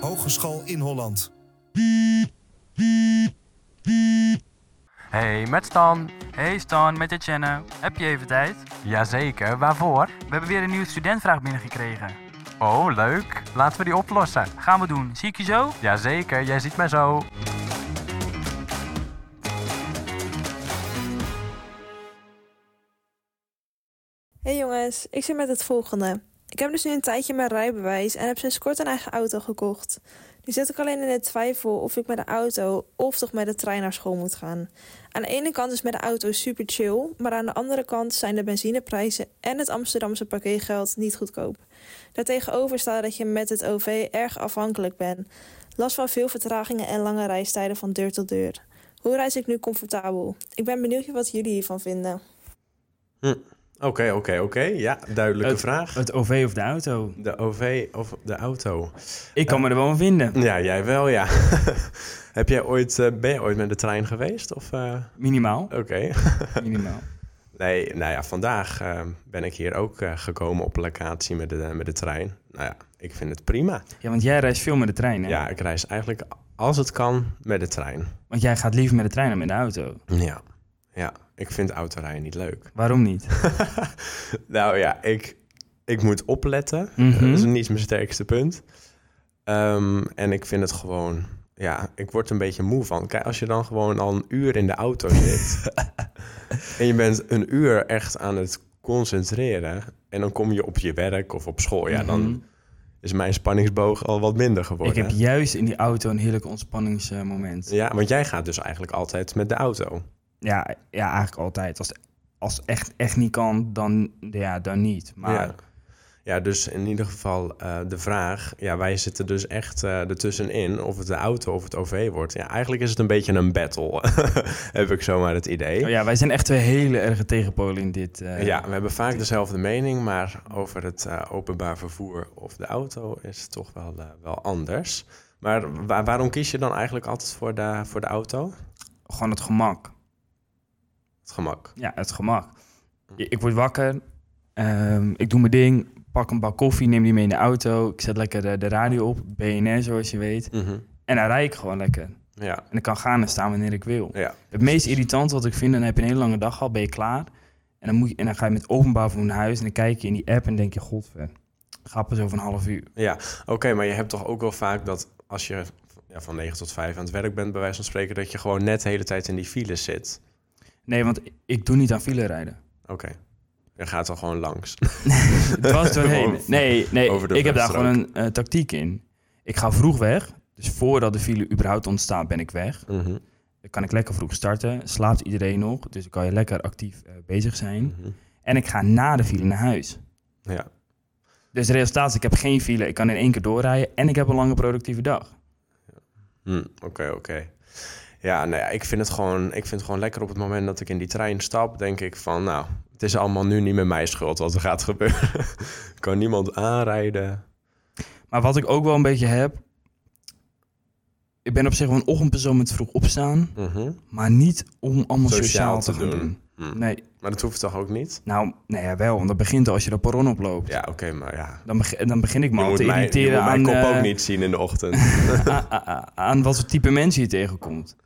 Hogeschool 0.00 0.62
in 0.64 0.80
Holland. 0.80 1.32
Hey, 5.10 5.46
met 5.46 5.64
Stan. 5.64 6.10
Hey 6.30 6.58
Stan, 6.58 6.98
met 6.98 7.12
Etienne. 7.12 7.62
Heb 7.80 7.96
je 7.96 8.06
even 8.06 8.26
tijd? 8.26 8.56
Jazeker, 8.82 9.58
waarvoor? 9.58 10.06
We 10.06 10.30
hebben 10.30 10.48
weer 10.48 10.62
een 10.62 10.70
nieuwe 10.70 10.86
studentvraag 10.86 11.42
binnengekregen. 11.42 12.14
Oh, 12.58 12.94
leuk. 12.94 13.42
Laten 13.54 13.78
we 13.78 13.84
die 13.84 13.96
oplossen. 13.96 14.46
Gaan 14.46 14.80
we 14.80 14.86
doen. 14.86 15.10
Zie 15.16 15.28
ik 15.28 15.36
je 15.36 15.42
zo? 15.42 15.72
Jazeker, 15.80 16.42
jij 16.42 16.60
ziet 16.60 16.76
mij 16.76 16.88
zo. 16.88 17.22
Hey 24.42 24.56
jongens, 24.56 25.06
ik 25.10 25.24
zit 25.24 25.36
met 25.36 25.48
het 25.48 25.64
volgende. 25.64 26.29
Ik 26.50 26.58
heb 26.58 26.70
dus 26.70 26.84
nu 26.84 26.92
een 26.92 27.00
tijdje 27.00 27.34
mijn 27.34 27.48
rijbewijs 27.48 28.14
en 28.14 28.26
heb 28.26 28.38
sinds 28.38 28.58
kort 28.58 28.78
een 28.78 28.86
eigen 28.86 29.12
auto 29.12 29.40
gekocht. 29.40 30.00
Nu 30.44 30.52
zit 30.52 30.68
ik 30.68 30.78
alleen 30.78 31.00
in 31.00 31.08
de 31.08 31.20
twijfel 31.20 31.78
of 31.78 31.96
ik 31.96 32.06
met 32.06 32.16
de 32.16 32.24
auto 32.24 32.86
of 32.96 33.18
toch 33.18 33.32
met 33.32 33.46
de 33.46 33.54
trein 33.54 33.80
naar 33.80 33.92
school 33.92 34.14
moet 34.14 34.34
gaan. 34.34 34.68
Aan 35.12 35.22
de 35.22 35.28
ene 35.28 35.50
kant 35.50 35.72
is 35.72 35.82
met 35.82 35.92
de 35.92 35.98
auto 35.98 36.32
super 36.32 36.64
chill, 36.66 37.08
maar 37.16 37.32
aan 37.32 37.46
de 37.46 37.54
andere 37.54 37.84
kant 37.84 38.14
zijn 38.14 38.34
de 38.34 38.44
benzineprijzen 38.44 39.26
en 39.40 39.58
het 39.58 39.68
Amsterdamse 39.68 40.24
parkeergeld 40.24 40.96
niet 40.96 41.16
goedkoop. 41.16 41.56
Daartegenover 42.12 42.78
staat 42.78 43.02
dat 43.02 43.16
je 43.16 43.24
met 43.24 43.48
het 43.48 43.64
OV 43.64 44.08
erg 44.10 44.38
afhankelijk 44.38 44.96
bent. 44.96 45.28
Last 45.76 45.94
van 45.94 46.08
veel 46.08 46.28
vertragingen 46.28 46.86
en 46.86 47.00
lange 47.00 47.26
reistijden 47.26 47.76
van 47.76 47.92
deur 47.92 48.12
tot 48.12 48.28
deur. 48.28 48.64
Hoe 49.00 49.16
reis 49.16 49.36
ik 49.36 49.46
nu 49.46 49.58
comfortabel? 49.58 50.36
Ik 50.54 50.64
ben 50.64 50.80
benieuwd 50.80 51.06
wat 51.06 51.30
jullie 51.30 51.52
hiervan 51.52 51.80
vinden. 51.80 52.20
Hm. 53.20 53.34
Oké, 53.80 54.10
oké, 54.12 54.38
oké. 54.38 54.60
Ja, 54.60 54.98
duidelijke 55.14 55.52
Het- 55.52 55.60
vraag. 55.60 55.94
Het 55.94 56.12
OV 56.12 56.42
of 56.46 56.54
de 56.54 56.60
auto? 56.60 57.12
De 57.16 57.38
OV 57.38 57.86
of 57.92 58.14
de 58.24 58.36
auto? 58.36 58.90
Ik 59.34 59.46
kan 59.46 59.60
me 59.60 59.68
er 59.68 59.74
wel 59.74 59.88
aan 59.88 59.96
vinden. 59.96 60.40
Ja, 60.40 60.60
jij 60.60 60.84
wel, 60.84 61.08
ja. 61.08 61.26
Heb 62.32 62.48
jij 62.48 62.62
ooit, 62.62 62.98
eh, 62.98 63.06
ben 63.20 63.32
je 63.32 63.42
ooit 63.42 63.56
met 63.56 63.68
de 63.68 63.74
trein 63.74 64.06
geweest? 64.06 64.54
Of, 64.54 64.72
eh, 64.72 64.94
Minimaal. 65.16 65.68
Oké. 65.74 66.10
Minimaal. 66.62 66.98
nee, 67.58 67.94
nou 67.94 68.12
ja, 68.12 68.22
vandaag 68.22 68.80
eh, 68.80 69.00
ben 69.24 69.44
ik 69.44 69.54
hier 69.54 69.74
ook 69.74 70.00
eh, 70.00 70.12
gekomen 70.14 70.64
op 70.64 70.76
locatie 70.76 71.36
met 71.36 71.48
de, 71.48 71.70
met 71.72 71.86
de 71.86 71.92
trein. 71.92 72.34
Nou 72.50 72.64
ja, 72.64 72.76
ik 72.98 73.14
vind 73.14 73.30
het 73.30 73.44
prima. 73.44 73.82
Ja, 73.98 74.10
want 74.10 74.22
jij 74.22 74.38
reist 74.38 74.62
veel 74.62 74.76
met 74.76 74.88
de 74.88 74.94
trein, 74.94 75.22
hè? 75.24 75.28
Ja, 75.28 75.48
ik 75.48 75.60
reis 75.60 75.86
eigenlijk 75.86 76.22
als 76.56 76.76
het 76.76 76.92
kan 76.92 77.24
met 77.42 77.60
de 77.60 77.68
trein. 77.68 78.06
Want 78.28 78.42
jij 78.42 78.56
gaat 78.56 78.74
liever 78.74 78.96
met 78.96 79.04
de 79.04 79.10
trein 79.10 79.28
dan 79.28 79.38
met 79.38 79.48
de 79.48 79.54
auto. 79.54 79.94
Ja, 80.06 80.40
ja. 80.94 81.12
Ik 81.34 81.50
vind 81.50 81.70
autorijden 81.70 82.22
niet 82.22 82.34
leuk. 82.34 82.70
Waarom 82.74 83.02
niet? 83.02 83.26
nou 84.46 84.76
ja, 84.78 85.02
ik, 85.02 85.36
ik 85.84 86.02
moet 86.02 86.24
opletten. 86.24 86.88
Mhm. 86.96 87.30
Dat 87.30 87.38
is 87.38 87.44
niet 87.44 87.68
mijn 87.68 87.80
sterkste 87.80 88.24
punt. 88.24 88.62
Ehm, 89.44 90.02
en 90.14 90.32
ik 90.32 90.46
vind 90.46 90.62
het 90.62 90.72
gewoon... 90.72 91.24
Ja, 91.54 91.90
ik 91.94 92.10
word 92.10 92.30
een 92.30 92.38
beetje 92.38 92.62
moe 92.62 92.84
van. 92.84 93.06
Kijk, 93.06 93.24
als 93.24 93.38
je 93.38 93.46
dan 93.46 93.64
gewoon 93.64 93.98
al 93.98 94.14
een 94.14 94.24
uur 94.28 94.56
in 94.56 94.66
de 94.66 94.74
auto 94.74 95.08
zit... 95.08 95.72
en 96.78 96.86
je 96.86 96.94
bent 96.94 97.30
een 97.30 97.54
uur 97.54 97.86
echt 97.86 98.18
aan 98.18 98.36
het 98.36 98.60
concentreren... 98.80 99.82
en 100.08 100.20
dan 100.20 100.32
kom 100.32 100.52
je 100.52 100.66
op 100.66 100.78
je 100.78 100.92
werk 100.92 101.32
of 101.34 101.46
op 101.46 101.60
school... 101.60 101.88
ja, 101.88 101.98
Mhm. 101.98 102.06
dan 102.06 102.42
is 103.00 103.12
mijn 103.12 103.34
spanningsboog 103.34 104.06
al 104.06 104.20
wat 104.20 104.36
minder 104.36 104.64
geworden. 104.64 104.96
Ik 104.96 105.02
heb 105.02 105.18
juist 105.18 105.54
in 105.54 105.64
die 105.64 105.76
auto 105.76 106.10
een 106.10 106.18
heerlijk 106.18 106.46
ontspanningsmoment. 106.46 107.70
Ja, 107.70 107.94
want 107.94 108.08
jij 108.08 108.24
gaat 108.24 108.44
dus 108.44 108.58
eigenlijk 108.58 108.92
altijd 108.92 109.34
met 109.34 109.48
de 109.48 109.54
auto. 109.54 110.02
Ja, 110.40 110.74
ja 110.90 111.06
eigenlijk 111.10 111.36
altijd. 111.42 111.78
Als, 111.78 111.92
als 112.38 112.60
echt, 112.64 112.92
echt 112.96 113.16
niet 113.16 113.30
kan, 113.30 113.72
dan, 113.72 114.10
ja, 114.30 114.58
dan 114.60 114.80
niet. 114.80 115.12
Maar 115.16 115.32
Ja. 115.46 115.54
ja, 116.24 116.40
dus 116.40 116.68
in 116.68 116.86
ieder 116.86 117.04
geval 117.06 117.56
eh, 117.58 117.78
de 117.88 117.98
vraag... 117.98 118.52
Ja, 118.56 118.76
wij 118.76 118.96
zitten 118.96 119.26
dus 119.26 119.46
echt 119.46 119.82
eh 119.82 120.00
ertussenin 120.00 120.82
of 120.82 120.98
het 120.98 121.06
de 121.06 121.14
auto 121.14 121.52
of 121.54 121.62
het 121.64 121.76
OV 121.76 122.08
wordt. 122.10 122.32
Ja, 122.32 122.48
eigenlijk 122.48 122.82
is 122.82 122.90
het 122.90 122.98
een 122.98 123.06
beetje 123.06 123.32
een 123.32 123.52
battle, 123.52 124.02
heb 124.80 124.90
ik 124.90 125.02
zomaar 125.02 125.34
het 125.34 125.46
idee. 125.46 125.82
Oh 125.84 125.88
ja, 125.90 126.04
wij 126.04 126.16
zijn 126.16 126.30
echt 126.30 126.44
twee 126.44 126.58
hele 126.58 126.98
erge 126.98 127.24
tegenpolen 127.24 127.82
in 127.82 127.92
dit. 127.92 128.20
eh, 128.20 128.42
Ja, 128.46 128.62
we 128.66 128.72
hebben 128.72 128.92
vaak 128.92 129.18
dezelfde 129.18 129.58
mening, 129.58 130.02
maar 130.02 130.42
over 130.52 130.82
het 130.84 131.08
openbaar 131.30 131.78
vervoer 131.78 132.28
of 132.34 132.56
de 132.56 132.66
auto 132.66 133.16
is 133.22 133.40
het 133.42 133.52
toch 133.52 133.72
wel, 133.72 133.94
wel 134.22 134.42
anders. 134.42 135.04
Maar 135.38 135.86
wa- 135.86 136.02
waarom 136.02 136.30
kies 136.30 136.50
je 136.50 136.58
dan 136.58 136.74
eigenlijk 136.74 137.06
altijd 137.06 137.32
voor 137.32 137.54
de, 137.54 137.80
voor 137.84 138.00
de 138.00 138.06
auto? 138.06 138.52
Gewoon 139.06 139.30
het 139.30 139.40
gemak. 139.40 139.90
Het 141.30 141.38
gemak. 141.38 141.72
Ja, 141.74 141.92
het 141.94 142.10
gemak. 142.12 142.48
Ik 143.16 143.40
word 143.40 143.54
wakker, 143.54 144.00
ehm, 144.54 145.10
ik 145.16 145.30
doe 145.30 145.40
mijn 145.40 145.52
ding, 145.52 145.88
pak 146.12 146.30
een 146.30 146.40
bak 146.40 146.56
koffie, 146.56 146.88
neem 146.88 147.02
die 147.02 147.12
mee 147.12 147.22
in 147.22 147.28
de 147.28 147.34
auto. 147.34 147.88
Ik 147.88 148.00
zet 148.00 148.16
lekker 148.16 148.42
de, 148.42 148.58
de 148.58 148.68
radio 148.68 149.08
op, 149.08 149.20
BNR 149.26 149.82
zoals 149.82 150.10
je 150.10 150.18
weet. 150.18 150.52
Mhm. 150.52 150.78
En 151.04 151.16
dan 151.16 151.26
rijd 151.26 151.52
ik 151.52 151.58
gewoon 151.58 151.76
lekker. 151.76 152.08
Ja, 152.34 152.62
En 152.70 152.76
ik 152.76 152.82
kan 152.82 152.96
gaan 152.96 153.20
en 153.22 153.28
staan 153.28 153.50
wanneer 153.50 153.72
ik 153.72 153.84
wil. 153.84 154.10
ja. 154.12 154.34
Het 154.48 154.60
meest 154.60 154.86
irritant 154.86 155.30
wat 155.30 155.44
ik 155.44 155.54
vind, 155.54 155.72
dan 155.72 155.82
heb 155.82 155.96
je 155.96 156.02
een 156.02 156.08
hele 156.08 156.20
lange 156.20 156.38
dag 156.38 156.62
al, 156.62 156.70
ben 156.70 156.80
je 156.82 156.88
klaar. 156.88 157.24
En 157.78 157.86
dan, 157.86 157.94
moet 157.94 158.08
je, 158.08 158.14
en 158.16 158.24
dan 158.24 158.34
ga 158.36 158.46
je 158.46 158.52
met 158.52 158.68
openbaar 158.68 159.08
vervoer 159.10 159.26
naar 159.26 159.36
huis 159.36 159.58
en 159.58 159.64
dan 159.64 159.72
kijk 159.72 159.98
je 159.98 160.06
in 160.06 160.14
die 160.14 160.30
app 160.30 160.46
en 160.46 160.56
denk 160.56 160.74
je, 160.74 160.80
godver, 160.80 161.30
ga 161.84 162.02
pas 162.02 162.18
over 162.18 162.38
een 162.38 162.44
half 162.44 162.66
uur. 162.66 162.82
ja. 162.94 163.16
oké, 163.46 163.74
maar 163.74 163.86
je 163.86 163.92
hebt 163.92 164.08
toch 164.08 164.26
ook 164.26 164.40
wel 164.40 164.52
vaak 164.52 164.84
dat 164.86 165.08
als 165.26 165.46
je 165.46 165.62
ja, 166.08 166.20
van 166.20 166.36
9 166.36 166.56
tot 166.58 166.72
5 166.72 166.96
aan 166.96 167.02
het 167.02 167.12
werk 167.12 167.34
bent, 167.34 167.52
bij 167.52 167.60
wijze 167.60 167.76
van 167.76 167.84
spreken, 167.84 168.14
dat 168.14 168.32
je 168.32 168.38
gewoon 168.38 168.64
net 168.64 168.82
de 168.82 168.88
hele 168.88 169.04
tijd 169.04 169.28
in 169.28 169.36
die 169.36 169.44
files 169.44 169.84
zit. 169.84 170.20
Nee, 170.90 171.04
want 171.04 171.20
ik 171.46 171.66
doe 171.66 171.76
niet 171.76 171.92
aan 171.92 172.00
file 172.00 172.24
rijden. 172.26 172.56
Oké. 172.86 173.08
Je 173.76 173.86
gaat 173.86 174.08
er 174.08 174.16
gewoon 174.16 174.38
langs. 174.38 174.74
Dwars 175.60 175.92
doorheen. 175.92 176.24
Gewoon 176.24 176.40
Nee, 176.46 176.86
nee 176.90 177.26
de 177.26 177.38
ik 177.38 177.44
heb 177.44 177.54
daar 177.54 177.68
gewoon 177.68 177.86
een 177.86 178.14
eh, 178.14 178.26
tactiek 178.26 178.72
in. 178.72 179.02
Ik 179.44 179.56
ga 179.56 179.72
vroeg 179.72 179.98
weg. 179.98 180.30
Dus 180.54 180.68
voordat 180.68 181.12
de 181.12 181.18
file 181.18 181.50
überhaupt 181.50 181.86
ontstaat, 181.86 182.28
ben 182.28 182.40
ik 182.40 182.50
weg. 182.50 182.86
Mhm, 182.86 183.04
Dan 183.60 183.70
kan 183.70 183.82
ik 183.82 183.92
lekker 183.92 184.14
vroeg 184.14 184.34
starten. 184.34 184.88
Slaapt 184.88 185.20
iedereen 185.20 185.58
nog. 185.58 185.80
Dus 185.80 186.02
dan 186.02 186.10
kan 186.10 186.24
je 186.24 186.32
lekker 186.32 186.60
actief 186.60 187.02
eh, 187.02 187.12
bezig 187.26 187.56
zijn. 187.56 187.94
mhm. 187.98 188.10
En 188.42 188.56
ik 188.56 188.66
ga 188.66 188.82
na 188.82 189.16
de 189.16 189.24
file 189.24 189.44
naar 189.44 189.58
huis. 189.58 189.98
Ja. 190.42 190.66
Dus 191.52 191.66
het 191.68 191.76
resultaat 191.76 192.08
is, 192.08 192.14
ik 192.14 192.22
heb 192.22 192.34
geen 192.34 192.60
file. 192.60 192.86
Ik 192.88 192.94
kan 192.94 193.10
in 193.10 193.16
één 193.16 193.30
keer 193.32 193.42
doorrijden. 193.42 193.88
En 193.96 194.08
ik 194.08 194.14
heb 194.14 194.28
een 194.28 194.34
lange 194.34 194.54
productieve 194.54 195.00
dag. 195.00 195.38
Hm, 196.42 196.64
Oké, 196.84 197.10
oké. 197.10 197.46
Ja, 198.20 198.44
nou 198.44 198.62
ja, 198.62 198.68
ik 198.68 198.84
vind, 198.84 199.00
het 199.00 199.10
gewoon, 199.10 199.46
ik 199.46 199.52
vind 199.52 199.70
het 199.70 199.82
gewoon 199.82 200.00
lekker 200.00 200.22
op 200.22 200.28
het 200.28 200.36
moment 200.38 200.66
dat 200.66 200.80
ik 200.80 200.88
in 200.88 200.98
die 200.98 201.06
trein 201.08 201.40
stap, 201.40 201.78
denk 201.78 202.00
ik 202.00 202.16
van, 202.16 202.44
nou, 202.44 202.66
het 202.92 203.02
is 203.02 203.16
allemaal 203.16 203.46
nu 203.46 203.60
niet 203.60 203.74
meer 203.74 203.86
mijn 203.86 204.08
schuld 204.08 204.38
wat 204.38 204.54
er 204.54 204.60
gaat 204.60 204.82
gebeuren. 204.82 205.28
Ik 205.94 206.00
kan 206.06 206.18
niemand 206.18 206.54
aanrijden. 206.54 207.44
Maar 208.28 208.40
wat 208.42 208.56
ik 208.56 208.68
ook 208.70 208.84
wel 208.84 208.94
een 208.94 209.02
beetje 209.02 209.26
heb... 209.26 209.56
Ik 211.42 211.54
ben 211.54 211.66
op 211.66 211.72
zich 211.74 211.86
wel 211.88 211.96
een 211.96 212.06
ochtendpersoon 212.06 212.56
met 212.56 212.72
vroeg 212.72 212.88
opstaan. 212.88 213.50
Mhm. 213.56 213.90
Maar 214.08 214.30
niet 214.30 214.64
om 214.78 215.04
allemaal 215.06 215.28
Sociaal 215.30 215.42
sociaal, 215.44 215.80
te 215.80 215.92
te 215.92 215.98
gaan 215.98 216.10
doen. 216.10 216.18
doen. 216.18 216.38
Hm. 216.72 216.78
Nee, 216.78 217.02
Maar 217.20 217.30
dat 217.30 217.40
hoeft 217.40 217.60
toch 217.60 217.74
ook 217.76 217.88
niet? 217.88 218.20
nou, 218.24 218.52
nee, 218.66 218.82
ja, 218.82 218.96
wel. 218.96 219.16
Want 219.16 219.28
dat 219.28 219.36
begint 219.36 219.68
al 219.68 219.74
als 219.74 219.84
je 219.84 219.90
de 219.90 219.98
perron 219.98 220.28
oploopt. 220.28 220.68
Ja, 220.68 220.86
oké, 220.88 221.12
maar 221.12 221.36
ja. 221.36 221.60
Dan, 221.66 221.78
begin, 221.78 222.08
dan 222.08 222.20
begin 222.20 222.42
ik 222.42 222.50
me 222.52 222.62
al 222.62 222.74
te 222.74 222.84
mij, 222.84 222.94
je 222.96 223.00
irriteren 223.00 223.32
moet 223.32 223.44
mijn 223.44 223.76
aan, 223.76 223.82
kop 223.82 223.90
eh, 223.90 223.96
ook 223.96 224.02
niet 224.02 224.22
zien 224.22 224.42
in 224.42 224.50
de 224.50 224.58
ochtend. 224.58 224.94
aan, 225.44 225.66
aan- 225.70 226.04
aan 226.14 226.42
wat 226.42 226.56
voor 226.56 226.64
type 226.68 226.90
mensen 226.90 227.22
je 227.22 227.28
tegenkomt. 227.28 227.96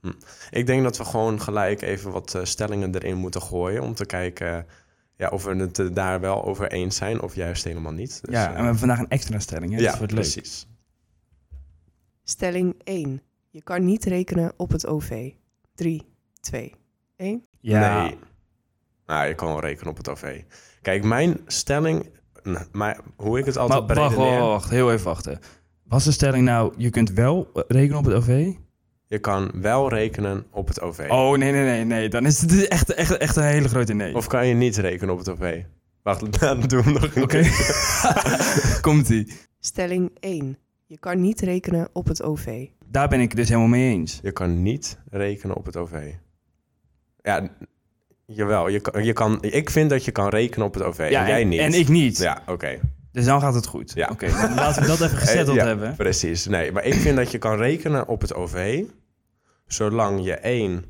Hm. 0.00 0.12
Ik 0.50 0.66
denk 0.66 0.82
dat 0.82 0.96
we 0.96 1.04
gewoon 1.04 1.40
gelijk 1.40 1.82
even 1.82 2.10
wat 2.10 2.34
eh, 2.34 2.44
stellingen 2.44 2.94
erin 2.94 3.16
moeten 3.16 3.42
gooien 3.42 3.82
om 3.82 3.94
te 3.94 4.06
kijken 4.06 4.66
ja, 5.20 5.28
of 5.28 5.44
we 5.44 5.54
het 5.54 5.78
er 5.78 5.94
daar 5.94 6.20
wel 6.20 6.44
over 6.44 6.72
eens 6.72 6.96
zijn 6.96 7.20
of 7.20 7.34
juist 7.34 7.64
helemaal 7.64 7.92
niet. 7.92 8.20
Dus, 8.24 8.34
ja, 8.34 8.42
eh, 8.42 8.46
en 8.46 8.54
we 8.54 8.60
hebben 8.60 8.78
vandaag 8.78 8.98
een 8.98 9.08
extra 9.08 9.38
stelling. 9.38 9.72
Hè? 9.72 9.78
ja, 9.78 9.90
dat 9.90 9.98
wordt 9.98 10.12
leuk. 10.12 10.20
precies. 10.20 10.66
Stelling 12.24 12.74
1. 12.84 13.22
Je 13.50 13.62
kan 13.62 13.84
niet 13.84 14.04
rekenen 14.04 14.52
op 14.56 14.70
het 14.70 14.86
OV. 14.86 15.32
3, 15.74 16.02
2, 16.40 16.74
1. 17.16 17.46
Ja, 17.60 18.02
Nee. 18.02 18.18
Nou, 19.06 19.28
je 19.28 19.34
kan 19.34 19.48
wel 19.48 19.60
rekenen 19.60 19.90
op 19.90 19.96
het 19.96 20.08
OV. 20.08 20.42
Kijk, 20.82 21.04
mijn 21.04 21.40
stelling, 21.46 22.10
maar 22.72 23.00
hoe 23.16 23.38
ik 23.38 23.44
het 23.44 23.56
altijd 23.56 23.86
maar 23.86 23.96
wacht, 23.96 24.16
wacht, 24.38 24.70
heel 24.70 24.92
even 24.92 25.04
wachten. 25.04 25.38
Was 25.82 26.04
de 26.04 26.12
stelling 26.12 26.44
nou, 26.44 26.74
je 26.76 26.90
kunt 26.90 27.10
wel 27.10 27.50
eh, 27.54 27.62
rekenen 27.68 27.98
op 27.98 28.04
het 28.04 28.14
OV? 28.14 28.54
Je 29.10 29.18
kan 29.18 29.50
wel 29.54 29.88
rekenen 29.88 30.46
op 30.50 30.68
het 30.68 30.80
OV. 30.80 31.06
Oh, 31.08 31.38
nee, 31.38 31.52
nee, 31.52 31.64
nee, 31.64 31.84
nee. 31.84 32.08
Dan 32.08 32.26
is 32.26 32.40
het 32.40 32.68
echt, 32.68 32.94
echt, 32.94 33.16
echt 33.16 33.36
een 33.36 33.42
hele 33.44 33.68
grote 33.68 33.92
nee. 33.94 34.14
Of 34.14 34.26
kan 34.26 34.46
je 34.46 34.54
niet 34.54 34.76
rekenen 34.76 35.12
op 35.14 35.18
het 35.18 35.28
OV? 35.28 35.62
Wacht, 36.02 36.40
dan 36.40 36.60
doen 36.60 36.82
we 36.82 36.90
nog 36.90 37.14
een 37.14 37.22
Oké. 37.22 37.40
keer. 37.40 37.50
Komt-ie. 38.80 39.32
Stelling 39.60 40.10
1. 40.20 40.58
Je 40.86 40.98
kan 40.98 41.20
niet 41.20 41.40
rekenen 41.40 41.88
op 41.92 42.06
het 42.06 42.22
OV. 42.22 42.66
Daar 42.86 43.08
ben 43.08 43.20
ik 43.20 43.28
het 43.28 43.36
dus 43.36 43.48
helemaal 43.48 43.68
mee 43.68 43.92
eens. 43.92 44.20
Je 44.22 44.32
kan 44.32 44.62
niet 44.62 44.98
rekenen 45.10 45.56
op 45.56 45.66
het 45.66 45.76
OV. 45.76 46.12
Ja, 47.22 47.48
jawel. 48.26 48.68
Je 48.68 48.80
kan, 48.80 49.04
je 49.04 49.12
kan, 49.12 49.38
ik 49.42 49.70
vind 49.70 49.90
dat 49.90 50.04
je 50.04 50.10
kan 50.10 50.28
rekenen 50.28 50.66
op 50.66 50.74
het 50.74 50.82
OV. 50.82 50.98
en 50.98 51.10
jij 51.10 51.40
en, 51.40 51.48
niet. 51.48 51.60
En 51.60 51.72
ik 51.72 51.88
niet. 51.88 52.18
Ja, 52.18 52.42
oké. 52.46 52.78
Dus 53.12 53.24
dan 53.24 53.40
gaat 53.40 53.54
het 53.54 53.66
goed. 53.66 53.92
Ja. 53.94 54.08
Oké, 54.12 54.26
laten 54.54 54.82
we 54.82 54.88
dat 54.88 55.00
even 55.00 55.18
gezetteld 55.26 55.56
Eh, 55.56 55.62
ja, 55.62 55.68
hebben. 55.68 55.96
Precies. 55.96 56.46
Nee, 56.46 56.72
maar 56.72 56.84
ik 56.84 56.94
vind 56.94 57.16
dat 57.16 57.30
je 57.30 57.38
kan 57.38 57.56
rekenen 57.56 58.08
op 58.08 58.20
het 58.20 58.34
OV... 58.34 58.82
zolang 59.72 60.24
je 60.24 60.34
één, 60.34 60.84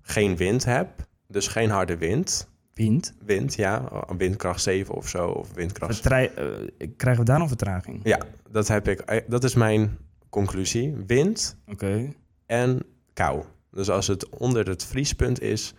geen 0.00 0.36
wind 0.36 0.64
hebt... 0.64 1.06
dus 1.26 1.48
geen 1.48 1.70
harde 1.70 1.96
wind... 1.96 2.48
Wind. 2.74 3.14
Wind, 3.24 3.54
ja. 3.54 4.04
Windkracht 4.16 4.62
7 4.62 4.94
of 4.94 5.08
zo. 5.08 5.28
Of 5.28 5.52
windkracht... 5.54 5.94
Vertrij- 5.94 6.34
eh, 6.34 6.88
krijgen 6.96 7.24
we 7.24 7.30
daar 7.30 7.38
nog 7.38 7.48
vertraging? 7.48 8.00
Ja, 8.02 8.18
dat, 8.50 8.68
heb 8.68 8.88
ik, 8.88 9.00
eh, 9.00 9.20
dat 9.28 9.44
is 9.44 9.54
mijn 9.54 9.98
conclusie. 10.28 10.94
Wind 11.06 11.56
Oké. 11.66 12.12
en 12.46 12.82
kou. 13.12 13.44
Dus 13.70 13.90
als 13.90 14.06
het 14.06 14.28
onder 14.28 14.68
het 14.68 14.84
vriespunt 14.84 15.40
is, 15.40 15.74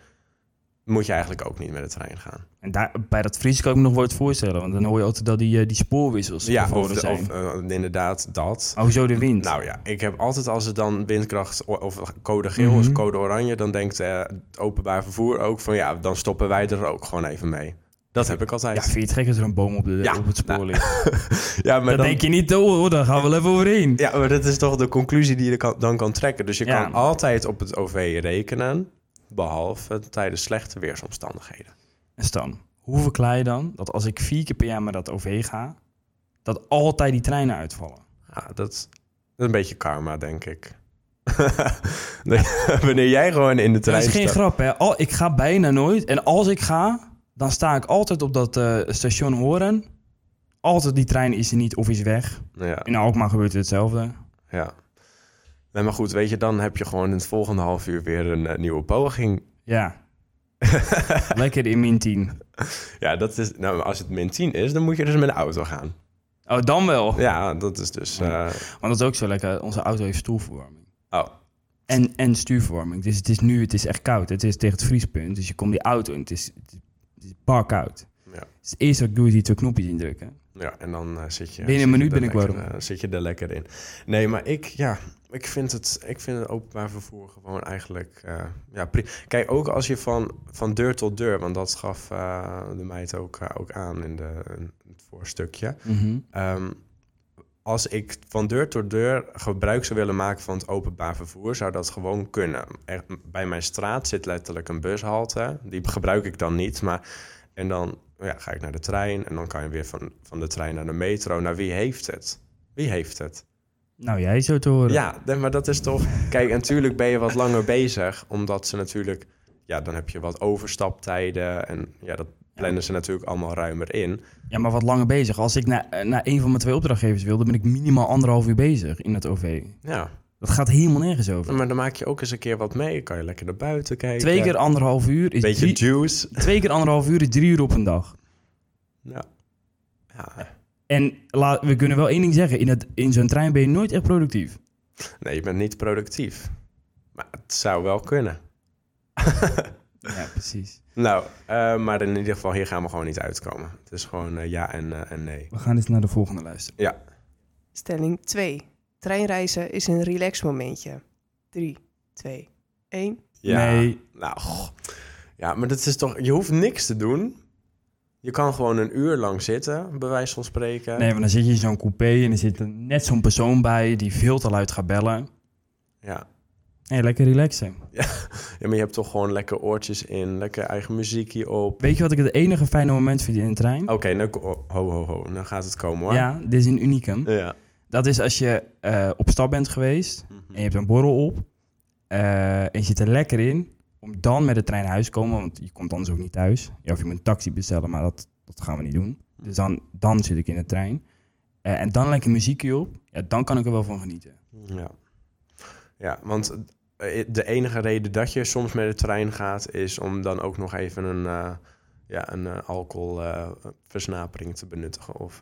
moet 0.91 1.05
je 1.05 1.11
eigenlijk 1.11 1.47
ook 1.47 1.59
niet 1.59 1.71
met 1.71 1.83
de 1.83 1.89
trein 1.89 2.17
gaan. 2.17 2.45
En 2.59 2.71
daar, 2.71 2.91
bij 3.09 3.21
dat 3.21 3.37
vries 3.37 3.61
kan 3.61 3.71
ik 3.71 3.77
me 3.77 3.83
nog 3.83 3.93
wat 3.93 4.13
voorstellen. 4.13 4.61
Want 4.61 4.73
dan 4.73 4.83
hoor 4.83 4.99
je 4.99 5.05
altijd 5.05 5.25
dat 5.25 5.39
die, 5.39 5.59
eh, 5.59 5.67
die 5.67 5.75
spoorwissels 5.77 6.45
Ja, 6.45 6.67
of, 6.71 6.87
de- 6.87 6.99
zijn. 6.99 7.13
of 7.19 7.29
eh, 7.29 7.53
inderdaad 7.75 8.27
dat. 8.33 8.73
oh, 8.77 8.87
zo 8.87 9.07
de 9.07 9.17
wind. 9.17 9.43
Nou 9.43 9.63
ja, 9.63 9.79
ik 9.83 10.01
heb 10.01 10.19
altijd 10.19 10.47
als 10.47 10.65
het 10.65 10.75
dan 10.75 11.05
windkracht 11.05 11.65
of 11.65 12.01
code 12.21 12.49
geel 12.49 12.79
is, 12.79 12.85
Mhm. 12.85 12.93
code 12.95 13.17
oranje, 13.17 13.55
dan 13.55 13.71
denkt 13.71 13.97
het 13.97 14.31
openbaar 14.57 15.03
vervoer 15.03 15.39
ook 15.39 15.59
van 15.59 15.75
ja, 15.75 15.95
dan 15.95 16.15
stoppen 16.15 16.47
wij 16.47 16.67
er 16.67 16.85
ook 16.85 17.05
gewoon 17.05 17.25
even 17.25 17.49
mee. 17.49 17.75
Dat 18.11 18.27
heb 18.27 18.41
ik 18.41 18.47
ja, 18.49 18.53
altijd. 18.53 18.81
vind 18.83 18.93
je 18.93 18.99
het 18.99 19.11
gek 19.13 19.27
als 19.27 19.37
er 19.37 19.43
een 19.43 19.53
boom 19.53 19.75
op, 19.75 19.85
de, 19.85 19.99
Ja, 20.03 20.15
op 20.17 20.25
het 20.25 20.37
spoor 20.37 20.55
nou, 20.55 20.65
ligt? 20.65 21.03
Ja, 21.63 21.77
maar 21.77 21.85
dan, 21.87 21.97
dan, 21.97 22.05
denk 22.05 22.21
je 22.21 22.29
niet, 22.29 22.55
oh, 22.55 22.81
oh, 22.83 22.89
daar 22.89 23.05
gaan 23.05 23.21
we 23.23 23.29
wel 23.29 23.37
even 23.39 23.49
overheen. 23.49 23.93
ja, 23.95 24.17
maar 24.17 24.29
dat 24.29 24.45
is 24.45 24.57
toch 24.57 24.75
de 24.75 24.87
conclusie 24.87 25.35
die 25.35 25.49
je 25.49 25.57
kan, 25.57 25.75
dan 25.79 25.97
kan 25.97 26.11
trekken. 26.11 26.45
Dus 26.45 26.57
je 26.57 26.65
Ja. 26.65 26.83
kan 26.83 26.93
altijd 26.93 27.45
op 27.45 27.59
het 27.59 27.75
OV 27.77 28.17
rekenen, 28.21 28.89
behalve 29.35 29.99
tijdens 30.09 30.43
slechte 30.43 30.79
weersomstandigheden. 30.79 31.73
En 32.15 32.23
Stan, 32.23 32.59
hoe 32.79 32.99
verklaar 32.99 33.37
je 33.37 33.43
dan 33.43 33.71
dat 33.75 33.91
als 33.91 34.05
ik 34.05 34.19
vier 34.19 34.43
keer 34.43 34.55
per 34.55 34.67
jaar 34.67 34.83
met 34.83 34.93
dat 34.93 35.09
OV 35.09 35.45
ga, 35.45 35.75
dat 36.43 36.69
altijd 36.69 37.11
die 37.11 37.21
treinen 37.21 37.55
uitvallen? 37.55 37.99
Ja, 38.33 38.41
dat, 38.47 38.55
dat 38.55 38.71
is 38.71 38.87
een 39.35 39.51
beetje 39.51 39.75
karma, 39.75 40.17
denk 40.17 40.45
ik. 40.45 40.79
Nee, 42.23 42.41
Wanneer 42.81 43.09
jij 43.09 43.31
gewoon 43.31 43.59
in 43.59 43.67
de 43.73 43.79
Dat 43.79 43.83
trein 43.83 44.03
is 44.03 44.11
geen 44.11 44.27
grap, 44.27 44.57
hè? 44.57 44.77
Al, 44.77 45.01
ik 45.01 45.11
ga 45.11 45.35
bijna 45.35 45.71
nooit. 45.71 46.05
En 46.05 46.23
als 46.23 46.47
ik 46.47 46.59
ga, 46.59 47.11
dan 47.33 47.51
sta 47.51 47.75
ik 47.75 47.85
altijd 47.85 48.21
op 48.21 48.33
dat 48.33 48.57
eh, 48.57 48.79
station 48.87 49.33
Horen. 49.33 49.83
Altijd 50.59 50.95
die 50.95 51.05
trein 51.05 51.33
is 51.33 51.51
er 51.51 51.57
niet 51.57 51.75
of 51.75 51.89
is 51.89 52.01
weg. 52.01 52.41
Ja, 52.53 52.83
In 52.83 52.95
Alkmaar 52.95 53.29
gebeurt 53.29 53.53
hetzelfde. 53.53 54.11
ja. 54.49 54.73
Nee, 55.73 55.83
maar 55.83 55.93
goed, 55.93 56.11
weet 56.11 56.29
je, 56.29 56.37
dan 56.37 56.59
heb 56.59 56.77
je 56.77 56.85
gewoon 56.85 57.05
in 57.05 57.11
het 57.11 57.25
volgende 57.27 57.61
half 57.61 57.87
uur 57.87 58.03
weer 58.03 58.25
een 58.25 58.47
eh, 58.47 58.57
nieuwe 58.57 58.83
poging. 58.83 59.43
Ja. 59.63 60.05
Lekker 61.35 61.65
in 61.67 61.79
min 61.79 61.97
10. 61.99 62.41
Ja, 62.99 63.15
dat 63.15 63.37
is, 63.37 63.51
nou, 63.57 63.81
als 63.81 63.99
het 63.99 64.09
min 64.09 64.29
10 64.29 64.51
is, 64.51 64.73
dan 64.73 64.83
moet 64.83 64.97
je 64.97 65.05
dus 65.05 65.15
met 65.15 65.29
de 65.29 65.35
auto 65.35 65.63
gaan. 65.63 65.95
Oh, 66.45 66.61
dan 66.61 66.85
wel. 66.85 67.19
Ja, 67.19 67.53
dat 67.53 67.79
is 67.79 67.91
dus... 67.91 68.19
eh, 68.19 68.43
Want 68.49 68.81
dat 68.81 68.95
is 68.99 69.01
ook 69.01 69.15
zo 69.15 69.27
lekker. 69.27 69.61
Onze 69.61 69.81
auto 69.81 70.03
heeft 70.03 70.17
stoelverwarming. 70.17 70.85
oh, 71.09 71.27
En, 71.85 72.15
en 72.15 72.35
stuurverwarming. 72.35 73.03
Dus 73.03 73.15
het 73.15 73.29
is 73.29 73.39
nu, 73.39 73.61
het 73.61 73.73
is 73.73 73.85
echt 73.85 74.01
koud. 74.01 74.29
Het 74.29 74.43
is 74.43 74.57
tegen 74.57 74.77
het 74.77 74.85
vriespunt. 74.87 75.35
Dus 75.35 75.47
je 75.47 75.53
komt 75.53 75.71
die 75.71 75.81
auto 75.81 76.13
in. 76.13 76.19
Het 76.19 76.31
is, 76.31 76.51
het 76.65 77.23
is, 77.23 77.33
bar 77.43 77.65
koud. 77.65 78.07
Ja. 78.33 78.39
Dus 78.61 78.69
het 78.69 78.79
eerste 78.79 79.01
wat 79.01 79.09
ik 79.09 79.15
doe 79.15 79.27
is 79.27 79.33
die 79.33 79.41
twee 79.41 79.55
knopjes 79.57 79.85
indrukken. 79.87 80.33
ja, 80.53 80.73
en 80.77 80.91
dan 80.91 81.17
eh, 81.17 81.23
zit 81.27 81.55
je... 81.55 81.63
Binnen 81.63 81.83
een 81.83 81.89
minuut 81.89 82.11
ben 82.11 82.23
ik 82.23 82.31
warm. 82.31 82.55
zit 82.81 83.01
je 83.01 83.07
er 83.07 83.21
lekker 83.21 83.51
in. 83.51 83.65
Nee, 84.05 84.27
maar 84.27 84.45
ik, 84.45 84.65
ja, 84.65 84.99
ik 85.31 85.47
vind 85.47 85.71
het, 85.71 86.03
ik 86.05 86.19
vind 86.19 86.39
het 86.39 86.47
openbaar 86.49 86.89
vervoer 86.89 87.29
gewoon 87.29 87.61
eigenlijk... 87.61 88.21
eh, 88.23 88.45
ja, 88.73 88.89
Kijk, 89.27 89.51
ook 89.51 89.67
als 89.67 89.87
je 89.87 89.97
van, 89.97 90.31
van 90.51 90.73
deur 90.73 90.95
tot 90.95 91.17
deur, 91.17 91.39
want 91.39 91.55
dat 91.55 91.75
gaf 91.75 92.11
eh, 92.11 92.61
de 92.77 92.83
meid 92.83 93.15
ook, 93.15 93.35
eh, 93.35 93.49
ook 93.53 93.71
aan 93.71 94.03
in, 94.03 94.15
de, 94.15 94.43
in 94.57 94.71
het 94.87 95.03
voorstukje. 95.09 95.75
Mhm. 95.81 96.17
Ehm, 96.31 96.71
als 97.61 97.87
ik 97.87 98.17
van 98.27 98.47
deur 98.47 98.69
tot 98.69 98.89
deur 98.89 99.25
gebruik 99.33 99.85
zou 99.85 99.99
willen 99.99 100.15
maken 100.15 100.43
van 100.43 100.57
het 100.57 100.67
openbaar 100.67 101.15
vervoer, 101.15 101.55
zou 101.55 101.71
dat 101.71 101.89
gewoon 101.89 102.29
kunnen. 102.29 102.65
Er, 102.85 103.05
bij 103.25 103.45
mijn 103.45 103.63
straat 103.63 104.07
zit 104.07 104.25
letterlijk 104.25 104.69
een 104.69 104.81
bushalte. 104.81 105.59
Die 105.63 105.87
gebruik 105.87 106.25
ik 106.25 106.37
dan 106.37 106.55
niet. 106.55 106.81
Maar, 106.81 107.07
en 107.53 107.67
dan 107.67 107.97
ja, 108.19 108.35
ga 108.37 108.51
ik 108.51 108.61
naar 108.61 108.71
de 108.71 108.79
trein 108.79 109.25
en 109.25 109.35
dan 109.35 109.47
kan 109.47 109.63
je 109.63 109.69
weer 109.69 109.85
van, 109.85 110.11
van 110.21 110.39
de 110.39 110.47
trein 110.47 110.75
naar 110.75 110.85
de 110.85 110.93
metro. 110.93 111.39
Nou, 111.39 111.55
wie 111.55 111.71
heeft 111.71 112.07
het? 112.07 112.39
Wie 112.73 112.89
heeft 112.89 113.17
het? 113.17 113.45
Nou, 114.01 114.19
jij 114.19 114.41
zo 114.41 114.57
te 114.59 114.69
horen. 114.69 114.91
Ja, 114.91 115.15
maar 115.37 115.51
dat 115.51 115.67
is 115.67 115.79
toch... 115.79 116.03
Kijk, 116.29 116.49
natuurlijk 116.49 116.95
ben 116.97 117.07
je 117.07 117.17
wat 117.17 117.33
langer 117.33 117.63
bezig, 117.63 118.25
omdat 118.27 118.67
ze 118.67 118.75
natuurlijk... 118.75 119.27
Ja, 119.65 119.81
dan 119.81 119.95
heb 119.95 120.09
je 120.09 120.19
wat 120.19 120.41
overstaptijden 120.41 121.67
en 121.67 121.93
ja, 122.01 122.15
dat 122.15 122.27
plannen 122.53 122.83
ze 122.83 122.91
natuurlijk 122.91 123.27
allemaal 123.27 123.53
ruimer 123.53 123.93
in. 123.93 124.21
Ja, 124.47 124.59
maar 124.59 124.71
wat 124.71 124.83
langer 124.83 125.05
bezig. 125.05 125.39
Als 125.39 125.55
ik 125.55 125.65
naar, 125.65 125.87
naar 126.03 126.21
een 126.23 126.39
van 126.39 126.47
mijn 126.49 126.61
twee 126.61 126.75
opdrachtgevers 126.75 127.23
wil, 127.23 127.37
dan 127.37 127.45
ben 127.45 127.55
ik 127.55 127.63
minimaal 127.63 128.07
anderhalf 128.07 128.47
uur 128.47 128.55
bezig 128.55 129.01
in 129.01 129.13
het 129.13 129.25
OV. 129.27 129.63
Ja, 129.81 130.09
Dat 130.39 130.49
gaat 130.49 130.69
helemaal 130.69 131.01
nergens 131.01 131.29
over. 131.29 131.53
maar 131.53 131.67
dan 131.67 131.77
maak 131.77 131.95
je 131.95 132.05
ook 132.05 132.21
eens 132.21 132.31
een 132.31 132.37
keer 132.37 132.57
wat 132.57 132.75
mee. 132.75 133.01
Kan 133.01 133.17
je 133.17 133.23
lekker 133.23 133.45
naar 133.45 133.55
buiten 133.55 133.97
kijken. 133.97 134.19
Twee 134.19 134.41
keer 134.41 134.57
anderhalf 134.57 135.07
uur 135.07 135.33
is 135.33 135.41
Beetje 135.41 135.73
drie, 135.73 135.89
juice. 135.91 136.29
twee 136.31 136.59
keer 136.59 136.71
anderhalf 136.71 137.09
uur 137.09 137.21
is 137.21 137.29
drie 137.29 137.49
uur 137.51 137.61
op 137.61 137.71
een 137.71 137.83
dag. 137.83 138.15
Ja. 139.01 139.23
ja. 140.15 140.47
En 140.91 141.17
we 141.61 141.75
kunnen 141.75 141.97
wel 141.97 142.09
één 142.09 142.21
ding 142.21 142.33
zeggen. 142.33 142.59
In, 142.59 142.67
het, 142.67 142.87
in 142.93 143.13
zo'n 143.13 143.27
trein 143.27 143.51
ben 143.51 143.61
je 143.61 143.67
nooit 143.67 143.91
echt 143.91 144.03
productief. 144.03 144.57
Nee, 145.19 145.35
je 145.35 145.41
bent 145.41 145.57
niet 145.57 145.77
productief. 145.77 146.49
Maar 147.11 147.27
het 147.31 147.53
zou 147.53 147.83
wel 147.83 147.99
kunnen. 147.99 148.39
Ja, 150.03 150.27
precies. 150.31 150.81
Nou, 150.93 151.25
eh, 151.45 151.77
maar 151.77 152.01
in 152.01 152.17
ieder 152.17 152.33
geval, 152.33 152.53
hier 152.53 152.67
gaan 152.67 152.83
we 152.83 152.89
gewoon 152.89 153.05
niet 153.05 153.19
uitkomen. 153.19 153.71
Het 153.83 153.91
is 153.91 154.05
gewoon 154.05 154.37
eh, 154.37 154.49
ja 154.49 154.73
en, 154.73 154.93
eh, 154.93 155.11
en 155.11 155.23
nee. 155.23 155.47
We 155.49 155.57
gaan 155.57 155.75
eens 155.75 155.87
naar 155.87 156.01
de 156.01 156.07
volgende 156.07 156.41
luisteren. 156.41 156.83
Ja. 156.83 157.01
Stelling 157.71 158.25
2. 158.25 158.61
Treinreizen 158.99 159.71
is 159.71 159.87
een 159.87 160.03
relaxmomentje. 160.03 161.01
3, 161.49 161.77
2, 162.13 162.49
1. 162.89 163.19
ja. 163.39 163.71
Nee. 163.71 164.01
Nou, 164.13 164.39
goh. 164.39 164.67
ja, 165.37 165.53
maar 165.53 165.67
dat 165.67 165.85
is 165.85 165.97
toch... 165.97 166.19
Je 166.19 166.31
hoeft 166.31 166.51
niks 166.51 166.85
te 166.85 166.95
doen. 166.95 167.40
Je 168.23 168.31
kan 168.31 168.53
gewoon 168.53 168.77
een 168.77 168.97
uur 168.97 169.17
lang 169.17 169.41
zitten, 169.41 169.99
bij 169.99 170.09
wijze 170.09 170.33
van 170.33 170.43
spreken. 170.43 170.99
Nee, 170.99 171.07
want 171.09 171.19
dan 171.19 171.29
zit 171.29 171.45
je 171.45 171.51
in 171.51 171.57
zo'n 171.57 171.77
coupé 171.77 172.23
en 172.23 172.31
er 172.31 172.37
zit 172.37 172.59
er 172.59 172.67
net 172.67 173.05
zo'n 173.05 173.21
persoon 173.21 173.61
bij 173.61 173.95
die 173.95 174.13
veel 174.13 174.39
te 174.39 174.49
luid 174.49 174.71
gaat 174.71 174.85
bellen. 174.87 175.27
Ja. 176.01 176.27
Hé, 176.85 176.99
lekker 176.99 177.25
relaxen. 177.25 177.75
ja, 177.91 178.05
maar 178.59 178.69
je 178.73 178.75
hebt 178.79 178.93
toch 178.93 179.11
gewoon 179.11 179.31
lekker 179.31 179.57
oortjes 179.57 180.05
in, 180.05 180.37
lekker 180.37 180.63
eigen 180.63 180.95
muziekje 180.95 181.49
op. 181.49 181.81
Weet 181.81 181.97
je 181.97 182.03
wat 182.03 182.11
ik 182.11 182.17
het 182.17 182.33
enige 182.33 182.65
fijne 182.65 182.91
moment 182.91 183.21
vind 183.21 183.37
in 183.37 183.45
een 183.45 183.53
trein? 183.55 183.89
Oké, 183.89 184.13
nou, 184.13 184.29
ho, 184.67 184.89
ho, 184.89 185.05
ho. 185.05 185.25
Nou 185.29 185.45
gaat 185.45 185.63
het 185.63 185.75
komen, 185.75 186.03
hoor. 186.03 186.13
Ja, 186.13 186.39
dit 186.43 186.59
is 186.59 186.65
een 186.65 186.83
unicum. 186.83 187.29
Ja. 187.29 187.53
Dat 187.89 188.05
is 188.05 188.19
als 188.19 188.37
je 188.37 188.63
eh, 188.79 189.09
op 189.17 189.29
stap 189.29 189.49
bent 189.49 189.67
geweest 189.69 190.25
Mhm. 190.29 190.39
en 190.49 190.55
je 190.55 190.61
hebt 190.61 190.75
een 190.75 190.85
borrel 190.85 191.25
op 191.25 191.43
eh, 192.07 192.61
en 192.61 192.69
je 192.71 192.83
zit 192.83 192.99
er 192.99 193.07
lekker 193.07 193.39
in 193.39 193.71
om 194.03 194.21
dan 194.21 194.45
met 194.45 194.55
de 194.55 194.63
trein 194.63 194.83
naar 194.83 194.91
huis 194.91 195.05
te 195.05 195.11
komen, 195.11 195.39
want 195.39 195.59
je 195.61 195.71
komt 195.71 195.93
anders 195.93 196.09
ook 196.09 196.17
niet 196.17 196.31
thuis. 196.31 196.71
Ja, 196.83 196.93
of 196.93 196.99
je 196.99 197.05
moet 197.05 197.13
een 197.13 197.21
taxi 197.21 197.51
bestellen, 197.51 197.89
maar 197.89 198.01
dat, 198.01 198.27
dat 198.43 198.61
gaan 198.61 198.77
we 198.77 198.83
niet 198.83 198.93
doen. 198.93 199.21
Dus 199.35 199.55
dan, 199.55 199.79
dan 199.91 200.23
zit 200.23 200.37
ik 200.37 200.47
in 200.47 200.55
de 200.55 200.65
trein. 200.65 201.03
Eh, 201.61 201.79
en 201.79 201.89
dan 201.89 202.09
lekker 202.09 202.29
muziekje 202.29 202.75
op. 202.75 202.95
Ja, 203.05 203.21
dan 203.27 203.43
kan 203.43 203.57
ik 203.57 203.65
er 203.65 203.71
wel 203.71 203.83
van 203.83 203.99
genieten. 203.99 204.35
Ja, 204.65 204.91
ja 205.97 206.19
want 206.23 206.57
eh, 206.97 207.25
de 207.27 207.45
enige 207.45 207.79
reden 207.79 208.11
dat 208.11 208.33
je 208.33 208.43
soms 208.43 208.73
met 208.73 208.87
de 208.87 208.93
trein 208.95 209.31
gaat... 209.31 209.73
is 209.73 209.99
om 209.99 210.21
dan 210.21 210.41
ook 210.41 210.57
nog 210.57 210.73
even 210.73 211.03
een, 211.03 211.25
eh 211.25 211.51
ja, 212.07 212.33
een 212.33 212.47
alcoholversnapering 212.47 214.55
te 214.55 214.65
benuttigen. 214.65 215.15
Of, 215.15 215.41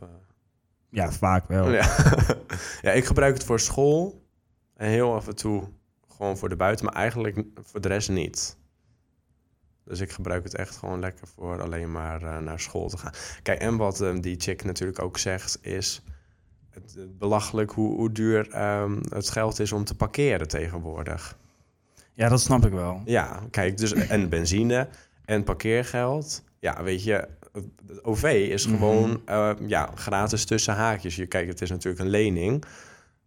Ja, 0.90 1.12
vaak 1.12 1.48
wel. 1.48 1.70
ja. 1.70 1.96
ja, 2.82 2.90
ik 2.90 3.04
gebruik 3.04 3.34
het 3.34 3.44
voor 3.44 3.60
school 3.60 4.26
en 4.74 4.88
heel 4.88 5.14
af 5.14 5.28
en 5.28 5.36
toe 5.36 5.68
gewoon 6.20 6.38
voor 6.38 6.48
de 6.48 6.56
buiten... 6.56 6.84
maar 6.84 6.94
eigenlijk 6.94 7.44
voor 7.62 7.80
de 7.80 7.88
rest 7.88 8.08
niet. 8.08 8.56
Dus 9.84 10.00
ik 10.00 10.10
gebruik 10.10 10.44
het 10.44 10.54
echt 10.54 10.76
gewoon 10.76 11.00
lekker 11.00 11.26
voor 11.26 11.62
alleen 11.62 11.92
maar 11.92 12.22
eh, 12.22 12.38
naar 12.38 12.60
school 12.60 12.88
te 12.88 12.98
gaan. 12.98 13.12
Kijk, 13.42 13.60
en 13.60 13.76
wat 13.76 14.00
eh, 14.00 14.14
die 14.20 14.40
chick 14.40 14.64
natuurlijk 14.64 15.02
ook 15.02 15.18
zegt 15.18 15.58
is... 15.62 16.02
Het, 16.70 16.94
het 16.96 17.18
belachelijk 17.18 17.70
hoe, 17.70 17.94
hoe 17.96 18.12
duur 18.12 18.50
ehm, 18.50 18.98
het 19.08 19.30
geld 19.30 19.58
is 19.58 19.72
om 19.72 19.84
te 19.84 19.94
parkeren 19.94 20.48
tegenwoordig. 20.48 21.38
Ja, 22.12 22.28
dat 22.28 22.40
snap 22.40 22.66
ik 22.66 22.72
wel. 22.72 23.02
Ja, 23.04 23.40
kijk, 23.50 23.76
dus 23.76 23.92
en 23.92 24.28
benzine 24.28 24.88
en 25.24 25.44
parkeergeld. 25.44 26.44
Ja, 26.58 26.82
weet 26.82 27.04
je, 27.04 27.28
het 27.52 28.04
OV 28.04 28.22
is 28.50 28.66
Mhm. 28.66 28.76
gewoon 28.76 29.22
eh, 29.24 29.52
ja, 29.66 29.90
gratis 29.94 30.44
tussen 30.44 30.74
haakjes. 30.74 31.16
Je, 31.16 31.26
kijk, 31.26 31.48
het 31.48 31.60
is 31.62 31.70
natuurlijk 31.70 32.02
een 32.04 32.10
lening. 32.10 32.64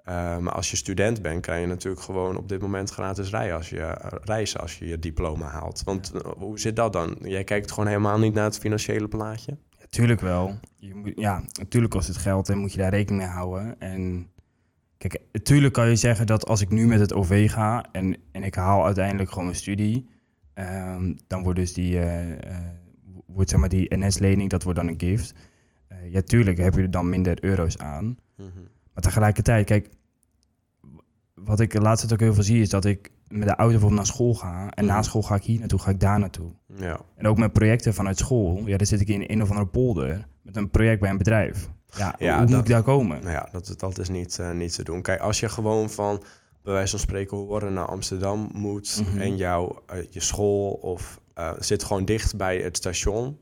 Eh, 0.03 0.37
maar 0.37 0.53
als 0.53 0.71
je 0.71 0.77
student 0.77 1.21
bent, 1.21 1.41
kan 1.41 1.59
je 1.59 1.67
natuurlijk 1.67 2.03
gewoon 2.03 2.37
op 2.37 2.49
dit 2.49 2.61
moment 2.61 2.89
gratis 2.89 3.29
rijden 3.29 3.55
als 3.55 3.69
je, 3.69 3.79
eh, 3.79 4.11
reizen 4.23 4.59
als 4.59 4.77
je 4.77 4.87
je 4.87 4.99
diploma 4.99 5.47
haalt. 5.47 5.83
Want 5.83 6.11
eh, 6.11 6.31
hoe 6.37 6.59
zit 6.59 6.75
dat 6.75 6.93
dan? 6.93 7.17
Jij 7.21 7.43
kijkt 7.43 7.71
gewoon 7.71 7.87
helemaal 7.87 8.19
niet 8.19 8.33
naar 8.33 8.43
het 8.43 8.57
financiële 8.59 9.07
plaatje? 9.07 9.57
Ja, 9.69 9.85
tuurlijk 9.89 10.21
wel. 10.21 10.59
Je 10.75 10.95
moet, 10.95 11.11
ja, 11.15 11.43
natuurlijk 11.59 11.93
kost 11.93 12.07
het 12.07 12.17
geld 12.17 12.49
en 12.49 12.57
moet 12.57 12.71
je 12.71 12.77
daar 12.77 12.89
rekening 12.89 13.23
mee 13.23 13.31
houden. 13.31 13.79
En 13.79 14.27
kijk, 14.97 15.21
natuurlijk 15.31 15.73
kan 15.73 15.89
je 15.89 15.95
zeggen 15.95 16.25
dat 16.25 16.47
als 16.47 16.61
ik 16.61 16.69
nu 16.69 16.87
met 16.87 16.99
het 16.99 17.13
OV 17.13 17.51
ga 17.51 17.85
en, 17.91 18.17
en 18.31 18.43
ik 18.43 18.55
haal 18.55 18.85
uiteindelijk 18.85 19.29
gewoon 19.29 19.45
mijn 19.45 19.57
studie, 19.57 20.09
ehm, 20.53 21.13
dan 21.27 21.43
wordt 21.43 21.59
dus 21.59 21.73
die, 21.73 21.99
wordt 23.25 23.49
zeg 23.49 23.59
maar 23.59 23.69
die 23.69 23.95
NS-lening, 23.95 24.49
dat 24.49 24.63
wordt 24.63 24.79
dan 24.79 24.87
een 24.87 24.99
gift. 24.99 25.33
Ja, 26.09 26.21
tuurlijk 26.21 26.57
heb 26.57 26.73
je 26.73 26.81
er 26.81 26.91
dan 26.91 27.09
minder 27.09 27.43
euro's 27.43 27.77
aan. 27.77 28.17
Maar 28.93 29.03
tegelijkertijd, 29.03 29.65
kijk, 29.65 29.89
wat 31.33 31.59
ik 31.59 31.71
de 31.71 31.81
laatste 31.81 32.07
tijd 32.07 32.19
ook 32.19 32.25
heel 32.25 32.35
veel 32.35 32.43
zie, 32.43 32.61
is 32.61 32.69
dat 32.69 32.85
ik 32.85 33.11
met 33.27 33.41
de 33.47 33.55
auto 33.55 33.65
bijvoorbeeld 33.71 33.95
naar 34.01 34.05
school 34.05 34.33
ga. 34.33 34.69
En 34.69 34.85
na 34.85 34.93
Mhm. 34.93 35.03
school 35.03 35.21
ga 35.21 35.35
ik 35.35 35.43
hier 35.43 35.59
naartoe, 35.59 35.79
ga 35.79 35.89
ik 35.91 35.99
daar 35.99 36.19
naartoe. 36.19 36.51
Ja. 36.75 36.99
En 37.15 37.27
ook 37.27 37.37
met 37.37 37.53
projecten 37.53 37.93
vanuit 37.93 38.17
school. 38.17 38.61
Ja, 38.65 38.77
dan 38.77 38.87
zit 38.87 39.01
ik 39.01 39.07
in 39.07 39.23
een 39.27 39.41
of 39.41 39.49
andere 39.49 39.67
polder 39.67 40.27
met 40.41 40.55
een 40.55 40.69
project 40.69 40.99
bij 40.99 41.09
een 41.09 41.17
bedrijf. 41.17 41.69
Ja, 41.97 42.15
Ja, 42.19 42.31
hoe 42.37 42.39
dat- 42.45 42.49
moet 42.49 42.59
ik 42.65 42.71
daar 42.73 42.83
komen? 42.83 43.19
Nou 43.19 43.31
ja, 43.31 43.47
dat, 43.51 43.73
dat 43.77 43.97
is 43.99 44.09
niet, 44.09 44.39
eh, 44.39 44.51
niet 44.51 44.75
te 44.75 44.83
doen. 44.83 45.01
Kijk, 45.01 45.19
als 45.19 45.39
je 45.39 45.49
gewoon 45.49 45.89
van, 45.89 46.23
bij 46.63 46.73
wijze 46.73 46.89
van 46.91 46.99
spreken, 46.99 47.37
horen 47.37 47.73
naar 47.73 47.85
Amsterdam 47.85 48.49
moet... 48.53 49.03
Mhm. 49.07 49.17
en 49.21 49.37
jouw, 49.37 49.81
eh, 49.87 49.97
je 50.09 50.19
school 50.19 50.71
of 50.71 51.21
eh, 51.33 51.51
zit 51.59 51.83
gewoon 51.83 52.05
dicht 52.05 52.35
bij 52.37 52.57
het 52.57 52.77
station... 52.77 53.37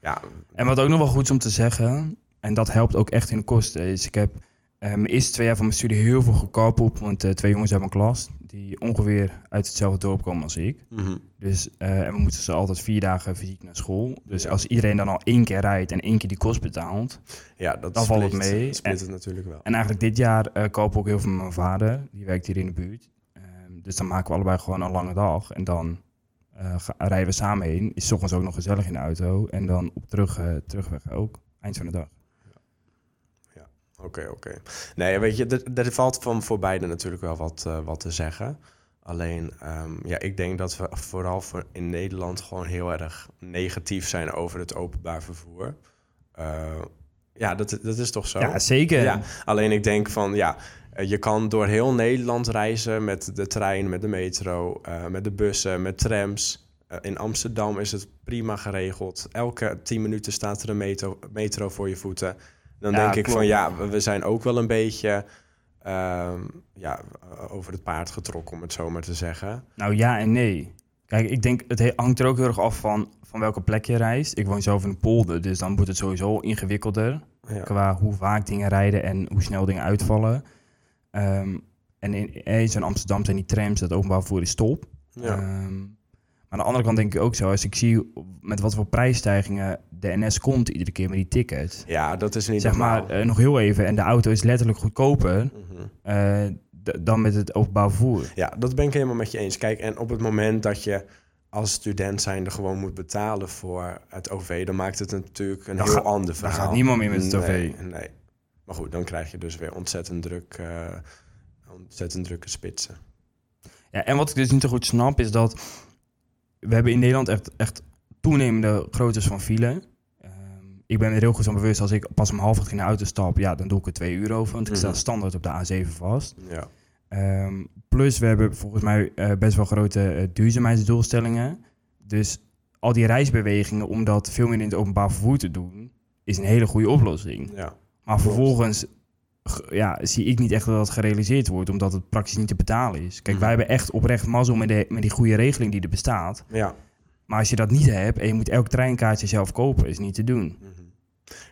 Ja, 0.00 0.20
En 0.54 0.66
wat 0.66 0.80
ook 0.80 0.88
nog 0.88 0.98
wel 0.98 1.06
goed 1.06 1.22
is 1.22 1.30
om 1.30 1.38
te 1.38 1.50
zeggen, 1.50 2.18
en 2.40 2.54
dat 2.54 2.72
helpt 2.72 2.96
ook 2.96 3.10
echt 3.10 3.30
in 3.30 3.36
de 3.38 3.44
kosten, 3.44 3.82
is 3.82 4.06
ik 4.06 4.14
heb 4.14 4.34
mijn 4.78 5.06
eerste 5.06 5.32
twee 5.32 5.46
jaar 5.46 5.56
van 5.56 5.64
mijn 5.64 5.76
studie 5.78 5.96
heel 5.96 6.22
veel 6.22 6.32
gecarpooled, 6.32 6.98
want 6.98 7.24
eh, 7.24 7.30
twee 7.30 7.52
jongens 7.52 7.70
uit 7.70 7.80
mijn 7.80 7.92
klas, 7.92 8.28
die 8.40 8.80
ongeveer 8.80 9.40
uit 9.48 9.66
hetzelfde 9.66 9.98
dorp 9.98 10.22
komen 10.22 10.42
als 10.42 10.56
ik. 10.56 10.84
mhm. 10.90 11.16
Dus 11.38 11.68
eh, 11.78 12.06
en 12.06 12.12
we 12.12 12.18
moeten 12.18 12.40
ze 12.40 12.52
altijd 12.52 12.80
vier 12.80 13.00
dagen 13.00 13.36
fysiek 13.36 13.62
naar 13.62 13.76
school. 13.76 14.16
Dus 14.24 14.42
Ja. 14.42 14.50
als 14.50 14.66
iedereen 14.66 14.96
dan 14.96 15.08
al 15.08 15.20
één 15.24 15.44
keer 15.44 15.60
rijdt 15.60 15.92
en 15.92 16.00
één 16.00 16.18
keer 16.18 16.28
die 16.28 16.38
kost 16.38 16.60
betaalt. 16.60 17.20
ja 17.56 17.76
dat 17.76 17.94
Dan 17.94 18.06
valt 18.06 18.22
het 18.22 18.32
mee. 18.32 18.72
En- 18.82 18.90
het 18.90 19.08
natuurlijk 19.08 19.46
wel. 19.46 19.60
En 19.62 19.72
eigenlijk 19.72 20.00
dit 20.02 20.16
jaar 20.16 20.46
eh 20.46 20.70
koop 20.70 20.96
ook 20.96 21.06
heel 21.06 21.18
veel 21.20 21.30
met 21.30 21.40
mijn 21.40 21.52
vader, 21.52 22.08
die 22.12 22.24
werkt 22.24 22.46
hier 22.46 22.56
in 22.56 22.66
de 22.66 22.72
buurt. 22.72 23.08
Ehm, 23.32 23.42
dus 23.82 23.96
dan 23.96 24.06
maken 24.06 24.26
we 24.28 24.34
allebei 24.34 24.58
gewoon 24.58 24.80
een 24.82 24.90
lange 24.90 25.14
dag. 25.14 25.50
En 25.50 25.64
dan 25.64 25.98
rijden 26.98 27.26
we 27.26 27.32
samen 27.32 27.66
heen. 27.66 27.92
Is 27.94 28.12
ochtends 28.12 28.34
ook 28.34 28.42
nog 28.42 28.54
gezellig 28.54 28.86
in 28.86 28.92
de 28.92 28.98
auto. 28.98 29.46
En 29.46 29.66
dan 29.66 29.90
op 29.94 30.06
terug, 30.08 30.40
terugweg 30.66 31.10
ook. 31.10 31.40
Eind 31.60 31.76
van 31.76 31.86
de 31.86 31.92
dag. 31.92 32.08
Oké, 34.02 34.28
oké. 34.30 34.54
Nee, 34.94 35.18
weet 35.18 35.36
je, 35.36 35.46
er, 35.46 35.62
er 35.74 35.92
valt 35.92 36.18
van 36.22 36.42
voor 36.42 36.58
beide 36.58 36.86
natuurlijk 36.86 37.22
wel 37.22 37.36
wat, 37.36 37.64
eh, 37.66 37.78
wat 37.84 38.00
te 38.00 38.10
zeggen. 38.10 38.58
Alleen, 39.02 39.52
ehm, 39.60 40.08
ja, 40.08 40.18
ik 40.18 40.36
denk 40.36 40.58
dat 40.58 40.76
we 40.76 40.88
vooral 40.90 41.40
voor 41.40 41.64
in 41.72 41.90
Nederland 41.90 42.40
gewoon 42.40 42.66
heel 42.66 42.92
erg 42.92 43.28
negatief 43.38 44.08
zijn 44.08 44.32
over 44.32 44.58
het 44.58 44.74
openbaar 44.74 45.22
vervoer. 45.22 45.74
Eh, 46.32 46.82
ja, 47.32 47.54
dat, 47.54 47.78
dat 47.82 47.98
is 47.98 48.10
toch 48.10 48.26
zo? 48.26 48.38
Ja, 48.38 48.58
zeker. 48.58 49.02
Ja, 49.02 49.20
alleen 49.44 49.72
ik 49.72 49.82
denk 49.82 50.10
van, 50.10 50.34
ja, 50.34 50.56
eh, 50.92 51.08
je 51.08 51.18
kan 51.18 51.48
door 51.48 51.66
heel 51.66 51.92
Nederland 51.92 52.48
reizen 52.48 53.04
met 53.04 53.36
de 53.36 53.46
trein, 53.46 53.88
met 53.88 54.00
de 54.00 54.08
metro, 54.08 54.80
met 55.10 55.24
de 55.24 55.32
bussen, 55.32 55.82
met 55.82 55.98
trams. 55.98 56.70
In 57.00 57.18
Amsterdam 57.18 57.78
is 57.78 57.92
het 57.92 58.08
prima 58.24 58.56
geregeld. 58.56 59.28
Elke 59.32 59.80
tien 59.82 60.02
minuten 60.02 60.32
staat 60.32 60.62
er 60.62 60.68
een 60.68 60.76
metro, 60.76 61.18
metro 61.32 61.68
voor 61.68 61.88
je 61.88 61.96
voeten. 61.96 62.36
Dan 62.80 62.92
Ja, 62.92 62.98
denk 62.98 63.14
ik 63.14 63.22
klopt. 63.22 63.38
van, 63.38 63.46
ja, 63.46 63.76
we- 63.76 63.88
we 63.88 64.00
zijn 64.00 64.24
ook 64.24 64.42
wel 64.42 64.58
een 64.58 64.66
beetje 64.66 65.24
ehm, 65.82 66.40
ja, 66.74 67.00
over 67.48 67.72
het 67.72 67.82
paard 67.82 68.10
getrokken, 68.10 68.56
om 68.56 68.62
het 68.62 68.72
zo 68.72 68.90
maar 68.90 69.02
te 69.02 69.14
zeggen. 69.14 69.64
Nou 69.74 69.94
ja 69.96 70.18
en 70.18 70.32
nee. 70.32 70.74
Kijk, 71.06 71.30
ik 71.30 71.42
denk 71.42 71.62
het 71.68 71.78
he- 71.78 71.92
hangt 71.96 72.18
er 72.20 72.26
ook 72.26 72.36
heel 72.36 72.46
erg 72.46 72.60
af 72.60 72.78
van, 72.78 73.12
van 73.22 73.40
welke 73.40 73.60
plek 73.60 73.84
je 73.84 73.96
reist. 73.96 74.38
Ik 74.38 74.46
woon 74.46 74.62
zelf 74.62 74.82
in 74.84 74.88
een 74.88 74.98
polder, 74.98 75.42
dus 75.42 75.58
dan 75.58 75.72
wordt 75.74 75.88
het 75.88 75.96
sowieso 75.96 76.38
ingewikkelder. 76.38 77.22
Ja. 77.48 77.60
Qua 77.62 77.94
hoe 77.94 78.12
vaak 78.12 78.46
dingen 78.46 78.68
rijden 78.68 79.02
en 79.02 79.26
hoe 79.32 79.42
snel 79.42 79.64
dingen 79.64 79.82
uitvallen. 79.82 80.44
Ehm, 81.10 81.58
en 81.98 82.14
in, 82.14 82.28
eens 82.28 82.74
in 82.74 82.82
Amsterdam 82.82 83.24
zijn 83.24 83.36
die 83.36 83.44
trams, 83.46 83.80
dat 83.80 83.92
openbaar 83.92 84.20
vervoer 84.20 84.40
is 84.42 84.54
top. 84.54 84.84
Ja. 85.10 85.22
Ehm, 85.36 85.78
maar 85.78 85.88
aan 86.48 86.58
de 86.58 86.64
andere 86.64 86.84
kant 86.84 86.96
denk 86.96 87.14
ik 87.14 87.20
ook 87.20 87.34
zo, 87.34 87.50
als 87.50 87.64
ik 87.64 87.74
zie 87.74 88.12
met 88.40 88.60
wat 88.60 88.74
voor 88.74 88.86
prijsstijgingen 88.86 89.80
de 89.98 90.12
NS 90.16 90.38
komt 90.40 90.68
iedere 90.68 90.90
keer 90.90 91.08
met 91.08 91.16
die 91.18 91.28
tickets. 91.28 91.84
ja, 91.86 92.16
dat 92.16 92.34
is 92.34 92.48
niet 92.48 92.62
Zeg 92.62 92.76
maar, 92.76 93.08
eh, 93.10 93.24
nog 93.26 93.36
heel 93.36 93.60
even, 93.60 93.86
en 93.86 93.94
de 93.94 94.00
auto 94.02 94.30
is 94.30 94.42
letterlijk 94.42 94.78
goedkoper 94.78 95.50
Mhm. 95.70 95.82
eh, 96.02 96.44
dan 97.00 97.20
met 97.20 97.34
het 97.34 97.54
openbaar 97.54 97.88
vervoer. 97.90 98.32
Ja, 98.34 98.54
dat 98.58 98.74
ben 98.74 98.84
ik 98.86 98.92
helemaal 98.92 99.14
met 99.14 99.30
je 99.30 99.38
eens. 99.38 99.58
Kijk, 99.58 99.78
en 99.78 99.98
op 99.98 100.08
het 100.08 100.20
moment 100.20 100.62
dat 100.62 100.82
je 100.84 101.04
als 101.48 101.72
student 101.72 102.22
zijnde 102.22 102.50
gewoon 102.50 102.78
moet 102.78 102.94
betalen 102.94 103.48
voor 103.48 104.00
het 104.08 104.30
OV, 104.30 104.66
dan 104.66 104.76
maakt 104.76 104.98
het 104.98 105.10
natuurlijk 105.10 105.66
een 105.66 105.76
Dan 105.76 105.84
heel 105.86 105.94
gaat- 105.94 106.04
ander 106.04 106.26
dan 106.26 106.34
verhaal. 106.36 106.58
gaat 106.66 106.72
niemand 106.72 106.98
meer 106.98 107.10
met 107.10 107.22
het 107.24 107.34
OV. 107.34 107.46
Nee, 107.48 107.74
nee. 107.82 108.08
Maar 108.64 108.74
goed, 108.74 108.92
dan 108.92 109.04
krijg 109.04 109.30
je 109.30 109.38
dus 109.38 109.56
weer 109.56 109.74
ontzettend 109.74 110.22
druk, 110.22 110.54
eh, 110.58 110.94
ontzettend 111.72 112.24
drukke 112.24 112.48
spitsen. 112.48 112.96
Ja, 113.90 114.04
en 114.04 114.16
wat 114.16 114.28
ik 114.30 114.34
dus 114.36 114.50
niet 114.50 114.62
zo 114.62 114.68
goed 114.68 114.86
snap 114.86 115.20
is 115.20 115.30
dat 115.30 115.60
we 116.58 116.74
hebben 116.74 116.92
in 116.92 116.98
Nederland 116.98 117.28
echt, 117.28 117.50
echt 117.56 117.82
toenemende 118.30 118.86
groottes 118.90 119.26
van 119.26 119.40
file. 119.40 119.82
Ehm, 120.20 120.32
ik 120.86 120.98
ben 120.98 121.12
er 121.12 121.20
heel 121.20 121.32
goed 121.32 121.44
van 121.44 121.54
bewust 121.54 121.80
als 121.80 121.90
ik 121.90 122.08
pas 122.14 122.30
om 122.30 122.38
half 122.38 122.58
acht 122.58 122.70
in 122.70 122.76
de 122.76 122.82
auto 122.82 123.04
stap, 123.04 123.38
ja, 123.38 123.54
dan 123.54 123.68
doe 123.68 123.78
ik 123.78 123.86
er 123.86 123.92
twee 123.92 124.14
uur 124.14 124.32
over, 124.32 124.54
want 124.54 124.68
ik 124.68 124.74
sta 124.76 124.88
Mhm. 124.88 124.96
standaard 124.96 125.34
op 125.34 125.42
de 125.42 125.48
A7 125.84 125.88
vast. 125.88 126.34
Ja. 126.50 126.68
Ehm, 127.08 127.64
plus 127.88 128.18
we 128.18 128.26
hebben 128.26 128.56
volgens 128.56 128.82
mij 128.82 129.12
eh, 129.14 129.30
best 129.38 129.56
wel 129.56 129.64
grote 129.64 130.08
eh, 130.12 130.28
duurzaamheidsdoelstellingen. 130.32 131.64
Dus 131.98 132.40
al 132.78 132.92
die 132.92 133.06
reisbewegingen 133.06 133.88
om 133.88 134.04
dat 134.04 134.30
veel 134.30 134.46
meer 134.46 134.58
in 134.58 134.64
het 134.64 134.74
openbaar 134.74 135.10
vervoer 135.10 135.38
te 135.38 135.50
doen, 135.50 135.92
is 136.24 136.38
een 136.38 136.44
hele 136.44 136.66
goede 136.66 136.88
oplossing. 136.88 137.50
ja. 137.54 137.76
Maar 138.04 138.20
vervolgens 138.20 138.86
ja, 139.70 139.98
zie 140.02 140.24
ik 140.24 140.38
niet 140.38 140.52
echt 140.52 140.66
dat 140.66 140.74
dat 140.76 140.90
gerealiseerd 140.90 141.48
wordt, 141.48 141.70
omdat 141.70 141.92
het 141.92 142.08
praktisch 142.08 142.36
niet 142.36 142.48
te 142.48 142.54
betalen 142.54 143.00
is. 143.00 143.22
Kijk, 143.22 143.36
Mhm. 143.36 143.38
wij 143.46 143.48
hebben 143.48 143.68
echt 143.68 143.90
oprecht 143.90 144.26
mazzel 144.26 144.54
met, 144.54 144.68
de, 144.68 144.86
met 144.88 145.02
die 145.02 145.10
goede 145.10 145.34
regeling 145.34 145.72
die 145.72 145.80
er 145.80 145.88
bestaat. 145.88 146.44
Ja. 146.48 146.74
Maar 147.26 147.38
als 147.38 147.50
je 147.50 147.56
dat 147.56 147.70
niet 147.70 147.86
hebt 147.86 148.18
en 148.18 148.26
je 148.26 148.34
moet 148.34 148.48
elk 148.48 148.68
treinkaartje 148.68 149.26
zelf 149.26 149.52
kopen, 149.52 149.86
is 149.86 149.98
niet 149.98 150.14
te 150.14 150.24
doen. 150.24 150.58
Mhm. 150.60 150.70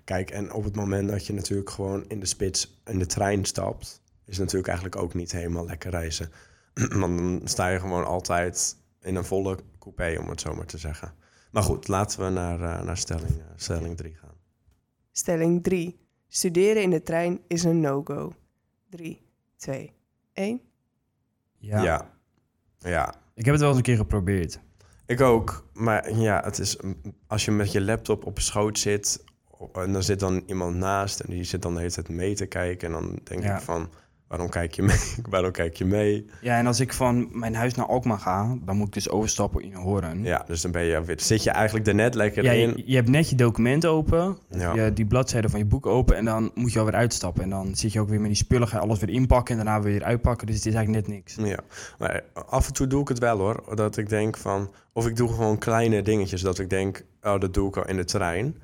Kijk, 0.04 0.31
en 0.31 0.52
op 0.52 0.64
het 0.64 0.76
moment 0.76 1.09
dat 1.09 1.26
je 1.26 1.33
natuurlijk 1.33 1.71
gewoon 1.71 2.04
in 2.09 2.21
de 2.21 2.26
spits 2.26 2.83
in 2.85 2.99
de 2.99 3.07
trein 3.07 3.45
stapt, 3.45 4.02
is 4.25 4.37
het 4.37 4.38
natuurlijk 4.38 4.69
eigenlijk 4.69 5.02
ook 5.02 5.14
niet 5.14 5.33
helemaal 5.33 5.66
lekker 5.66 5.90
reizen. 5.90 6.31
Want 7.00 7.19
dan 7.19 7.40
sta 7.45 7.69
je 7.69 7.81
gewoon 7.81 8.04
altijd 8.04 8.76
in 9.00 9.14
een 9.14 9.25
volle 9.25 9.59
coupé, 9.78 10.19
om 10.21 10.28
het 10.28 10.40
zo 10.40 10.54
maar 10.54 10.66
te 10.66 10.78
zeggen. 10.78 11.14
Maar 11.50 11.62
goed, 11.62 11.88
laten 11.88 12.25
we 12.25 12.31
naar, 12.31 12.61
eh, 12.61 12.85
naar 12.85 12.97
stelling, 12.97 13.38
eh, 13.38 13.45
stelling 13.57 13.97
3 13.97 14.14
gaan. 14.14 14.35
Stelling 15.12 15.62
3. 15.62 15.99
Studeren 16.28 16.83
in 16.83 16.90
de 16.90 17.02
trein 17.02 17.40
is 17.47 17.64
een 17.64 17.81
no-go. 17.81 18.35
3, 18.90 19.26
2, 19.57 19.93
1. 20.33 20.61
Ja. 21.57 21.83
ja. 21.83 22.12
Ja, 22.78 23.14
Ik 23.35 23.45
heb 23.45 23.54
het 23.54 23.61
wel 23.61 23.69
eens 23.69 23.78
een 23.78 23.85
keer 23.85 23.97
geprobeerd. 23.97 24.61
Ik 25.06 25.20
ook. 25.20 25.64
Maar 25.73 26.12
ja, 26.14 26.40
het 26.44 26.58
is 26.58 26.76
als 27.26 27.44
je 27.44 27.50
met 27.50 27.73
je 27.73 27.80
laptop 27.80 28.26
op 28.26 28.38
schoot 28.38 28.78
zit 28.78 29.25
en 29.73 29.92
dan 29.92 30.02
zit 30.02 30.20
dan 30.20 30.42
iemand 30.46 30.76
naast 30.76 31.20
en 31.20 31.30
die 31.32 31.44
zit 31.44 31.62
dan 31.62 31.73
de 31.75 31.80
hele 31.80 31.92
tijd 31.92 32.08
mee 32.08 32.34
te 32.34 32.46
kijken 32.46 32.88
en 32.88 32.94
dan 32.94 33.18
denk 33.25 33.42
Ja. 33.42 33.54
ik 33.56 33.62
van, 33.62 33.90
waarom 34.28 34.49
kijk 34.49 34.75
je 34.75 34.83
mee? 34.83 35.14
waarom 35.31 35.50
kijk 35.50 35.76
je 35.76 35.85
mee? 35.85 36.26
Ja, 36.40 36.59
en 36.59 36.66
als 36.66 36.81
ik 36.81 36.93
van 36.93 37.28
mijn 37.38 37.54
huis 37.54 37.75
naar 37.75 37.87
Alkmaar 37.87 38.19
ga, 38.19 38.57
dan 38.64 38.76
moet 38.76 38.87
ik 38.87 38.93
dus 38.93 39.09
overstappen 39.09 39.62
in 39.62 39.75
Hoorn. 39.75 40.23
Ja, 40.25 40.43
dus 40.47 40.61
dan 40.61 40.71
ben 40.71 40.83
je 40.85 41.04
weer, 41.04 41.21
zit 41.21 41.43
je 41.43 41.50
eigenlijk 41.50 41.87
er 41.87 41.95
net 41.95 42.14
lekker 42.14 42.45
Ja, 42.45 42.52
in. 42.52 42.69
je, 42.76 42.83
je 42.87 42.95
hebt 42.97 43.09
net 43.09 43.31
je 43.31 43.37
document 43.37 43.87
open, 43.87 44.38
Ja. 44.50 44.75
je, 44.75 44.93
die 44.93 45.07
bladzijde 45.07 45.49
van 45.49 45.59
je 45.59 45.64
boek 45.66 45.87
open 45.87 46.16
en 46.16 46.25
dan 46.25 46.50
moet 46.54 46.73
je 46.73 46.78
alweer 46.78 46.95
uitstappen. 46.95 47.43
En 47.43 47.50
dan 47.50 47.75
zit 47.75 47.93
je 47.93 48.00
ook 48.00 48.09
weer 48.09 48.19
met 48.21 48.28
die 48.28 48.37
spullen, 48.37 48.69
ga 48.69 48.76
je 48.76 48.83
alles 48.83 48.99
weer 48.99 49.14
inpakken 49.14 49.59
en 49.59 49.64
daarna 49.64 49.83
weer 49.83 50.02
uitpakken. 50.04 50.47
Dus 50.47 50.57
het 50.57 50.66
is 50.66 50.75
eigenlijk 50.75 51.07
net 51.07 51.16
niks. 51.16 51.35
Ja, 51.35 51.59
maar 51.99 52.23
af 52.49 52.66
en 52.66 52.73
toe 52.73 52.87
doe 52.87 53.00
ik 53.00 53.09
het 53.09 53.19
wel 53.19 53.38
hoor. 53.38 53.76
Dat 53.76 53.97
ik 53.97 54.09
denk 54.09 54.37
van, 54.37 54.71
of 54.93 55.07
ik 55.07 55.16
doe 55.16 55.28
gewoon 55.28 55.59
kleine 55.59 56.02
dingetjes. 56.02 56.40
Dat 56.40 56.59
ik 56.59 56.71
denk, 56.71 57.04
oh, 57.23 57.40
dat 57.40 57.54
doe 57.54 57.69
ik 57.69 57.76
al 57.76 57.87
in 57.88 57.97
de 57.97 58.04
trein. 58.04 58.57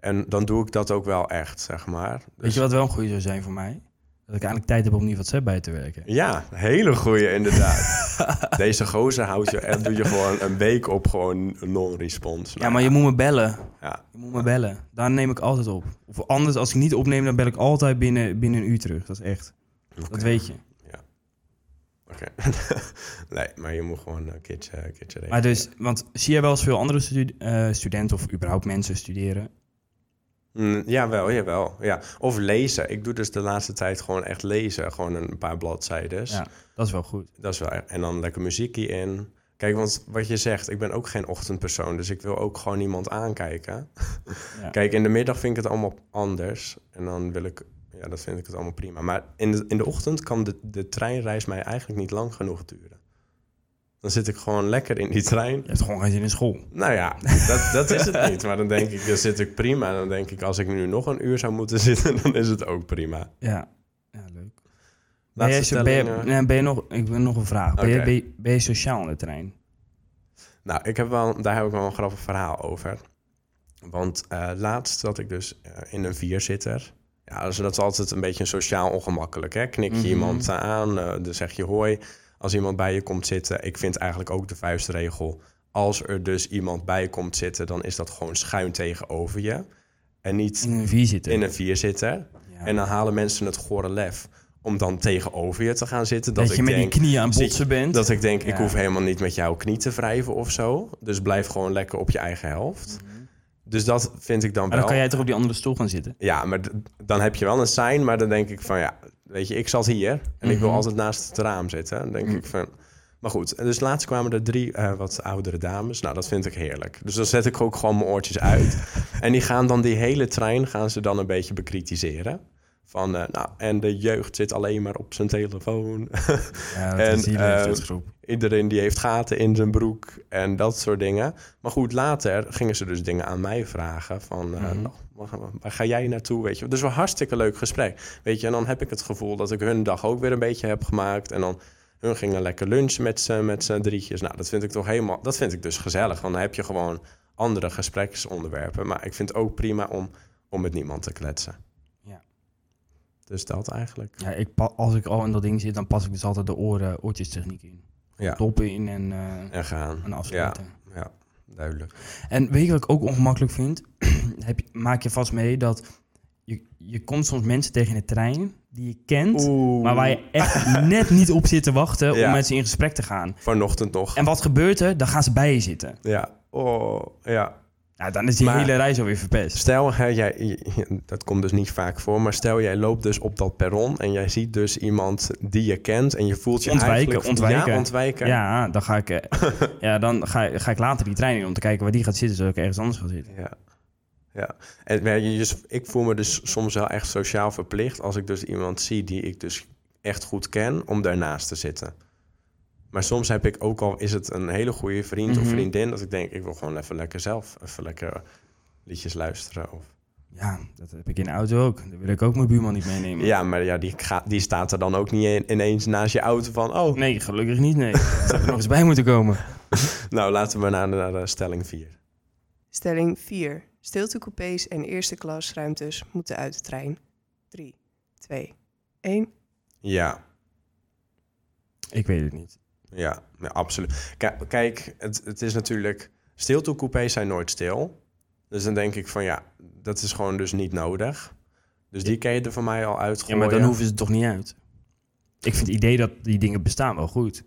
En 0.00 0.24
dan 0.28 0.44
doe 0.44 0.62
ik 0.66 0.72
dat 0.72 0.90
ook 0.90 1.04
wel 1.04 1.28
echt, 1.28 1.60
zeg 1.60 1.86
maar. 1.86 2.10
Weet 2.18 2.24
Dus- 2.36 2.54
je 2.54 2.60
wat 2.60 2.70
wel 2.72 2.82
een 2.82 2.88
goede 2.88 3.08
zou 3.08 3.20
zijn 3.20 3.42
voor 3.42 3.52
mij? 3.52 3.80
Dat 4.26 4.34
ik 4.34 4.42
eigenlijk 4.42 4.66
tijd 4.66 4.84
heb 4.84 4.94
om 4.94 5.04
niet 5.04 5.14
WhatsApp 5.14 5.44
bij 5.44 5.60
te 5.60 5.70
werken. 5.70 6.02
Ja, 6.06 6.44
hele 6.54 6.96
goeie 6.96 7.32
inderdaad. 7.32 8.16
Deze 8.56 8.86
gozer 8.86 9.24
houdt 9.24 9.50
je 9.50 9.58
en 9.58 9.82
doe 9.82 9.96
je 9.96 10.04
gewoon 10.04 10.36
een 10.40 10.58
week 10.58 10.88
op 10.88 11.08
gewoon 11.08 11.56
non-response. 11.60 12.58
Ja, 12.58 12.70
maar 12.70 12.82
je 12.82 12.90
moet 12.90 13.02
me 13.02 13.14
bellen. 13.14 13.56
Ja, 13.80 14.04
Je 14.12 14.18
moet 14.18 14.32
me 14.32 14.42
bellen. 14.42 14.78
Daar 14.92 15.10
neem 15.10 15.30
ik 15.30 15.38
altijd 15.38 15.66
op. 15.66 15.84
Of 16.06 16.26
anders, 16.26 16.56
als 16.56 16.70
ik 16.70 16.76
niet 16.76 16.94
opneem, 16.94 17.24
dan 17.24 17.36
bel 17.36 17.46
ik 17.46 17.56
altijd 17.56 17.98
binnen, 17.98 18.38
binnen 18.38 18.60
een 18.60 18.68
uur 18.68 18.78
terug. 18.78 19.04
Dat 19.04 19.20
is 19.20 19.26
echt. 19.26 19.54
Dat 20.10 20.22
weet 20.22 20.46
je. 20.46 20.52
Oké. 22.10 22.26
nee, 23.36 23.48
maar 23.54 23.74
je 23.74 23.82
moet 23.82 23.98
gewoon 23.98 24.28
een 24.28 24.40
keertje, 24.40 24.84
een 24.84 24.92
keertje. 24.92 25.20
Maar 25.28 25.42
dus, 25.42 25.68
want 25.78 26.04
zie 26.12 26.32
jij 26.32 26.42
wel 26.42 26.50
eens 26.50 26.62
veel 26.62 26.78
andere 26.78 27.32
eh, 27.38 27.68
studenten 27.72 28.16
of 28.16 28.32
überhaupt 28.32 28.64
mensen 28.64 28.96
studeren? 28.96 29.48
Mm, 30.56 30.82
jawel, 30.86 31.32
jawel. 31.32 31.76
Ja. 31.80 32.00
Of 32.18 32.36
lezen. 32.36 32.90
Ik 32.90 33.04
doe 33.04 33.12
dus 33.12 33.30
de 33.30 33.40
laatste 33.40 33.72
tijd 33.72 34.00
gewoon 34.00 34.24
echt 34.24 34.42
lezen. 34.42 34.92
Gewoon 34.92 35.14
een 35.14 35.38
paar 35.38 35.58
bladzijden. 35.58 36.22
Ja, 36.26 36.46
dat 36.74 36.86
is 36.86 36.92
wel 36.92 37.02
goed. 37.02 37.28
Dat 37.36 37.52
is 37.52 37.58
wel 37.58 37.70
erg. 37.70 37.84
En 37.84 38.00
dan 38.00 38.20
lekker 38.20 38.42
muziekje 38.42 38.86
in. 38.86 39.28
Kijk, 39.56 39.74
want 39.74 40.04
wat 40.06 40.28
je 40.28 40.36
zegt, 40.36 40.70
ik 40.70 40.78
ben 40.78 40.90
ook 40.90 41.08
geen 41.08 41.26
ochtendpersoon. 41.26 41.96
Dus 41.96 42.10
ik 42.10 42.22
wil 42.22 42.38
ook 42.38 42.58
gewoon 42.58 42.78
niemand 42.78 43.08
aankijken. 43.08 43.88
Ja. 44.60 44.70
Kijk, 44.70 44.92
in 44.92 45.02
de 45.02 45.08
middag 45.08 45.38
vind 45.38 45.56
ik 45.56 45.62
het 45.62 45.72
allemaal 45.72 45.94
anders. 46.10 46.76
En 46.90 47.04
dan 47.04 47.32
wil 47.32 47.44
ik, 47.44 47.62
ja, 47.90 48.08
dat 48.08 48.20
vind 48.20 48.38
ik 48.38 48.46
het 48.46 48.54
allemaal 48.54 48.72
prima. 48.72 49.00
Maar 49.00 49.24
in 49.36 49.52
de, 49.52 49.64
in 49.68 49.76
de 49.76 49.86
ochtend 49.86 50.22
kan 50.22 50.44
de, 50.44 50.58
de 50.62 50.88
treinreis 50.88 51.44
mij 51.44 51.62
eigenlijk 51.62 52.00
niet 52.00 52.10
lang 52.10 52.34
genoeg 52.34 52.64
duren. 52.64 53.00
Dan 54.06 54.14
zit 54.14 54.28
ik 54.28 54.36
gewoon 54.36 54.68
lekker 54.68 54.98
in 54.98 55.10
die 55.10 55.22
trein. 55.22 55.56
Je 55.56 55.66
hebt 55.66 55.80
gewoon 55.80 56.00
geen 56.00 56.10
zin 56.10 56.22
in 56.22 56.30
school. 56.30 56.60
Nou 56.70 56.92
ja, 56.92 57.16
dat, 57.46 57.70
dat 57.72 57.90
is 57.90 58.04
het 58.04 58.30
niet. 58.30 58.42
Maar 58.42 58.56
dan 58.56 58.68
denk 58.68 58.90
ik, 58.90 59.06
dan 59.06 59.16
zit 59.16 59.40
ik 59.40 59.54
prima. 59.54 59.92
Dan 59.92 60.08
denk 60.08 60.30
ik, 60.30 60.42
als 60.42 60.58
ik 60.58 60.66
nu 60.66 60.86
nog 60.86 61.06
een 61.06 61.26
uur 61.26 61.38
zou 61.38 61.52
moeten 61.52 61.80
zitten, 61.80 62.22
dan 62.22 62.34
is 62.34 62.48
het 62.48 62.66
ook 62.66 62.86
prima. 62.86 63.30
Ja, 63.38 63.68
ja 64.10 64.24
leuk. 64.34 64.60
Ben 65.32 65.46
je, 65.46 65.52
ben, 65.52 65.54
je, 65.56 65.62
stelling, 65.62 66.24
nee, 66.24 66.46
ben 66.46 66.56
je 66.56 66.62
nog, 66.62 66.84
ik 66.88 67.06
wil 67.08 67.18
nog 67.18 67.36
een 67.36 67.46
vraag. 67.46 67.74
Ben, 67.74 67.88
je, 67.88 68.02
ben, 68.02 68.12
je, 68.12 68.34
ben 68.36 68.52
je 68.52 68.58
sociaal 68.58 69.00
in 69.02 69.08
de 69.08 69.16
trein? 69.16 69.52
Nou, 70.62 70.80
ik 70.82 70.96
heb 70.96 71.08
wel, 71.08 71.42
daar 71.42 71.54
heb 71.56 71.64
ik 71.64 71.70
wel 71.70 71.86
een 71.86 71.92
grappig 71.92 72.18
verhaal 72.18 72.62
over. 72.62 72.98
Want 73.90 74.24
eh, 74.28 74.50
laatst 74.56 74.98
zat 74.98 75.18
ik 75.18 75.28
dus 75.28 75.60
eh, 75.62 75.72
in 75.90 76.04
een 76.04 76.14
vierzitter. 76.14 76.92
Ja, 77.24 77.44
dus 77.44 77.56
dat 77.56 77.72
is 77.72 77.78
altijd 77.78 78.10
een 78.10 78.20
beetje 78.20 78.44
sociaal 78.44 78.90
ongemakkelijk. 78.90 79.54
Hè? 79.54 79.66
Knik 79.66 79.92
je 79.92 79.98
Mhm. 79.98 80.06
iemand 80.06 80.48
aan, 80.48 80.98
eh, 80.98 81.12
dan 81.22 81.34
zeg 81.34 81.52
je 81.52 81.64
hoi. 81.64 81.98
Als 82.38 82.54
iemand 82.54 82.76
bij 82.76 82.94
je 82.94 83.02
komt 83.02 83.26
zitten, 83.26 83.64
ik 83.64 83.78
vind 83.78 83.96
eigenlijk 83.96 84.30
ook 84.30 84.48
de 84.48 84.56
vuistregel... 84.56 85.40
als 85.70 86.02
er 86.02 86.22
dus 86.22 86.48
iemand 86.48 86.84
bij 86.84 87.08
komt 87.08 87.36
zitten, 87.36 87.66
dan 87.66 87.82
is 87.82 87.96
dat 87.96 88.10
gewoon 88.10 88.36
schuin 88.36 88.72
tegenover 88.72 89.40
je. 89.40 89.64
En 90.20 90.36
niet 90.36 90.62
In 90.64 90.72
een 90.72 90.88
vier 90.88 91.06
zitten. 91.06 91.32
in 91.32 91.42
een 91.42 91.52
vierzitter. 91.52 92.26
Ja. 92.58 92.64
En 92.66 92.76
dan 92.76 92.86
halen 92.86 93.14
mensen 93.14 93.46
het 93.46 93.56
gore 93.56 93.90
lef 93.90 94.28
om 94.62 94.78
dan 94.78 94.98
tegenover 94.98 95.64
je 95.64 95.74
te 95.74 95.86
gaan 95.86 96.06
zitten. 96.06 96.34
dat, 96.34 96.46
Dat, 96.46 96.54
je 96.56 96.62
ik 96.62 96.68
met 96.68 96.76
denk, 96.78 96.92
die 96.92 97.00
knieën 97.00 97.20
aan 97.20 97.30
botsen 97.30 97.68
bent. 97.68 97.94
dat 97.94 98.08
ik 98.08 98.20
denk, 98.20 98.42
ik 98.42 98.54
hoef 98.56 98.72
helemaal 98.72 99.02
niet 99.02 99.20
met 99.20 99.34
jouw 99.34 99.54
knie 99.54 99.76
te 99.76 99.90
wrijven 99.90 100.34
of 100.34 100.50
zo. 100.50 100.90
Dus 101.00 101.20
blijf 101.20 101.46
gewoon 101.46 101.72
lekker 101.72 101.98
op 101.98 102.10
je 102.10 102.18
eigen 102.18 102.48
helft. 102.48 102.96
Dus 103.64 103.84
dat 103.84 104.12
vind 104.18 104.42
ik 104.42 104.54
dan 104.54 104.62
Mhm. 104.62 104.70
maar 104.72 104.78
wel. 104.78 104.78
dan 104.78 104.88
kan 104.88 104.96
jij 104.96 105.08
toch 105.08 105.20
op 105.20 105.26
die 105.26 105.34
andere 105.34 105.54
stoel 105.54 105.74
gaan 105.74 105.88
zitten? 105.88 106.14
Ja, 106.18 106.44
maar 106.44 106.60
dan 107.04 107.20
heb 107.20 107.34
je 107.34 107.44
wel 107.44 107.60
een 107.60 107.66
sign, 107.66 108.04
maar 108.04 108.18
dan 108.18 108.28
denk 108.28 108.48
ik 108.48 108.60
van 108.60 108.78
ja, 108.78 108.98
weet 109.36 109.48
je, 109.48 109.54
ik 109.54 109.68
zat 109.68 109.86
hier 109.86 110.20
en 110.38 110.50
ik 110.50 110.58
wil 110.58 110.66
Mhm. 110.68 110.76
altijd 110.76 110.94
naast 110.94 111.28
het 111.28 111.38
raam 111.38 111.68
zitten. 111.68 111.98
Dan 111.98 112.12
denk 112.12 112.26
Mhm. 112.26 112.36
ik 112.36 112.46
van. 112.46 112.68
Maar 113.20 113.30
goed, 113.30 113.52
en 113.52 113.64
dus 113.64 113.80
laatst 113.80 114.06
kwamen 114.06 114.32
er 114.32 114.42
drie 114.42 114.72
eh, 114.72 114.92
wat 114.92 115.22
oudere 115.22 115.58
dames. 115.58 116.00
Nou, 116.00 116.14
dat 116.14 116.28
vind 116.28 116.46
ik 116.46 116.54
heerlijk. 116.54 117.00
Dus 117.04 117.14
dan 117.14 117.24
zet 117.26 117.46
ik 117.46 117.60
ook 117.60 117.76
gewoon 117.76 117.96
mijn 117.96 118.08
oortjes 118.08 118.38
uit. 118.38 118.76
en 119.20 119.32
die 119.32 119.40
gaan 119.40 119.66
dan 119.66 119.80
die 119.80 119.94
hele 119.96 120.26
trein 120.28 120.66
gaan 120.66 120.90
ze 120.90 121.00
dan 121.00 121.18
een 121.18 121.26
beetje 121.26 121.54
bekritiseren. 121.54 122.40
Van, 122.84 123.16
eh, 123.16 123.22
nou, 123.30 123.48
en 123.56 123.80
de 123.80 123.96
jeugd 123.96 124.36
zit 124.36 124.52
alleen 124.52 124.82
maar 124.82 124.94
op 124.94 125.14
zijn 125.14 125.28
telefoon. 125.28 126.08
Ja, 126.74 126.90
dat 126.90 126.98
En, 127.08 127.16
is 127.16 127.22
die 127.24 127.38
ehm. 127.38 127.98
Iedereen 128.24 128.68
die 128.68 128.80
heeft 128.80 128.98
gaten 128.98 129.38
in 129.38 129.56
zijn 129.56 129.70
broek 129.70 130.06
en 130.28 130.56
dat 130.56 130.78
soort 130.78 130.98
dingen. 131.00 131.34
Maar 131.60 131.72
goed, 131.72 131.92
later 131.92 132.46
gingen 132.48 132.76
ze 132.76 132.84
dus 132.84 133.02
dingen 133.02 133.26
aan 133.26 133.40
mij 133.40 133.66
vragen. 133.66 134.20
Van, 134.22 134.54
eh, 134.54 134.60
Mhm. 134.60 134.82
nou, 134.82 134.94
waar, 135.16 135.28
ga- 135.72 135.84
jij 135.84 136.08
naartoe? 136.08 136.42
Weet 136.44 136.58
je? 136.58 136.68
Dus 136.68 136.80
wel 136.80 136.90
een 136.90 136.96
hartstikke 136.96 137.36
leuk 137.36 137.56
gesprek. 137.56 138.20
Weet 138.22 138.40
je, 138.40 138.46
en 138.46 138.52
dan 138.52 138.66
heb 138.66 138.82
ik 138.82 138.90
het 138.90 139.02
gevoel 139.02 139.36
dat 139.36 139.50
ik 139.52 139.60
hun 139.60 139.82
dag 139.82 140.04
ook 140.04 140.20
weer 140.20 140.32
een 140.32 140.38
beetje 140.38 140.66
heb 140.66 140.84
gemaakt. 140.84 141.32
En 141.32 141.40
dan 141.40 141.60
hun 141.98 142.16
gingen 142.16 142.42
lekker 142.42 142.68
lunchen 142.68 143.02
met 143.02 143.20
z'n, 143.20 143.44
met 143.44 143.64
z'n 143.64 143.80
drietjes. 143.80 144.20
Nou, 144.20 144.36
dat 144.36 144.48
vind 144.48 144.62
ik 144.62 144.70
toch 144.70 144.86
helemaal, 144.86 145.22
dat 145.22 145.36
vind 145.36 145.52
ik 145.52 145.62
dus 145.62 145.78
gezellig. 145.78 146.20
Want 146.20 146.32
dan 146.32 146.42
heb 146.42 146.54
je 146.54 146.62
gewoon 146.64 147.02
andere 147.34 147.70
gespreksonderwerpen. 147.70 148.86
Maar 148.86 149.06
ik 149.06 149.14
vind 149.14 149.28
het 149.28 149.38
ook 149.38 149.54
prima 149.54 149.86
om, 149.86 150.10
om 150.48 150.60
met 150.60 150.74
niemand 150.74 151.02
te 151.02 151.12
kletsen. 151.12 151.54
Ja. 152.02 152.22
Dus 153.24 153.44
dat 153.44 153.68
eigenlijk. 153.68 154.14
Ja, 154.16 154.30
ik, 154.30 154.48
als 154.76 154.94
ik 154.94 155.06
al 155.06 155.24
in 155.24 155.32
dat 155.32 155.42
ding 155.42 155.60
zit, 155.60 155.74
dan 155.74 155.86
pas 155.86 156.04
ik 156.04 156.12
dus 156.12 156.24
altijd 156.24 156.46
de 156.46 156.54
oren, 156.56 157.02
oortjestechniek 157.02 157.62
in. 157.62 157.84
Ja, 158.16 158.34
Toppen 158.34 158.70
in 158.70 158.88
en, 158.88 159.12
eh 159.12 159.56
en 159.56 159.64
gaan. 159.64 160.00
en 160.04 160.12
afsluiten. 160.12 160.64
Ja, 160.64 160.70
duidelijk. 161.46 161.94
En 162.28 162.50
weet 162.50 162.64
je 162.66 162.72
wat 162.72 162.82
ik 162.84 162.90
ook 162.90 163.02
ongemakkelijk 163.02 163.52
vind? 163.52 163.82
Heb 164.44 164.58
je, 164.58 164.66
maak 164.72 165.02
je 165.02 165.10
vast 165.10 165.32
mee 165.32 165.56
dat 165.56 165.82
je, 166.44 166.62
je 166.78 167.04
komt 167.04 167.26
soms 167.26 167.42
mensen 167.44 167.72
tegen 167.72 167.94
in 167.94 168.00
de 168.00 168.04
trein 168.04 168.52
die 168.70 168.86
je 168.86 168.96
kent, 169.06 169.46
Oeh. 169.48 169.82
maar 169.82 169.94
waar 169.94 170.08
je 170.08 170.28
echt 170.32 170.66
net 170.80 171.10
niet 171.10 171.30
op 171.30 171.46
zit 171.46 171.62
te 171.62 171.72
wachten 171.72 172.14
Ja. 172.14 172.26
om 172.26 172.32
met 172.32 172.46
ze 172.46 172.54
in 172.54 172.62
gesprek 172.62 172.92
te 172.94 173.02
gaan. 173.02 173.34
Vanochtend 173.38 173.92
nog. 173.92 174.16
En 174.16 174.24
wat 174.24 174.40
gebeurt 174.42 174.80
er? 174.80 174.96
Dan 174.96 175.08
gaan 175.08 175.22
ze 175.22 175.32
bij 175.32 175.54
je 175.54 175.60
zitten. 175.60 175.98
Ja, 176.02 176.28
oh, 176.50 177.00
ja. 177.22 177.64
Nou, 177.96 178.12
dan 178.12 178.28
is 178.28 178.36
die 178.36 178.46
Maar- 178.46 178.58
hele 178.58 178.76
reis 178.76 178.98
alweer 178.98 179.16
verpest. 179.16 179.56
Stel, 179.56 179.94
hè, 179.94 180.06
jij, 180.06 180.58
dat 181.06 181.24
komt 181.24 181.42
dus 181.42 181.52
niet 181.52 181.70
vaak 181.70 182.00
voor, 182.00 182.20
maar 182.20 182.32
stel 182.32 182.60
jij 182.60 182.76
loopt 182.76 183.02
dus 183.02 183.18
op 183.18 183.36
dat 183.36 183.56
perron 183.56 183.98
en 183.98 184.12
jij 184.12 184.28
ziet 184.28 184.52
dus 184.52 184.76
iemand 184.78 185.30
die 185.40 185.64
je 185.64 185.76
kent 185.76 186.14
en 186.14 186.26
je 186.26 186.34
voelt 186.34 186.64
je 186.64 186.70
Ontwijken, 186.70 187.24
ontwijken. 187.24 187.72
Ja, 187.72 187.78
ontwijken. 187.78 188.26
Ja, 188.26 188.68
dan 188.68 188.82
ga 188.82 188.96
ik, 188.96 189.10
eh, 189.10 189.50
ja, 189.80 189.98
dan 189.98 190.26
ga, 190.28 190.58
ga 190.58 190.70
ik 190.70 190.78
later 190.78 191.04
die 191.04 191.14
trein 191.14 191.38
in 191.38 191.46
om 191.46 191.52
te 191.52 191.60
kijken 191.60 191.82
waar 191.82 191.92
die 191.92 192.04
gaat 192.04 192.16
zitten, 192.16 192.36
zodat 192.36 192.52
ik 192.52 192.58
ergens 192.58 192.78
anders 192.78 192.98
ga 192.98 193.08
zitten. 193.08 193.32
Ja. 193.36 193.52
ja. 194.32 194.54
En 194.84 195.20
dus, 195.38 195.56
ik 195.66 195.86
voel 195.86 196.02
me 196.02 196.14
dus 196.14 196.40
soms 196.42 196.74
wel 196.74 196.88
echt 196.88 197.06
sociaal 197.06 197.50
verplicht 197.50 198.00
als 198.00 198.16
ik 198.16 198.26
dus 198.26 198.42
iemand 198.42 198.80
zie 198.80 199.04
die 199.04 199.20
ik 199.20 199.40
dus 199.40 199.66
echt 200.00 200.24
goed 200.24 200.48
ken, 200.48 200.88
om 200.88 201.02
daarnaast 201.02 201.48
te 201.48 201.54
zitten. 201.54 201.94
Maar 202.96 203.04
soms 203.04 203.28
heb 203.28 203.46
ik 203.46 203.56
ook 203.58 203.80
al, 203.80 203.96
is 203.98 204.12
het 204.12 204.32
een 204.32 204.48
hele 204.48 204.72
goede 204.72 205.02
vriend 205.04 205.36
of 205.36 205.42
Mhm. 205.42 205.52
vriendin, 205.52 205.90
dat 205.90 206.00
ik 206.00 206.10
denk, 206.10 206.30
ik 206.30 206.42
wil 206.42 206.54
gewoon 206.54 206.76
even 206.76 206.96
lekker 206.96 207.20
zelf, 207.20 207.56
even 207.62 207.82
lekker 207.82 208.22
liedjes 208.84 209.14
luisteren. 209.14 209.72
Of... 209.72 209.84
Ja, 210.28 210.58
dat 210.74 210.90
heb 210.90 211.08
ik 211.08 211.18
in 211.18 211.24
de 211.24 211.30
auto 211.30 211.66
ook. 211.66 211.76
Dan 211.90 211.98
wil 211.98 212.08
ik 212.08 212.22
ook 212.22 212.34
mijn 212.34 212.46
buurman 212.48 212.72
niet 212.72 212.86
meenemen. 212.86 213.26
Ja, 213.26 213.42
maar 213.42 213.64
ja, 213.64 213.78
die, 213.78 213.92
ga- 213.96 214.22
die 214.26 214.40
staat 214.40 214.72
er 214.72 214.78
dan 214.78 214.94
ook 214.94 215.10
niet 215.10 215.24
in- 215.24 215.52
ineens 215.52 215.86
naast 215.86 216.12
je 216.12 216.20
auto 216.20 216.52
van... 216.52 216.74
oh, 216.76 216.94
Nee, 216.96 217.20
gelukkig 217.20 217.58
niet, 217.58 217.76
nee. 217.76 217.92
Dat 217.92 218.00
zou 218.28 218.40
er 218.40 218.46
nog 218.46 218.56
eens 218.56 218.66
bij 218.66 218.84
moeten 218.84 219.04
komen. 219.04 219.36
nou 220.10 220.32
laten 220.32 220.60
we 220.60 220.68
naar, 220.70 220.88
naar 220.88 221.12
de 221.12 221.26
stelling 221.26 221.66
4. 221.66 221.98
Stelling 222.70 223.18
4. 223.18 223.64
Stiltecoupés 223.80 224.68
en 224.68 224.84
eerste 224.84 225.14
klas 225.14 225.52
ruimtes 225.52 226.04
moeten 226.12 226.36
uit 226.36 226.54
de 226.54 226.60
trein. 226.60 226.98
3, 227.48 227.74
2, 228.18 228.54
1. 229.00 229.28
Ja, 229.80 230.24
Ik 231.90 232.06
weet 232.06 232.20
het 232.22 232.32
niet. 232.32 232.58
Ja, 232.94 233.22
ja, 233.38 233.46
absoluut. 233.46 234.14
Kijk, 234.48 234.94
het, 234.98 235.22
het 235.24 235.42
is 235.42 235.54
natuurlijk... 235.54 236.10
Stiltoecoupés 236.34 237.12
zijn 237.12 237.28
nooit 237.28 237.50
stil. 237.50 238.02
Dus 238.48 238.64
dan 238.64 238.74
denk 238.74 238.94
ik 238.94 239.08
van 239.08 239.24
ja, 239.24 239.42
dat 239.82 240.02
is 240.02 240.12
gewoon 240.12 240.36
dus 240.36 240.52
niet 240.52 240.72
nodig. 240.72 241.34
Dus 241.90 242.04
die 242.04 242.18
kan 242.18 242.32
je 242.32 242.40
er 242.40 242.52
van 242.52 242.64
mij 242.64 242.86
al 242.86 242.94
Ja, 242.94 243.00
uitgooien. 243.00 243.38
maar 243.38 243.48
dan 243.48 243.62
hoeven 243.62 243.82
ze 243.82 243.88
het 243.88 243.98
toch 243.98 244.08
niet 244.08 244.24
uit. 244.24 244.56
Ik 245.40 245.54
vind 245.54 245.66
het 245.66 245.76
idee 245.76 245.96
dat 245.96 246.10
die 246.22 246.38
dingen 246.38 246.62
bestaan 246.62 246.96
wel 246.96 247.08
goed. 247.08 247.44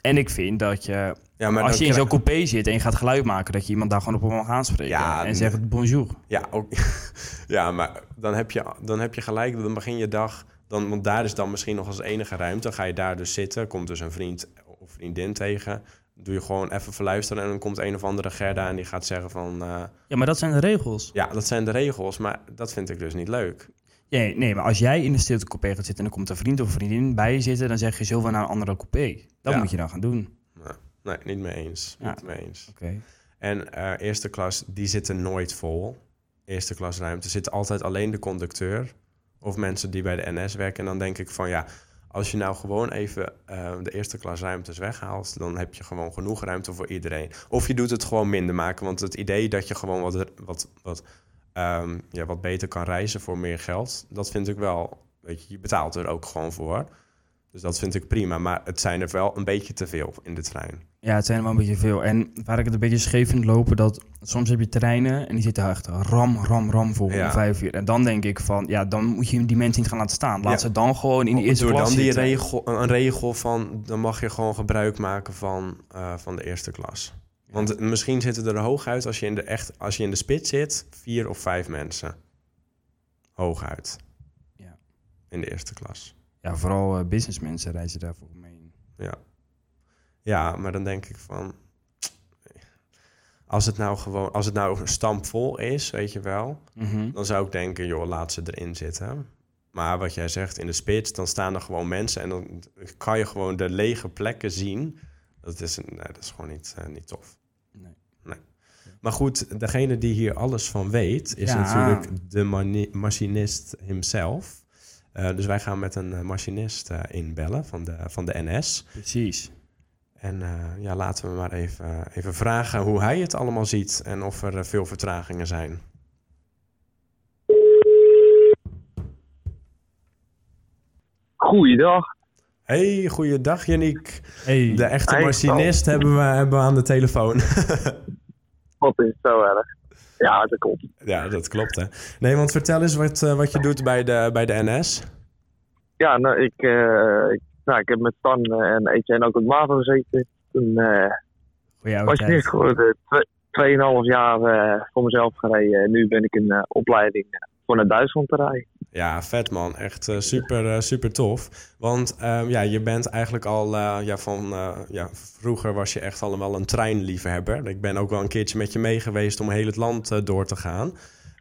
En 0.00 0.16
ik 0.16 0.30
vind 0.30 0.58
dat 0.58 0.84
je, 0.84 1.16
ja, 1.36 1.50
maar 1.50 1.62
als 1.62 1.78
je 1.78 1.84
in 1.84 1.94
zo'n 1.94 2.08
coupé 2.08 2.46
zit 2.46 2.66
en 2.66 2.72
je 2.72 2.80
gaat 2.80 2.94
geluid 2.94 3.24
maken, 3.24 3.52
dat 3.52 3.66
je 3.66 3.72
iemand 3.72 3.90
daar 3.90 4.00
gewoon 4.02 4.22
op 4.22 4.30
mag 4.30 4.48
aanspreken. 4.48 4.98
Ja, 4.98 5.24
en 5.24 5.36
zegt 5.36 5.68
bonjour. 5.68 6.06
Ja, 6.26 6.46
ook, 6.50 6.72
ja, 7.46 7.72
maar 7.72 8.02
dan 8.16 8.34
heb, 8.34 8.50
je, 8.50 8.74
dan 8.82 9.00
heb 9.00 9.14
je 9.14 9.20
gelijk, 9.20 9.62
dan 9.62 9.74
begin 9.74 9.96
je 9.96 10.08
dag... 10.08 10.46
Dan, 10.70 10.88
want 10.88 11.04
daar 11.04 11.24
is 11.24 11.34
dan 11.34 11.50
misschien 11.50 11.76
nog 11.76 11.86
als 11.86 12.00
enige 12.00 12.36
ruimte. 12.36 12.60
Dan 12.62 12.72
ga 12.72 12.82
je 12.84 12.92
daar 12.92 13.16
dus 13.16 13.32
zitten, 13.34 13.66
komt 13.66 13.86
dus 13.86 14.00
een 14.00 14.12
vriend 14.12 14.48
of 14.78 14.90
vriendin 14.90 15.32
tegen... 15.32 15.82
Doe 16.14 16.34
je 16.34 16.40
gewoon 16.40 16.72
even 16.72 16.92
verluisteren 16.92 17.42
en 17.42 17.48
dan 17.48 17.58
komt 17.58 17.78
een 17.78 17.94
of 17.94 18.04
andere 18.04 18.30
Gerda... 18.30 18.68
en 18.68 18.76
die 18.76 18.84
gaat 18.84 19.06
zeggen 19.06 19.30
van... 19.30 19.62
eh, 19.62 19.82
Ja, 20.08 20.16
maar 20.16 20.26
dat 20.26 20.38
zijn 20.38 20.52
de 20.52 20.58
regels. 20.58 21.10
ja, 21.12 21.26
dat 21.26 21.46
zijn 21.46 21.64
de 21.64 21.70
regels, 21.70 22.18
maar 22.18 22.40
dat 22.52 22.72
vind 22.72 22.90
ik 22.90 22.98
dus 22.98 23.14
niet 23.14 23.28
leuk. 23.28 23.68
Nee, 24.08 24.36
nee, 24.36 24.54
maar 24.54 24.64
als 24.64 24.78
jij 24.78 25.02
in 25.04 25.12
de 25.12 25.18
stiltecoupé 25.18 25.68
gaat 25.74 25.84
zitten 25.84 26.04
en 26.04 26.04
er 26.04 26.16
komt 26.16 26.28
een 26.30 26.36
vriend 26.36 26.60
of 26.60 26.70
vriendin 26.70 27.14
bij 27.14 27.32
je 27.32 27.40
zitten, 27.40 27.68
dan 27.68 27.78
zeg 27.78 27.98
je 28.08 28.22
we 28.22 28.30
naar 28.30 28.42
een 28.42 28.48
andere 28.48 28.76
coupé. 28.76 29.18
Dat 29.42 29.52
Ja. 29.52 29.58
moet 29.58 29.70
je 29.70 29.76
dan 29.76 29.90
gaan 29.90 30.00
doen. 30.00 30.38
Nee, 31.02 31.16
niet 31.24 31.38
mee 31.38 31.54
eens. 31.54 31.96
Ja. 32.00 32.10
Niet 32.10 32.22
mee 32.22 32.46
eens. 32.46 32.66
Oké. 32.70 33.00
En 33.38 33.72
eh, 33.72 34.06
eerste 34.06 34.28
klas, 34.28 34.64
die 34.66 34.86
zitten 34.86 35.22
nooit 35.22 35.54
vol. 35.54 35.96
Eerste 36.44 36.74
klas 36.74 36.98
ruimte 36.98 37.28
zit 37.28 37.50
altijd 37.50 37.82
alleen 37.82 38.10
de 38.10 38.18
conducteur 38.18 38.94
of 39.40 39.56
mensen 39.56 39.90
die 39.90 40.02
bij 40.02 40.16
de 40.16 40.30
NS 40.30 40.54
werken. 40.54 40.78
En 40.78 40.84
dan 40.84 40.98
denk 40.98 41.18
ik 41.18 41.30
van 41.30 41.48
ja, 41.48 41.66
als 42.08 42.30
je 42.30 42.36
nou 42.36 42.54
gewoon 42.54 42.90
even 42.90 43.32
eh, 43.46 43.72
de 43.82 43.90
eerste 43.90 44.18
klas 44.18 44.40
ruimtes 44.40 44.78
weghaalt, 44.78 45.38
dan 45.38 45.58
heb 45.58 45.74
je 45.74 45.84
gewoon 45.84 46.12
genoeg 46.12 46.44
ruimte 46.44 46.72
voor 46.72 46.88
iedereen. 46.88 47.30
Of 47.48 47.66
je 47.66 47.74
doet 47.74 47.90
het 47.90 48.04
gewoon 48.04 48.30
minder 48.30 48.54
maken, 48.54 48.84
want 48.84 49.00
het 49.00 49.14
idee 49.14 49.48
dat 49.48 49.68
je 49.68 49.74
gewoon 49.74 50.02
wat, 50.02 50.30
wat, 50.44 50.68
wat, 50.82 51.02
ehm, 51.52 51.98
ja, 52.10 52.26
wat 52.26 52.40
beter 52.40 52.68
kan 52.68 52.82
reizen 52.82 53.20
voor 53.20 53.38
meer 53.38 53.58
geld, 53.58 54.06
dat 54.08 54.30
vind 54.30 54.48
ik 54.48 54.58
wel, 54.58 54.98
weet 55.20 55.42
je, 55.42 55.52
je 55.52 55.58
betaalt 55.58 55.94
er 55.94 56.06
ook 56.06 56.24
gewoon 56.24 56.52
voor. 56.52 56.88
Dus 57.50 57.60
dat 57.60 57.78
vind 57.78 57.94
ik 57.94 58.08
prima, 58.08 58.38
maar 58.38 58.60
het 58.64 58.80
zijn 58.80 59.00
er 59.00 59.08
wel 59.10 59.36
een 59.36 59.44
beetje 59.44 59.72
te 59.72 59.86
veel 59.86 60.14
in 60.22 60.34
de 60.34 60.42
trein. 60.42 60.82
Ja, 61.00 61.14
het 61.14 61.26
zijn 61.26 61.38
er 61.38 61.42
wel 61.44 61.52
een 61.52 61.58
beetje 61.58 61.76
veel. 61.76 62.04
En 62.04 62.30
waar 62.44 62.58
ik 62.58 62.64
het 62.64 62.74
een 62.74 62.80
beetje 62.80 62.98
scheef 62.98 63.28
vind 63.30 63.44
lopen, 63.44 63.76
dat 63.76 64.04
soms 64.20 64.48
heb 64.48 64.58
je 64.60 64.68
treinen 64.68 65.28
en 65.28 65.34
die 65.34 65.42
zitten 65.44 65.68
echt 65.68 65.86
ram, 65.86 66.36
ram, 66.44 66.70
ram 66.70 66.94
vol 66.94 67.10
Ja. 67.12 67.24
om 67.24 67.30
vijf 67.32 67.62
uur. 67.62 67.74
En 67.74 67.84
dan 67.84 68.04
denk 68.04 68.24
ik 68.24 68.40
van, 68.40 68.64
ja, 68.68 68.84
dan 68.84 69.04
moet 69.04 69.28
je 69.28 69.44
die 69.46 69.56
mensen 69.56 69.80
niet 69.80 69.90
gaan 69.90 69.98
laten 69.98 70.14
staan. 70.16 70.42
Laat 70.42 70.52
Ja. 70.52 70.58
ze 70.58 70.72
dan 70.72 70.96
gewoon 70.96 71.26
in 71.26 71.36
die 71.36 71.44
eerste 71.44 71.64
Doe 71.64 71.74
klas 71.74 71.88
dan 71.88 71.98
die 71.98 72.12
regel, 72.12 72.68
een 72.68 72.86
regel 72.86 73.34
van, 73.34 73.82
dan 73.86 74.00
mag 74.00 74.20
je 74.20 74.30
gewoon 74.30 74.54
gebruik 74.54 74.98
maken 74.98 75.34
van, 75.34 75.80
eh, 75.88 76.16
van 76.16 76.36
de 76.36 76.44
eerste 76.46 76.70
klas. 76.70 77.14
Want 77.50 77.80
misschien 77.80 78.20
zitten 78.20 78.46
er 78.46 78.58
hooguit, 78.58 79.06
als 79.06 79.20
je, 79.20 79.26
in 79.26 79.34
de 79.34 79.42
echt, 79.42 79.78
als 79.78 79.96
je 79.96 80.02
in 80.02 80.10
de 80.10 80.16
spits 80.16 80.48
zit, 80.50 80.86
vier 80.90 81.28
of 81.28 81.38
vijf 81.38 81.68
mensen. 81.68 82.14
Hooguit. 83.32 83.96
Ja. 84.54 84.76
In 85.28 85.40
de 85.40 85.50
eerste 85.50 85.74
klas. 85.74 86.14
Ja, 86.42 86.56
vooral 86.56 86.98
eh, 86.98 87.04
businessmensen 87.04 87.72
reizen 87.72 88.00
daarvoor 88.00 88.28
mee. 88.34 88.72
Ja. 88.96 89.14
Ja, 90.22 90.56
maar 90.56 90.72
dan 90.72 90.84
denk 90.84 91.06
ik 91.06 91.16
van... 91.16 91.54
Als 93.46 93.66
het 93.66 93.76
nou 93.76 93.96
gewoon, 93.96 94.32
als 94.32 94.46
het 94.46 94.54
nou 94.54 94.86
stampvol 94.86 95.58
is, 95.58 95.90
weet 95.90 96.12
je 96.12 96.20
wel... 96.20 96.62
Mhm. 96.74 97.10
dan 97.12 97.26
zou 97.26 97.46
ik 97.46 97.52
denken, 97.52 97.86
joh, 97.86 98.06
laat 98.08 98.32
ze 98.32 98.42
erin 98.44 98.76
zitten. 98.76 99.28
Maar 99.70 99.98
wat 99.98 100.14
jij 100.14 100.28
zegt, 100.28 100.58
in 100.58 100.66
de 100.66 100.72
spits, 100.72 101.12
dan 101.12 101.26
staan 101.26 101.54
er 101.54 101.60
gewoon 101.60 101.88
mensen... 101.88 102.22
en 102.22 102.28
dan 102.28 102.62
kan 102.96 103.18
je 103.18 103.26
gewoon 103.26 103.56
de 103.56 103.70
lege 103.70 104.08
plekken 104.08 104.50
zien. 104.50 104.98
Dat 105.40 105.60
is, 105.60 105.76
nee, 105.76 105.96
dat 105.96 106.18
is 106.24 106.30
gewoon 106.30 106.50
niet, 106.50 106.74
eh, 106.78 106.86
niet 106.86 107.06
tof. 107.06 107.38
Nee. 107.72 107.92
Maar 109.00 109.12
goed, 109.12 109.60
degene 109.60 109.98
die 109.98 110.14
hier 110.14 110.34
alles 110.34 110.70
van 110.70 110.90
weet... 110.90 111.36
is 111.36 111.50
Ja. 111.50 111.56
natuurlijk 111.62 112.30
de 112.30 112.44
machinist 112.92 113.76
himself. 113.82 114.59
Eh, 115.12 115.36
dus 115.36 115.46
wij 115.46 115.60
gaan 115.60 115.78
met 115.78 115.94
een 115.94 116.12
eh, 116.12 116.20
machinist 116.20 116.90
eh, 116.90 117.00
inbellen 117.08 117.64
van 117.64 117.84
de, 117.84 117.96
van 118.06 118.24
de 118.24 118.32
NS. 118.36 118.86
Precies. 118.92 119.50
En 120.20 120.42
eh, 120.42 120.82
ja, 120.82 120.96
laten 120.96 121.30
we 121.30 121.36
maar 121.36 121.52
even, 121.52 122.06
even 122.14 122.34
vragen 122.34 122.80
hoe 122.80 123.00
hij 123.00 123.18
het 123.18 123.34
allemaal 123.34 123.66
ziet 123.66 124.02
en 124.04 124.22
of 124.22 124.42
er 124.42 124.64
veel 124.64 124.86
vertragingen 124.86 125.46
zijn. 125.46 125.80
Goeiedag. 131.36 132.04
Hey, 132.62 133.08
goeiedag 133.08 133.66
Yannick. 133.66 134.20
Hey, 134.44 134.74
De 134.76 134.84
echte 134.84 135.14
Hey, 135.14 135.24
machinist 135.24 135.86
hebben 135.86 136.14
we, 136.16 136.20
hebben 136.22 136.58
we 136.58 136.64
aan 136.64 136.74
de 136.74 136.82
telefoon. 136.82 137.34
Wat 138.78 138.98
is 138.98 139.14
zo 139.22 139.42
erg? 139.42 139.79
Ja, 140.20 140.44
dat 140.44 140.58
klopt. 140.58 140.86
ja, 141.04 141.28
dat 141.28 141.48
klopt 141.48 141.76
hè. 141.76 141.84
Nee, 142.18 142.36
want 142.36 142.50
vertel 142.50 142.82
eens 142.82 142.96
wat, 142.96 143.22
eh, 143.22 143.34
wat 143.36 143.52
je 143.52 143.58
doet 143.60 143.84
bij 143.84 144.04
de, 144.04 144.30
bij 144.32 144.46
de 144.46 144.52
NS. 144.62 145.02
Ja, 145.96 146.18
nou, 146.18 146.40
ik, 146.42 146.52
eh, 146.56 147.32
ik, 147.32 147.40
nou, 147.64 147.80
ik 147.80 147.88
heb 147.88 147.98
met 147.98 148.14
Stan 148.18 148.44
en 148.44 148.88
Etienne 148.88 149.26
ook 149.26 149.36
op 149.36 149.44
MAVO 149.44 149.76
gezeten. 149.76 150.26
Toen 150.52 150.78
eh 150.78 151.10
oude 151.82 152.04
was 152.04 152.12
ik 152.12 152.18
tijd. 152.18 152.30
niet 152.30 152.46
geworden. 152.48 152.96
Twee- 153.08 153.26
Tweeënhalf 153.50 154.04
jaar 154.06 154.40
eh, 154.42 154.82
voor 154.92 155.02
mezelf 155.04 155.36
gereden. 155.36 155.82
En 155.82 155.90
nu 155.90 156.08
ben 156.08 156.24
ik 156.24 156.34
een 156.34 156.50
eh, 156.50 156.62
opleiding 156.68 157.26
voor 157.70 157.78
naar 157.78 157.96
Duitsland 157.98 158.28
te 158.28 158.36
rijden. 158.36 158.66
Ja, 158.90 159.22
vet 159.22 159.50
man. 159.50 159.76
Echt 159.76 160.08
eh, 160.08 160.18
super, 160.18 160.66
eh, 160.66 160.80
super 160.80 161.12
tof. 161.12 161.48
Want 161.78 162.16
ehm, 162.20 162.48
ja, 162.48 162.60
je 162.60 162.80
bent 162.80 163.06
eigenlijk 163.08 163.44
al 163.44 163.74
eh, 163.74 163.98
ja, 164.02 164.16
van... 164.16 164.52
ja, 164.88 165.08
vroeger 165.12 165.74
was 165.74 165.92
je 165.92 166.00
echt 166.00 166.22
al 166.22 166.38
wel 166.38 166.54
een 166.54 166.64
treinliefhebber. 166.64 167.68
Ik 167.68 167.80
ben 167.80 167.96
ook 167.96 168.10
wel 168.10 168.20
een 168.20 168.28
keertje 168.28 168.58
met 168.58 168.72
je 168.72 168.78
mee 168.78 169.00
geweest 169.00 169.40
om 169.40 169.50
heel 169.50 169.66
het 169.66 169.76
land 169.76 170.26
door 170.26 170.44
te 170.44 170.56
gaan. 170.56 170.92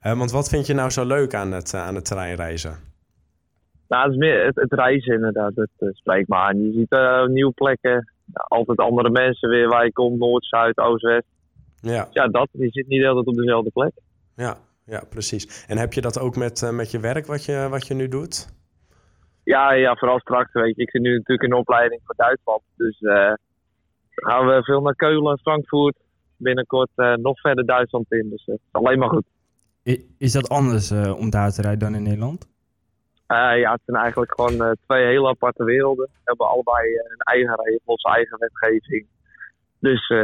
Want 0.02 0.32
wat 0.32 0.50
vind 0.50 0.68
je 0.68 0.74
nou 0.74 0.90
zo 0.90 1.06
leuk 1.06 1.34
aan 1.34 1.52
het, 1.52 1.74
aan 1.74 1.96
het 1.96 2.06
treinreizen? 2.06 2.78
Nou, 3.88 4.04
het 4.04 4.12
is 4.12 4.18
meer 4.18 4.46
het, 4.46 4.56
het 4.56 4.74
reizen 4.74 5.14
inderdaad. 5.14 5.52
Het 5.56 5.98
spreekt 5.98 6.28
me 6.28 6.36
aan. 6.36 6.58
Je 6.58 6.72
ziet 6.72 7.30
nieuwe 7.34 7.52
plekken. 7.52 8.14
altijd 8.34 8.78
andere 8.78 9.10
mensen 9.10 9.50
weer 9.50 9.68
waar 9.68 9.86
je 9.86 9.92
komt. 9.92 10.20
Noord, 10.20 10.46
Zuid, 10.46 10.78
Oost, 10.78 11.04
West. 11.04 11.28
Ja, 11.82 12.08
Ja, 12.12 12.28
dat. 12.28 12.48
Je 12.52 12.70
zit 12.70 12.88
niet 12.88 13.06
altijd 13.06 13.26
op 13.26 13.36
dezelfde 13.36 13.70
plek. 13.70 13.92
ja, 14.36 14.58
ja, 14.90 15.04
precies. 15.10 15.66
En 15.68 15.78
heb 15.78 15.94
je 15.94 16.02
dat 16.02 16.20
ook 16.20 16.36
met, 16.36 16.62
eh, 16.62 16.70
met 16.70 16.92
je 16.92 17.00
werk 17.00 17.26
wat 17.26 17.46
je, 17.46 17.68
wat 17.70 17.88
je 17.88 17.94
nu 17.94 18.08
doet? 18.08 18.58
Ja, 19.44 19.74
ja, 19.74 19.96
vooral 19.96 20.20
straks, 20.20 20.54
weet 20.54 20.76
je. 20.76 20.82
Ik 20.82 20.90
zit 20.90 21.02
nu 21.02 21.12
natuurlijk 21.12 21.44
in 21.44 21.50
de 21.50 21.56
opleiding 21.56 22.02
voor 22.06 22.16
Duitsland. 22.16 22.62
Dus 22.76 23.00
eh, 23.00 23.34
dan 24.16 24.32
gaan 24.32 24.48
we 24.48 24.64
veel 24.64 24.82
naar 24.82 24.96
Keulen, 24.96 25.40
Frankfurt. 25.40 25.98
Binnenkort 26.38 26.90
eh, 26.96 27.14
nog 27.14 27.40
verder 27.40 27.66
Duitsland 27.66 28.12
in. 28.12 28.30
Dus 28.30 28.58
alleen 28.72 29.00
maar 29.00 29.10
goed. 29.10 29.26
Is 30.18 30.32
dat 30.32 30.50
anders 30.50 30.92
eh, 30.92 31.16
om 31.18 31.30
daar 31.30 31.52
te 31.52 31.62
rijden 31.62 31.80
dan 31.80 31.96
in 31.96 32.04
Nederland? 32.04 32.48
Eh, 33.30 33.60
ja, 33.60 33.72
het 33.72 33.82
zijn 33.86 33.98
eigenlijk 33.98 34.34
gewoon 34.36 34.62
eh, 34.62 34.72
twee 34.86 35.06
hele 35.06 35.28
aparte 35.28 35.64
werelden. 35.64 36.06
We 36.06 36.20
hebben 36.24 36.48
allebei 36.48 36.96
een 36.96 37.18
eigen 37.18 37.60
regels, 37.64 38.02
eigen 38.02 38.38
wetgeving. 38.40 39.06
Dus 39.80 40.08
eh, 40.08 40.24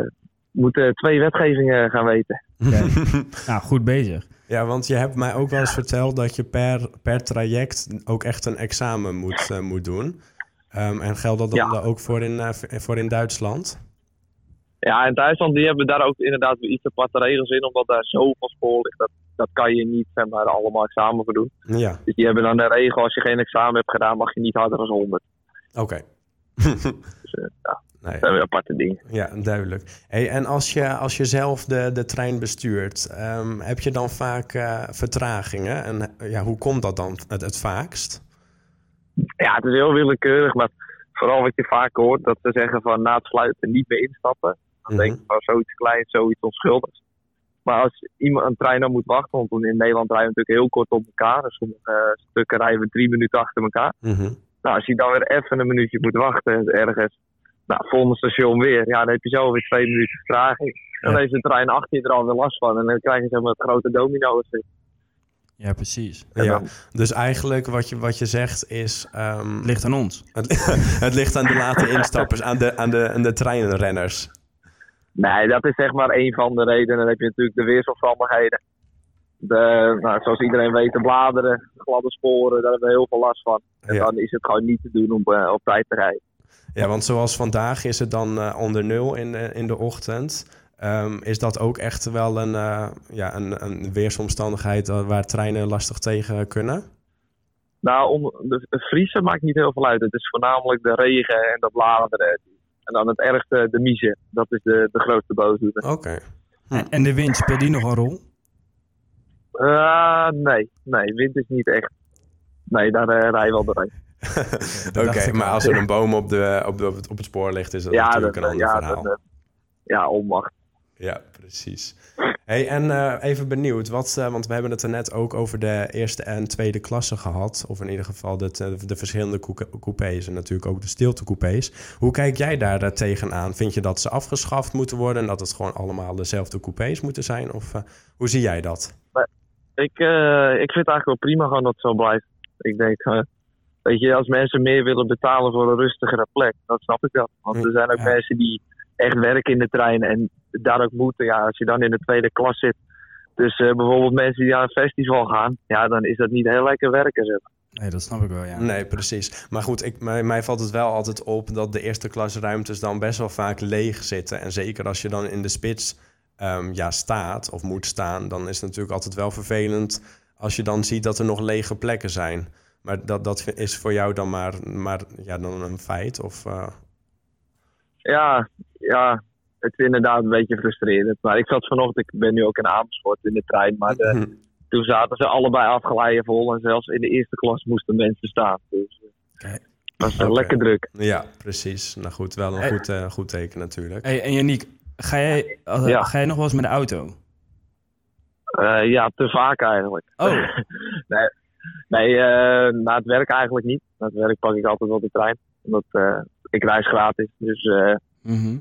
moeten 0.56 0.94
twee 0.94 1.20
wetgevingen 1.20 1.90
gaan 1.90 2.06
weten. 2.06 2.44
Nou, 3.48 3.62
goed 3.62 3.84
bezig. 3.84 4.28
Ja, 4.48 4.66
want 4.66 4.88
je 4.88 4.96
hebt 4.96 5.16
mij 5.16 5.34
ook 5.36 5.50
wel 5.50 5.60
eens 5.60 5.74
verteld 5.74 6.16
dat 6.16 6.36
je 6.36 6.44
per, 6.44 6.90
per 7.04 7.24
traject 7.24 8.02
ook 8.06 8.24
echt 8.24 8.46
een 8.46 8.58
examen 8.58 9.16
moet, 9.16 9.50
eh, 9.52 9.60
moet 9.60 9.84
doen. 9.86 10.22
Ehm, 10.70 11.02
en 11.02 11.16
geldt 11.16 11.40
dat 11.40 11.52
dan 11.52 11.72
Ja. 11.72 11.80
ook 11.82 12.00
voor 12.00 12.22
in, 12.22 12.40
eh, 12.40 12.50
voor 12.80 12.98
in 12.98 13.08
Duitsland? 13.08 13.84
Ja, 14.80 15.06
in 15.06 15.14
Duitsland 15.14 15.56
die 15.56 15.66
hebben 15.66 15.88
daar 15.88 16.02
ook 16.06 16.18
inderdaad 16.18 16.60
weer 16.60 16.70
iets 16.70 16.86
aparte 16.86 17.20
regels 17.20 17.50
in. 17.50 17.64
Omdat 17.66 17.88
daar 17.88 18.04
zoveel 18.06 18.50
spoor 18.50 18.80
ligt. 18.82 18.98
Dat, 18.98 19.10
dat 19.36 19.50
kan 19.54 19.76
je 19.76 19.86
niet 19.88 20.08
zeg 20.14 20.28
maar, 20.28 20.46
allemaal 20.46 20.84
examen 20.84 21.24
voor 21.24 21.34
doen. 21.34 21.52
Ja, 21.60 22.00
Dus 22.06 22.16
die 22.16 22.26
hebben 22.26 22.44
dan 22.44 22.58
de 22.58 22.68
regel, 22.68 23.04
als 23.04 23.14
je 23.14 23.22
geen 23.22 23.40
examen 23.40 23.76
hebt 23.76 23.92
gedaan, 23.92 24.18
mag 24.18 24.34
je 24.34 24.42
niet 24.42 24.56
harder 24.56 24.78
dan 24.78 24.88
100. 24.88 25.24
oké. 25.74 26.02
Dus 26.56 26.84
eh, 26.86 27.46
ja, 27.64 27.82
Nee, 28.06 28.14
dat 28.14 28.22
zijn 28.22 28.34
weer 28.34 28.42
aparte 28.42 28.76
dingen. 28.76 29.00
ja, 29.08 29.30
duidelijk. 29.42 30.04
Hey, 30.08 30.30
en 30.30 30.46
als 30.46 30.74
je, 30.74 30.88
als 30.88 31.18
je 31.18 31.26
zelf 31.26 31.66
de, 31.66 31.90
de 31.94 32.06
trein 32.06 32.40
bestuurt, 32.40 33.06
ehm, 33.06 33.60
heb 33.60 33.80
je 33.80 33.92
dan 33.92 34.10
vaak 34.10 34.54
eh, 34.54 34.84
vertragingen? 34.90 35.84
En 35.84 36.02
eh, 36.18 36.32
ja, 36.32 36.42
hoe 36.44 36.58
komt 36.58 36.82
dat 36.82 36.96
dan 36.96 37.18
het, 37.28 37.42
het 37.42 37.60
vaakst? 37.60 38.24
Ja, 39.38 39.56
het 39.56 39.66
is 39.66 39.74
heel 39.74 39.94
willekeurig, 39.94 40.54
maar 40.54 40.70
vooral 41.14 41.42
wat 41.42 41.56
je 41.56 41.64
vaak 41.64 41.96
hoort, 41.96 42.24
dat 42.24 42.38
ze 42.42 42.50
zeggen 42.52 42.82
van 42.82 43.02
na 43.02 43.16
het 43.16 43.26
sluiten 43.26 43.72
niet 43.72 43.88
meer 43.90 44.00
instappen. 44.02 44.58
Dan 44.84 44.94
Mhm. 44.96 45.04
denk 45.06 45.16
je 45.20 45.24
van 45.28 45.42
zoiets 45.42 45.74
kleins, 45.74 46.12
zoiets 46.12 46.40
onschuldigs. 46.40 47.04
Maar 47.64 47.82
als 47.82 48.08
iemand 48.18 48.46
een 48.46 48.56
trein 48.56 48.80
dan 48.80 48.92
moet 48.92 49.06
wachten, 49.06 49.46
want 49.50 49.64
in 49.66 49.78
Nederland 49.78 50.12
rijden 50.12 50.28
we 50.34 50.34
natuurlijk 50.36 50.60
heel 50.60 50.70
kort 50.70 50.90
op 50.90 51.06
elkaar. 51.06 51.42
Dus 51.42 51.56
sommige 51.56 51.80
eh, 52.16 52.24
stukken 52.30 52.58
rijden 52.58 52.80
we 52.80 52.88
drie 52.88 53.10
minuten 53.10 53.40
achter 53.40 53.64
elkaar. 53.64 53.94
Mhm. 54.00 54.30
Nou, 54.62 54.76
als 54.76 54.86
je 54.86 54.96
dan 54.96 55.12
weer 55.12 55.28
even 55.28 55.60
een 55.60 55.68
minuutje 55.68 55.98
moet 56.02 56.14
wachten 56.16 56.66
ergens, 56.68 57.18
nou, 57.66 57.88
volgende 57.90 58.16
station 58.18 58.60
weer, 58.60 58.88
ja, 58.88 59.00
dan 59.04 59.10
heb 59.14 59.24
je 59.24 59.30
zo 59.38 59.52
weer 59.52 59.62
twee 59.62 59.86
minuten 59.88 60.18
vertraging. 60.18 60.74
Dan 61.02 61.14
Ja. 61.14 61.20
heeft 61.20 61.32
de 61.32 61.40
trein 61.40 61.70
achter 61.70 61.98
je 61.98 62.04
er 62.04 62.12
alweer 62.12 62.34
last 62.36 62.58
van 62.58 62.80
en 62.80 62.86
dan 62.86 63.00
krijg 63.00 63.22
je 63.22 63.28
zeg 63.30 63.42
maar 63.42 63.52
het 63.58 63.62
grote 63.62 63.92
domino 63.92 64.40
effect. 64.40 64.64
Ja, 65.58 65.74
precies. 65.74 66.26
Ja, 66.34 66.62
dus 66.92 67.12
eigenlijk 67.12 67.66
wat 67.68 67.90
je, 67.90 67.98
wat 67.98 68.18
je 68.18 68.26
zegt 68.26 68.70
is... 68.72 69.08
ehm, 69.12 69.56
Het 69.58 69.66
ligt 69.66 69.86
aan 69.86 69.94
ons. 69.94 70.24
het, 70.32 70.48
het 71.06 71.14
ligt 71.14 71.36
aan 71.36 71.46
de 71.46 71.54
late 71.56 71.90
instappers, 71.90 72.42
aan 72.42 72.58
de, 72.58 72.78
aan 72.78 72.90
de, 72.90 73.10
aan 73.14 73.22
de 73.22 73.34
treinrenners. 73.34 74.30
Nee, 75.12 75.48
dat 75.48 75.66
is 75.66 75.76
zeg 75.76 75.92
maar 75.92 76.10
een 76.10 76.34
van 76.34 76.56
de 76.56 76.64
redenen. 76.64 76.98
Dan 76.98 77.08
heb 77.08 77.20
je 77.20 77.26
natuurlijk 77.26 77.56
de 77.56 77.64
weersomstandigheden. 77.64 78.62
De, 79.38 79.98
nou, 80.02 80.22
zoals 80.24 80.40
iedereen 80.40 80.72
weet, 80.72 80.92
de 80.94 81.02
bladeren, 81.02 81.70
de 81.74 81.82
gladde 81.82 82.12
sporen, 82.12 82.62
daar 82.62 82.72
hebben 82.72 82.90
we 82.90 82.96
heel 82.96 83.08
veel 83.10 83.20
last 83.20 83.42
van. 83.42 83.62
En 83.82 83.96
Ja. 83.96 84.04
dan 84.06 84.18
is 84.18 84.32
het 84.32 84.46
gewoon 84.46 84.66
niet 84.66 84.82
te 84.82 84.90
doen 84.92 85.12
om 85.12 85.22
eh, 85.34 85.52
op 85.54 85.62
tijd 85.64 85.86
te 85.88 85.96
rijden. 85.96 86.20
Ja, 86.74 86.88
want 86.88 87.04
zoals 87.04 87.36
vandaag 87.36 87.84
is 87.86 88.00
het 88.00 88.12
dan 88.12 88.38
eh, 88.40 88.56
onder 88.60 88.84
nul 88.84 89.16
in 89.16 89.32
de, 89.32 89.50
in 89.54 89.68
de 89.68 89.78
ochtend. 89.78 90.50
Ehm, 90.78 91.18
is 91.22 91.40
dat 91.40 91.60
ook 91.60 91.78
echt 91.78 92.12
wel 92.12 92.42
een, 92.42 92.56
eh, 92.56 92.88
ja, 93.12 93.36
een, 93.36 93.64
een 93.66 93.94
weersomstandigheid 93.94 94.90
eh, 94.90 95.08
waar 95.08 95.24
treinen 95.26 95.68
lastig 95.68 95.98
tegen 95.98 96.48
kunnen? 96.48 96.84
Nou, 97.80 98.10
om, 98.10 98.22
de, 98.22 98.66
het 98.70 98.84
vriezen 98.88 99.24
maakt 99.24 99.42
niet 99.42 99.56
heel 99.56 99.74
veel 99.74 99.86
uit. 99.88 100.02
Het 100.02 100.14
is 100.14 100.30
voornamelijk 100.30 100.84
de 100.84 100.94
regen 100.96 101.36
en 101.54 101.58
de 101.60 101.70
bladeren. 101.74 102.40
En 102.84 102.94
dan 102.94 103.08
het 103.08 103.20
ergste, 103.20 103.68
de 103.72 103.80
miezen. 103.80 104.18
Dat 104.30 104.52
is 104.52 104.60
de, 104.64 104.90
de 104.92 105.00
grootste 105.00 105.34
boosdoener. 105.34 105.92
Oké. 105.92 106.18
En- 106.70 106.90
En 106.90 107.04
de 107.04 107.14
wind, 107.14 107.36
speelt 107.36 107.60
die 107.60 107.70
nog 107.70 107.84
een 107.84 107.96
rol? 107.96 108.20
Eh, 109.52 110.30
nee, 110.30 110.70
nee, 110.84 111.14
wind 111.14 111.36
is 111.38 111.46
niet 111.48 111.68
echt. 111.68 111.92
Nee, 112.66 112.92
daar 112.92 113.10
eh, 113.10 113.30
rij 113.30 113.46
je 113.46 113.52
wel 113.52 113.64
doorheen. 113.64 113.92
Oké, 115.08 115.32
maar 115.32 115.48
al. 115.48 115.54
als 115.54 115.66
er 115.66 115.78
een 115.78 115.86
boom 115.86 116.14
op, 116.14 116.30
de, 116.30 116.64
op, 116.66 116.78
de, 116.78 116.88
op 117.10 117.18
het 117.18 117.26
spoor 117.26 117.54
ligt, 117.54 117.74
is 117.74 117.84
dat 117.84 117.94
ja, 117.94 118.06
natuurlijk 118.06 118.34
dat, 118.34 118.44
een 118.44 118.50
ander 118.50 118.66
ja, 118.68 118.78
verhaal. 118.78 119.04
dat, 119.04 119.20
ja, 119.84 120.08
onmacht. 120.08 120.52
Ja, 120.98 121.22
precies. 121.40 121.96
Hey, 122.46 122.68
en 122.68 122.92
eh, 122.92 123.16
even 123.22 123.48
benieuwd, 123.48 123.90
wat, 123.90 124.16
eh, 124.20 124.32
want 124.32 124.48
we 124.48 124.54
hebben 124.54 124.72
het 124.72 124.84
er 124.84 124.90
net 124.90 125.14
ook 125.14 125.34
over 125.34 125.60
de 125.60 125.88
eerste 125.92 126.24
en 126.24 126.48
tweede 126.48 126.80
klasse 126.80 127.18
gehad. 127.18 127.66
Of 127.68 127.82
in 127.82 127.90
ieder 127.90 128.06
geval 128.06 128.38
de, 128.38 128.52
de, 128.52 128.86
de 128.86 128.96
verschillende 128.96 129.40
coupés 129.80 130.28
en 130.28 130.34
natuurlijk 130.34 130.70
ook 130.72 130.82
de 130.82 130.88
stiltecoupés. 130.88 131.96
Hoe 132.00 132.12
kijk 132.12 132.38
jij 132.38 132.58
daar 132.58 132.94
tegenaan? 132.94 133.54
Vind 133.54 133.74
je 133.74 133.82
dat 133.82 134.00
ze 134.00 134.10
afgeschaft 134.10 134.74
moeten 134.74 134.98
worden 134.98 135.22
en 135.22 135.28
dat 135.28 135.40
het 135.40 135.54
gewoon 135.54 135.74
allemaal 135.74 136.16
dezelfde 136.16 136.60
coupés 136.60 137.02
moeten 137.02 137.24
zijn? 137.24 137.54
Of 137.54 137.74
eh, 137.74 137.82
hoe 138.18 138.30
zie 138.30 138.42
jij 138.42 138.62
dat? 138.62 138.98
Ik, 139.76 140.00
eh, 140.00 140.52
ik 140.52 140.72
vind 140.72 140.86
het 140.86 140.88
eigenlijk 140.88 141.06
wel 141.06 141.16
prima 141.16 141.44
gewoon 141.48 141.64
dat 141.64 141.72
het 141.72 141.82
zo 141.82 141.94
blijft. 141.94 142.26
Ik 142.60 142.78
denk, 142.78 143.00
eh, 143.02 143.20
weet 143.82 144.00
je, 144.00 144.14
als 144.16 144.28
mensen 144.28 144.62
meer 144.62 144.84
willen 144.84 145.08
betalen 145.08 145.52
voor 145.52 145.72
een 145.72 145.78
rustigere 145.78 146.26
plek, 146.34 146.54
dan 146.66 146.78
snap 146.80 147.04
ik 147.06 147.12
dat. 147.12 147.30
Want 147.42 147.66
er 147.66 147.72
zijn 147.72 147.92
ook 147.92 147.98
Ja. 147.98 148.04
mensen 148.04 148.38
die 148.38 148.62
echt 148.96 149.20
werken 149.20 149.54
in 149.54 149.60
de 149.60 149.68
trein 149.68 150.02
en 150.04 150.30
daar 150.52 150.82
ook 150.82 150.92
moeten. 150.92 151.26
Ja, 151.26 151.46
als 151.46 151.58
je 151.58 151.66
dan 151.66 151.82
in 151.82 151.92
de 151.92 151.98
tweede 151.98 152.32
klas 152.32 152.60
zit, 152.60 152.76
dus 153.36 153.58
eh, 153.58 153.72
bijvoorbeeld 153.74 154.14
mensen 154.14 154.44
die 154.44 154.54
naar 154.54 154.64
een 154.64 154.70
festival 154.70 155.26
gaan, 155.26 155.58
ja, 155.68 155.88
dan 155.88 156.04
is 156.04 156.18
dat 156.18 156.30
niet 156.30 156.48
heel 156.48 156.64
lekker 156.64 156.92
werken. 156.92 157.26
Zeg. 157.26 157.38
Nee, 157.72 157.90
dat 157.90 158.02
snap 158.02 158.22
ik 158.22 158.30
wel, 158.30 158.44
ja. 158.46 158.60
Nee, 158.60 158.86
precies. 158.86 159.48
Maar 159.50 159.62
goed, 159.62 159.86
ik, 159.86 160.00
mij, 160.02 160.24
mij 160.24 160.44
valt 160.44 160.60
het 160.60 160.72
wel 160.72 160.88
altijd 160.88 161.24
op 161.24 161.54
dat 161.54 161.74
de 161.74 161.82
eerste 161.82 162.10
klas 162.10 162.38
ruimtes 162.40 162.80
dan 162.80 163.00
best 163.00 163.18
wel 163.20 163.30
vaak 163.30 163.60
leeg 163.60 164.04
zitten. 164.04 164.42
En 164.42 164.52
zeker 164.52 164.86
als 164.86 165.02
je 165.02 165.10
dan 165.10 165.26
in 165.30 165.42
de 165.42 165.48
spits 165.48 166.00
ehm, 166.36 166.74
ja, 166.74 166.92
staat 166.92 167.50
of 167.50 167.64
moet 167.64 167.86
staan, 167.86 168.28
dan 168.28 168.42
is 168.48 168.56
het 168.56 168.66
natuurlijk 168.66 168.94
altijd 168.94 169.16
wel 169.16 169.32
vervelend 169.32 170.24
als 170.38 170.56
je 170.56 170.64
dan 170.64 170.84
ziet 170.84 171.04
dat 171.04 171.20
er 171.20 171.26
nog 171.26 171.40
lege 171.40 171.76
plekken 171.76 172.10
zijn. 172.10 172.48
Maar 172.82 173.06
dat, 173.06 173.24
dat 173.24 173.52
is 173.56 173.78
voor 173.78 173.94
jou 173.94 174.14
dan 174.14 174.30
maar, 174.30 174.54
maar 174.64 175.02
ja, 175.24 175.38
dan 175.38 175.62
een 175.62 175.78
feit? 175.78 176.22
Of, 176.22 176.46
eh, 176.46 176.68
Ja, 177.98 178.50
ja, 178.80 179.24
het 179.60 179.74
is 179.78 179.86
inderdaad 179.86 180.24
een 180.24 180.30
beetje 180.30 180.58
frustrerend. 180.58 181.18
Maar 181.22 181.38
ik 181.38 181.48
zat 181.48 181.68
vanochtend, 181.68 181.98
ik 182.14 182.20
ben 182.20 182.34
nu 182.34 182.44
ook 182.46 182.58
in 182.58 182.68
Amersfoort 182.68 183.20
in 183.24 183.34
de 183.34 183.44
trein, 183.46 183.76
maar 183.80 183.96
de, 183.96 184.10
hm, 184.10 184.26
toen 184.70 184.84
zaten 184.84 185.18
ze 185.18 185.28
allebei 185.28 185.68
afgeleiden 185.68 186.26
vol 186.26 186.54
en 186.54 186.60
zelfs 186.60 186.88
in 186.88 187.02
de 187.02 187.10
eerste 187.10 187.36
klas 187.36 187.64
moesten 187.64 187.96
mensen 187.96 188.28
staan. 188.28 188.60
Dus 188.70 189.02
was 189.98 190.18
eh, 190.18 190.26
Oké. 190.26 190.34
lekker 190.34 190.58
druk. 190.58 190.90
ja, 190.92 191.26
precies. 191.38 191.96
Nou 191.96 192.12
goed, 192.12 192.34
wel 192.34 192.54
een 192.54 192.60
Hey. 192.60 192.70
goed, 192.70 192.90
eh, 192.90 193.10
goed 193.12 193.28
teken 193.28 193.60
natuurlijk. 193.60 194.06
Hey, 194.06 194.22
en 194.22 194.34
Janiek, 194.34 194.66
ga 194.98 195.18
jij, 195.18 195.60
Ja. 195.64 196.04
ga 196.04 196.18
jij 196.18 196.26
nog 196.28 196.36
wel 196.36 196.46
eens 196.46 196.54
met 196.54 196.64
de 196.64 196.70
auto? 196.70 197.16
Eh, 198.56 198.90
ja, 198.90 199.10
te 199.16 199.30
vaak 199.30 199.62
eigenlijk. 199.62 200.06
Oh, 200.16 200.32
nee, 201.08 201.30
Nee, 201.88 202.18
eh 202.18 202.74
na 202.74 202.96
het 202.96 203.06
werk 203.06 203.30
eigenlijk 203.30 203.66
niet. 203.66 203.82
Na 203.98 204.06
het 204.06 204.16
werk 204.16 204.40
pak 204.40 204.56
ik 204.56 204.66
altijd 204.66 204.90
wel 204.90 205.00
de 205.00 205.10
trein. 205.12 205.38
Omdat 205.62 205.84
eh, 205.92 206.20
ik 206.50 206.64
reis 206.64 206.88
gratis. 206.88 207.28
Dus 207.38 207.64
Mhm. 208.22 208.58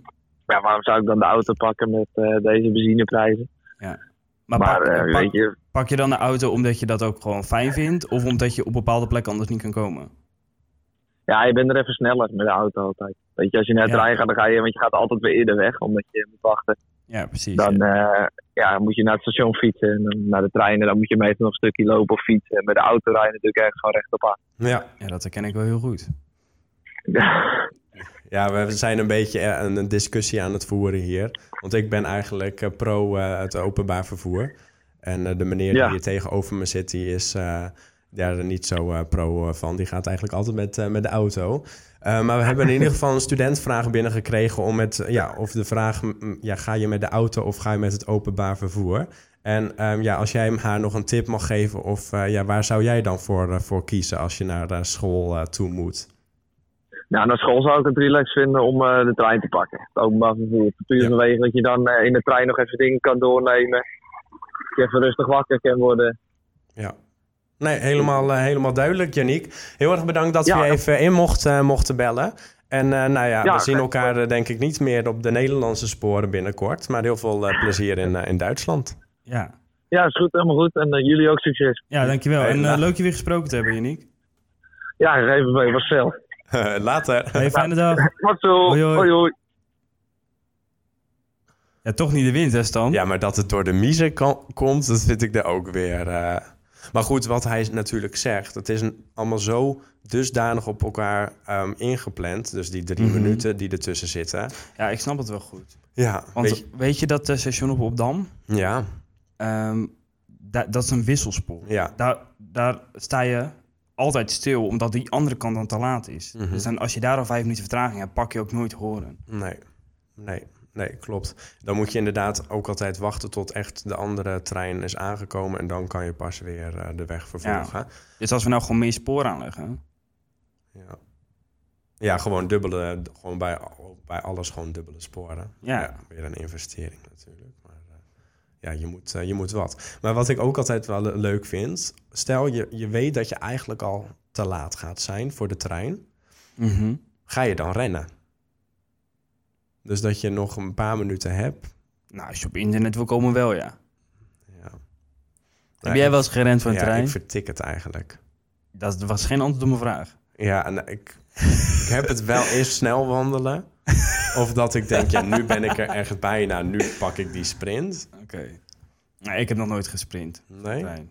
ja, 0.47 0.61
waarom 0.61 0.83
zou 0.83 1.01
ik 1.01 1.07
dan 1.07 1.19
de 1.19 1.25
auto 1.25 1.53
pakken 1.53 1.91
met 1.91 2.07
deze 2.43 2.71
benzineprijzen? 2.73 3.49
Maar, 4.47 4.59
Maar, 4.59 5.11
pak, 5.13 5.33
je, 5.33 5.57
pak 5.73 5.89
je 5.89 5.97
dan 5.97 6.11
de 6.11 6.17
auto 6.17 6.51
omdat 6.51 6.81
je 6.81 6.87
dat 6.87 7.03
ook 7.03 7.23
gewoon 7.23 7.45
fijn 7.45 7.73
vindt? 7.73 8.09
Of 8.11 8.25
omdat 8.25 8.55
je 8.55 8.65
op 8.65 8.73
bepaalde 8.73 9.07
plekken 9.07 9.33
anders 9.33 9.51
niet 9.51 9.63
kan 9.63 9.71
komen? 9.71 10.09
ja, 11.25 11.45
je 11.45 11.53
bent 11.53 11.71
er 11.71 11.77
even 11.77 11.93
sneller 11.93 12.29
met 12.33 12.47
de 12.47 12.53
auto 12.53 12.83
altijd. 12.83 13.15
Weet 13.35 13.51
je, 13.51 13.59
als 13.59 13.67
je 13.67 13.73
naar 13.75 13.85
de 13.87 13.91
Ja. 13.91 13.97
trein 13.99 14.17
gaat, 14.17 14.27
dan 14.27 14.37
ga 14.37 14.47
je, 14.47 14.61
want 14.61 14.73
je 14.73 14.79
gaat 14.79 14.93
altijd 14.93 15.21
weer 15.21 15.33
eerder 15.35 15.57
weg, 15.57 15.79
omdat 15.79 16.05
je 16.11 16.27
moet 16.31 16.41
wachten. 16.41 16.77
Ja, 17.07 17.27
precies. 17.27 17.57
Dan 17.57 17.81
eh, 17.83 18.27
ja, 18.53 18.79
moet 18.79 18.95
je 18.95 19.03
naar 19.03 19.13
het 19.13 19.23
station 19.23 19.55
fietsen 19.55 19.89
en 19.89 20.03
dan 20.03 20.29
naar 20.29 20.43
de 20.43 20.51
trein 20.51 20.81
en 20.81 20.87
dan 20.87 20.97
moet 20.97 21.09
je 21.09 21.17
meestal 21.17 21.47
nog 21.47 21.49
een 21.49 21.69
stukje 21.69 21.85
lopen 21.85 22.15
of 22.15 22.23
fietsen. 22.23 22.57
En 22.57 22.65
met 22.65 22.75
de 22.75 22.81
auto 22.81 23.13
rijden 23.13 23.33
natuurlijk 23.33 23.67
echt 23.67 23.79
gewoon 23.79 23.95
rechtop 23.95 24.25
aan. 24.25 24.69
Ja. 24.69 24.87
Ja, 24.99 25.07
dat 25.07 25.23
herken 25.23 25.45
ik 25.45 25.55
wel 25.55 25.65
heel 25.65 25.79
goed. 25.79 26.09
Ja, 28.29 28.53
we 28.67 28.73
zijn 28.73 28.99
een 28.99 29.07
beetje 29.07 29.41
eh, 29.41 29.75
een, 29.75 29.89
discussie 29.89 30.43
aan 30.43 30.53
het 30.53 30.67
voeren 30.67 31.01
hier. 31.01 31.31
Want 31.61 31.75
ik 31.75 31.91
ben 31.91 32.05
eigenlijk 32.05 32.61
eh, 32.61 32.71
pro 32.77 33.17
eh, 33.17 33.39
het 33.39 33.57
openbaar 33.57 34.07
vervoer. 34.07 34.55
En 35.05 35.27
eh, 35.27 35.37
de 35.37 35.45
meneer 35.45 35.73
die 35.73 35.89
hier 35.89 36.01
tegenover 36.01 36.57
me 36.57 36.65
zit, 36.65 36.91
die 36.91 37.07
is 37.07 37.35
eh, 37.35 37.67
ja, 38.15 38.31
er 38.31 38.45
niet 38.45 38.67
zo 38.67 38.93
eh, 38.93 39.01
pro 39.09 39.49
eh, 39.49 39.55
van. 39.55 39.77
Die 39.77 39.87
gaat 39.87 40.07
eigenlijk 40.07 40.37
altijd 40.37 40.57
met, 40.57 40.79
eh, 40.79 40.87
met 40.87 41.03
de 41.03 41.09
auto. 41.09 41.65
Maar 42.03 42.39
we 42.39 42.45
hebben 42.45 42.67
in 42.67 42.73
ieder 42.73 42.91
geval 42.91 43.15
een 43.15 43.21
studentvraag 43.21 43.91
binnengekregen 43.91 44.63
om 44.63 44.77
met, 44.77 45.05
ja, 45.09 45.35
of 45.39 45.51
de 45.51 45.65
vraag, 45.65 46.03
mm, 46.03 46.39
ja, 46.41 46.55
ga 46.55 46.73
je 46.73 46.89
met 46.89 47.01
de 47.01 47.09
auto 47.09 47.43
of 47.43 47.57
ga 47.57 47.73
je 47.73 47.79
met 47.79 47.93
het 47.93 48.07
openbaar 48.07 48.57
vervoer? 48.57 49.07
En 49.43 49.77
ehm, 49.77 50.03
ja, 50.03 50.17
als 50.17 50.33
jij 50.33 50.51
haar 50.51 50.81
nog 50.81 50.95
een 50.95 51.05
tip 51.05 51.27
mag 51.27 51.47
geven, 51.47 51.83
of 51.83 52.11
ja, 52.11 52.45
waar 52.45 52.65
zou 52.65 52.83
jij 52.83 53.03
dan 53.03 53.19
voor, 53.19 53.61
voor 53.61 53.85
kiezen 53.85 54.19
als 54.19 54.39
je 54.39 54.45
naar 54.45 54.85
school 54.85 55.45
toe 55.45 55.69
moet? 55.69 56.09
Nou, 57.09 57.27
naar 57.27 57.39
school 57.39 57.63
zou 57.63 57.79
ik 57.79 57.87
het 57.87 57.99
relax 57.99 58.33
vinden 58.33 58.63
om 58.63 58.79
de 58.79 59.13
trein 59.15 59.41
te 59.41 59.49
pakken. 59.49 59.89
Het 59.93 60.05
openbaar 60.05 60.35
vervoer. 60.35 60.73
Puur 60.87 61.03
Ja. 61.03 61.09
vanwege 61.09 61.39
dat 61.39 61.53
je 61.53 61.63
dan 61.63 61.89
in 61.89 62.13
de 62.13 62.21
trein 62.23 62.47
nog 62.47 62.59
even 62.59 62.79
dingen 62.79 63.01
kan 63.01 63.19
doornemen. 63.19 63.85
Dat 64.69 64.77
je 64.77 64.83
even 64.83 65.01
rustig 65.01 65.27
wakker 65.27 65.61
kan 65.61 65.79
worden. 65.79 66.19
Ja. 66.75 66.95
Nee, 67.65 67.79
helemaal, 67.79 68.33
eh, 68.33 68.39
helemaal 68.39 68.73
duidelijk, 68.73 69.15
Janiek. 69.15 69.55
Heel 69.77 69.93
erg 69.93 70.05
bedankt 70.05 70.35
dat 70.35 70.47
Ja. 70.47 70.59
we 70.61 70.65
even 70.65 70.99
in 71.01 71.13
mochten, 71.13 71.65
mochten 71.65 71.97
bellen. 71.97 72.33
En 72.69 72.85
eh, 72.93 73.05
nou 73.09 73.27
ja, 73.29 73.45
Ja, 73.45 73.55
we 73.55 73.61
zien 73.61 73.77
elkaar 73.77 74.17
eh, 74.17 74.29
denk 74.29 74.49
ik 74.49 74.59
niet 74.59 74.81
meer 74.81 75.09
op 75.09 75.23
de 75.23 75.31
Nederlandse 75.31 75.89
sporen 75.89 76.31
binnenkort. 76.31 76.89
Maar 76.89 77.03
heel 77.03 77.17
veel 77.17 77.49
eh, 77.49 77.61
plezier 77.61 77.99
in, 77.99 78.17
eh, 78.17 78.29
in 78.31 78.37
Duitsland. 78.37 78.99
Ja, 79.23 79.51
Ja, 79.89 80.05
is 80.05 80.17
goed, 80.17 80.33
helemaal 80.33 80.57
goed. 80.57 80.75
En 80.75 80.93
eh, 80.93 81.05
jullie 81.07 81.29
ook 81.29 81.39
succes. 81.41 81.85
ja 81.89 82.07
dankjewel. 82.07 82.43
En 82.43 82.57
eh, 82.57 82.61
nou. 82.63 82.79
leuk 82.79 82.97
je 82.97 83.03
weer 83.03 83.13
gesproken 83.13 83.49
te 83.49 83.55
hebben, 83.57 83.75
Janiek. 83.75 84.07
Ja, 84.97 85.17
even 85.35 85.73
was 85.73 85.87
veel. 85.87 86.15
Later. 86.91 87.29
Hey, 87.33 87.51
fijne 87.51 87.75
dag. 87.75 87.97
Zo. 88.39 88.67
Hoi, 88.69 88.83
hoi. 88.83 88.97
hoi. 88.97 89.11
hoi. 89.11 89.33
Ja, 91.83 91.93
toch 91.93 92.13
niet 92.13 92.25
de 92.25 92.33
wind, 92.33 92.53
hè, 92.53 92.63
Stan? 92.63 92.93
Ja, 92.93 93.05
maar 93.05 93.19
dat 93.19 93.37
het 93.37 93.49
door 93.49 93.65
de 93.65 93.73
miezen 93.73 94.13
kan- 94.13 94.47
komt, 94.55 94.87
dat 94.89 95.05
vind 95.05 95.23
ik 95.23 95.35
er 95.35 95.45
ook 95.45 95.71
weer... 95.71 96.09
eh. 96.09 96.37
Maar 96.93 97.03
goed, 97.03 97.25
wat 97.25 97.45
hij 97.45 97.69
natuurlijk 97.73 98.17
zegt, 98.17 98.55
het 98.55 98.69
is 98.69 98.81
een, 98.81 99.05
allemaal 99.15 99.39
zo 99.39 99.81
dusdanig 100.03 100.67
op 100.67 100.83
elkaar 100.83 101.33
ehm, 101.47 101.73
ingepland. 101.77 102.51
Dus 102.53 102.71
die 102.71 102.85
drie 102.85 103.07
Mhm. 103.07 103.15
minuten 103.23 103.57
die 103.57 103.69
ertussen 103.69 104.09
zitten. 104.09 104.51
Ja, 104.77 104.91
ik 104.91 105.01
snap 105.01 105.19
het 105.19 105.29
wel 105.29 105.41
goed. 105.41 105.77
Ja, 105.93 106.25
Want 106.35 106.49
weet 106.51 106.67
weet 106.77 106.95
je- 106.95 107.01
je, 107.01 107.07
dat 107.07 107.29
eh, 107.29 107.37
station 107.37 107.71
op 107.71 107.81
Opdam? 107.81 108.29
ja, 108.45 108.85
Ehm, 109.37 109.87
da- 110.27 110.65
dat 110.67 110.83
is 110.85 110.91
een 110.91 111.05
wisselspoor. 111.05 111.63
ja. 111.67 111.93
Daar, 111.97 112.19
daar 112.37 112.81
sta 112.95 113.21
je 113.21 113.49
altijd 113.95 114.31
stil, 114.31 114.67
omdat 114.67 114.93
die 114.93 115.11
andere 115.11 115.37
kant 115.37 115.55
dan 115.55 115.67
te 115.67 115.79
laat 115.79 116.09
is. 116.09 116.33
Mhm. 116.39 116.51
Dus 116.51 116.63
dan, 116.63 116.79
als 116.79 116.95
je 116.95 117.01
daar 117.01 117.19
al 117.19 117.25
vijf 117.27 117.43
minuten 117.43 117.63
vertraging 117.63 117.99
hebt, 118.01 118.13
pak 118.15 118.33
je 118.33 118.41
ook 118.41 118.53
nooit 118.53 118.73
horen. 118.73 119.19
Nee, 119.27 119.59
nee, 120.15 120.43
nee, 120.75 120.97
klopt. 120.97 121.35
Dan 121.63 121.77
moet 121.77 121.93
je 121.93 121.99
inderdaad 121.99 122.51
ook 122.51 122.69
altijd 122.69 122.99
wachten 122.99 123.31
tot 123.31 123.53
echt 123.53 123.89
de 123.89 123.95
andere 123.95 124.43
trein 124.43 124.83
is 124.83 124.97
aangekomen. 124.97 125.61
En 125.61 125.67
dan 125.67 125.87
kan 125.87 126.05
je 126.05 126.13
pas 126.13 126.39
weer 126.39 126.79
eh, 126.79 126.97
de 126.97 127.05
weg 127.05 127.29
vervolgen. 127.29 127.87
Dus 128.19 128.33
als 128.33 128.43
we 128.45 128.49
nou 128.51 128.63
gewoon 128.63 128.79
meer 128.79 128.93
spoor 128.93 129.25
aanleggen... 129.25 129.83
Ja, 130.73 130.99
ja. 131.97 132.19
gewoon 132.19 132.47
dubbele, 132.47 133.03
gewoon 133.21 133.39
bij, 133.39 133.59
bij 134.07 134.21
alles 134.21 134.51
gewoon 134.51 134.73
dubbele 134.73 135.01
sporen. 135.01 135.55
Ja. 135.61 135.95
weer 136.09 136.25
een 136.25 136.35
investering 136.35 137.01
natuurlijk. 137.11 137.55
Maar 137.63 137.81
eh, 137.91 137.97
ja, 138.61 138.71
je 138.71 138.87
moet, 138.87 139.15
eh, 139.15 139.25
je 139.25 139.35
moet 139.35 139.51
wat. 139.51 139.99
Maar 140.03 140.15
wat 140.15 140.29
ik 140.29 140.41
ook 140.41 140.59
altijd 140.59 140.87
wel 140.87 141.01
le- 141.03 141.17
leuk 141.17 141.45
vind, 141.45 141.95
stel 142.11 142.47
je, 142.47 142.67
je 142.71 142.89
weet 142.89 143.15
dat 143.15 143.29
je 143.29 143.35
eigenlijk 143.35 143.83
al 143.83 144.09
te 144.31 144.45
laat 144.47 144.77
gaat 144.77 145.01
zijn 145.01 145.33
voor 145.33 145.49
de 145.49 145.57
trein. 145.57 146.07
Mhm. 146.55 146.95
Ga 147.25 147.43
je 147.43 147.55
dan 147.55 147.73
rennen? 147.73 148.09
Dus 149.85 150.01
dat 150.01 150.21
je 150.21 150.31
nog 150.31 150.57
een 150.57 150.75
paar 150.75 150.99
minuten 150.99 151.35
hebt. 151.35 151.75
Nou, 152.09 152.29
als 152.29 152.41
je 152.41 152.47
op 152.47 152.57
internet 152.57 152.95
wil 152.95 153.05
komen, 153.05 153.33
wel 153.33 153.55
ja. 153.55 153.79
Ja. 154.63 154.71
Heb 155.81 155.95
jij 155.95 156.11
wel 156.11 156.19
eens 156.19 156.29
gerend 156.29 156.63
voor 156.63 156.71
een 156.71 156.77
ja, 156.77 156.83
trein? 156.83 157.03
ik 157.03 157.09
vertik 157.09 157.47
het 157.47 157.61
eigenlijk. 157.61 158.19
Dat 158.73 159.03
was 159.03 159.27
geen 159.27 159.41
antwoord 159.41 159.63
op 159.63 159.69
mijn 159.69 159.81
vraag. 159.81 160.17
Ja, 160.37 160.67
en 160.67 160.87
ik, 160.87 161.17
ik 161.83 161.89
heb 161.89 162.09
het 162.09 162.25
wel 162.25 162.43
eerst 162.57 162.73
snel 162.73 163.07
wandelen. 163.07 163.65
Of 164.37 164.53
dat 164.53 164.75
ik 164.75 164.89
denk, 164.89 165.11
ja, 165.11 165.21
nu 165.21 165.45
ben 165.45 165.65
ik 165.65 165.79
er 165.79 165.89
echt 165.89 166.21
bijna. 166.21 166.63
Nu 166.63 166.81
pak 166.99 167.17
ik 167.17 167.33
die 167.33 167.45
sprint. 167.45 168.09
Oké. 168.23 168.49
Nee, 169.19 169.41
ik 169.41 169.49
heb 169.49 169.59
nog 169.59 169.69
nooit 169.69 169.89
gesprint. 169.89 170.43
Nee? 170.47 170.81
Trein. 170.81 171.11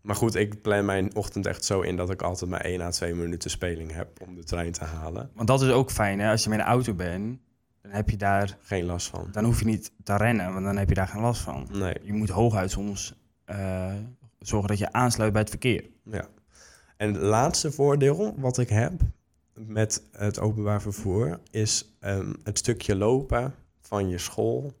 Maar 0.00 0.16
goed, 0.16 0.34
ik 0.34 0.62
plan 0.62 0.84
mijn 0.84 1.14
ochtend 1.14 1.46
echt 1.46 1.64
zo 1.64 1.80
in 1.80 1.96
dat 1.96 2.10
ik 2.10 2.22
altijd 2.22 2.50
maar 2.50 2.60
1 2.60 2.80
à 2.80 2.90
2 2.90 3.14
minuten 3.14 3.50
speling 3.50 3.92
heb 3.92 4.08
om 4.20 4.34
de 4.34 4.44
trein 4.44 4.72
te 4.72 4.84
halen. 4.84 5.30
Want 5.34 5.48
dat 5.48 5.62
is 5.62 5.70
ook 5.70 5.90
fijn, 5.90 6.20
hè? 6.20 6.30
Als 6.30 6.42
je 6.44 6.48
met 6.48 6.58
een 6.58 6.64
auto 6.64 6.94
bent, 6.94 7.38
dan 7.84 7.92
heb 7.92 8.10
je 8.10 8.16
daar... 8.16 8.56
Geen 8.60 8.84
last 8.84 9.06
van. 9.06 9.28
Dan 9.32 9.44
hoef 9.44 9.58
je 9.58 9.64
niet 9.64 9.92
te 10.02 10.16
rennen, 10.16 10.52
want 10.52 10.64
dan 10.64 10.76
heb 10.76 10.88
je 10.88 10.94
daar 10.94 11.08
geen 11.08 11.20
last 11.20 11.40
van. 11.40 11.68
Nee, 11.72 11.94
Je 12.02 12.12
moet 12.12 12.28
hooguit 12.28 12.70
soms 12.70 13.14
eh, 13.44 13.94
zorgen 14.38 14.68
dat 14.68 14.78
je 14.78 14.92
aansluit 14.92 15.32
bij 15.32 15.40
het 15.40 15.50
verkeer. 15.50 15.84
ja. 16.04 16.26
En 16.96 17.12
het 17.12 17.22
laatste 17.22 17.72
voordeel 17.72 18.34
wat 18.38 18.58
ik 18.58 18.68
heb 18.68 18.92
met 19.54 20.02
het 20.12 20.38
openbaar 20.38 20.82
vervoer 20.82 21.40
is 21.50 21.96
ehm, 22.00 22.32
het 22.42 22.58
stukje 22.58 22.96
lopen 22.96 23.54
van 23.80 24.08
je 24.08 24.18
school 24.18 24.72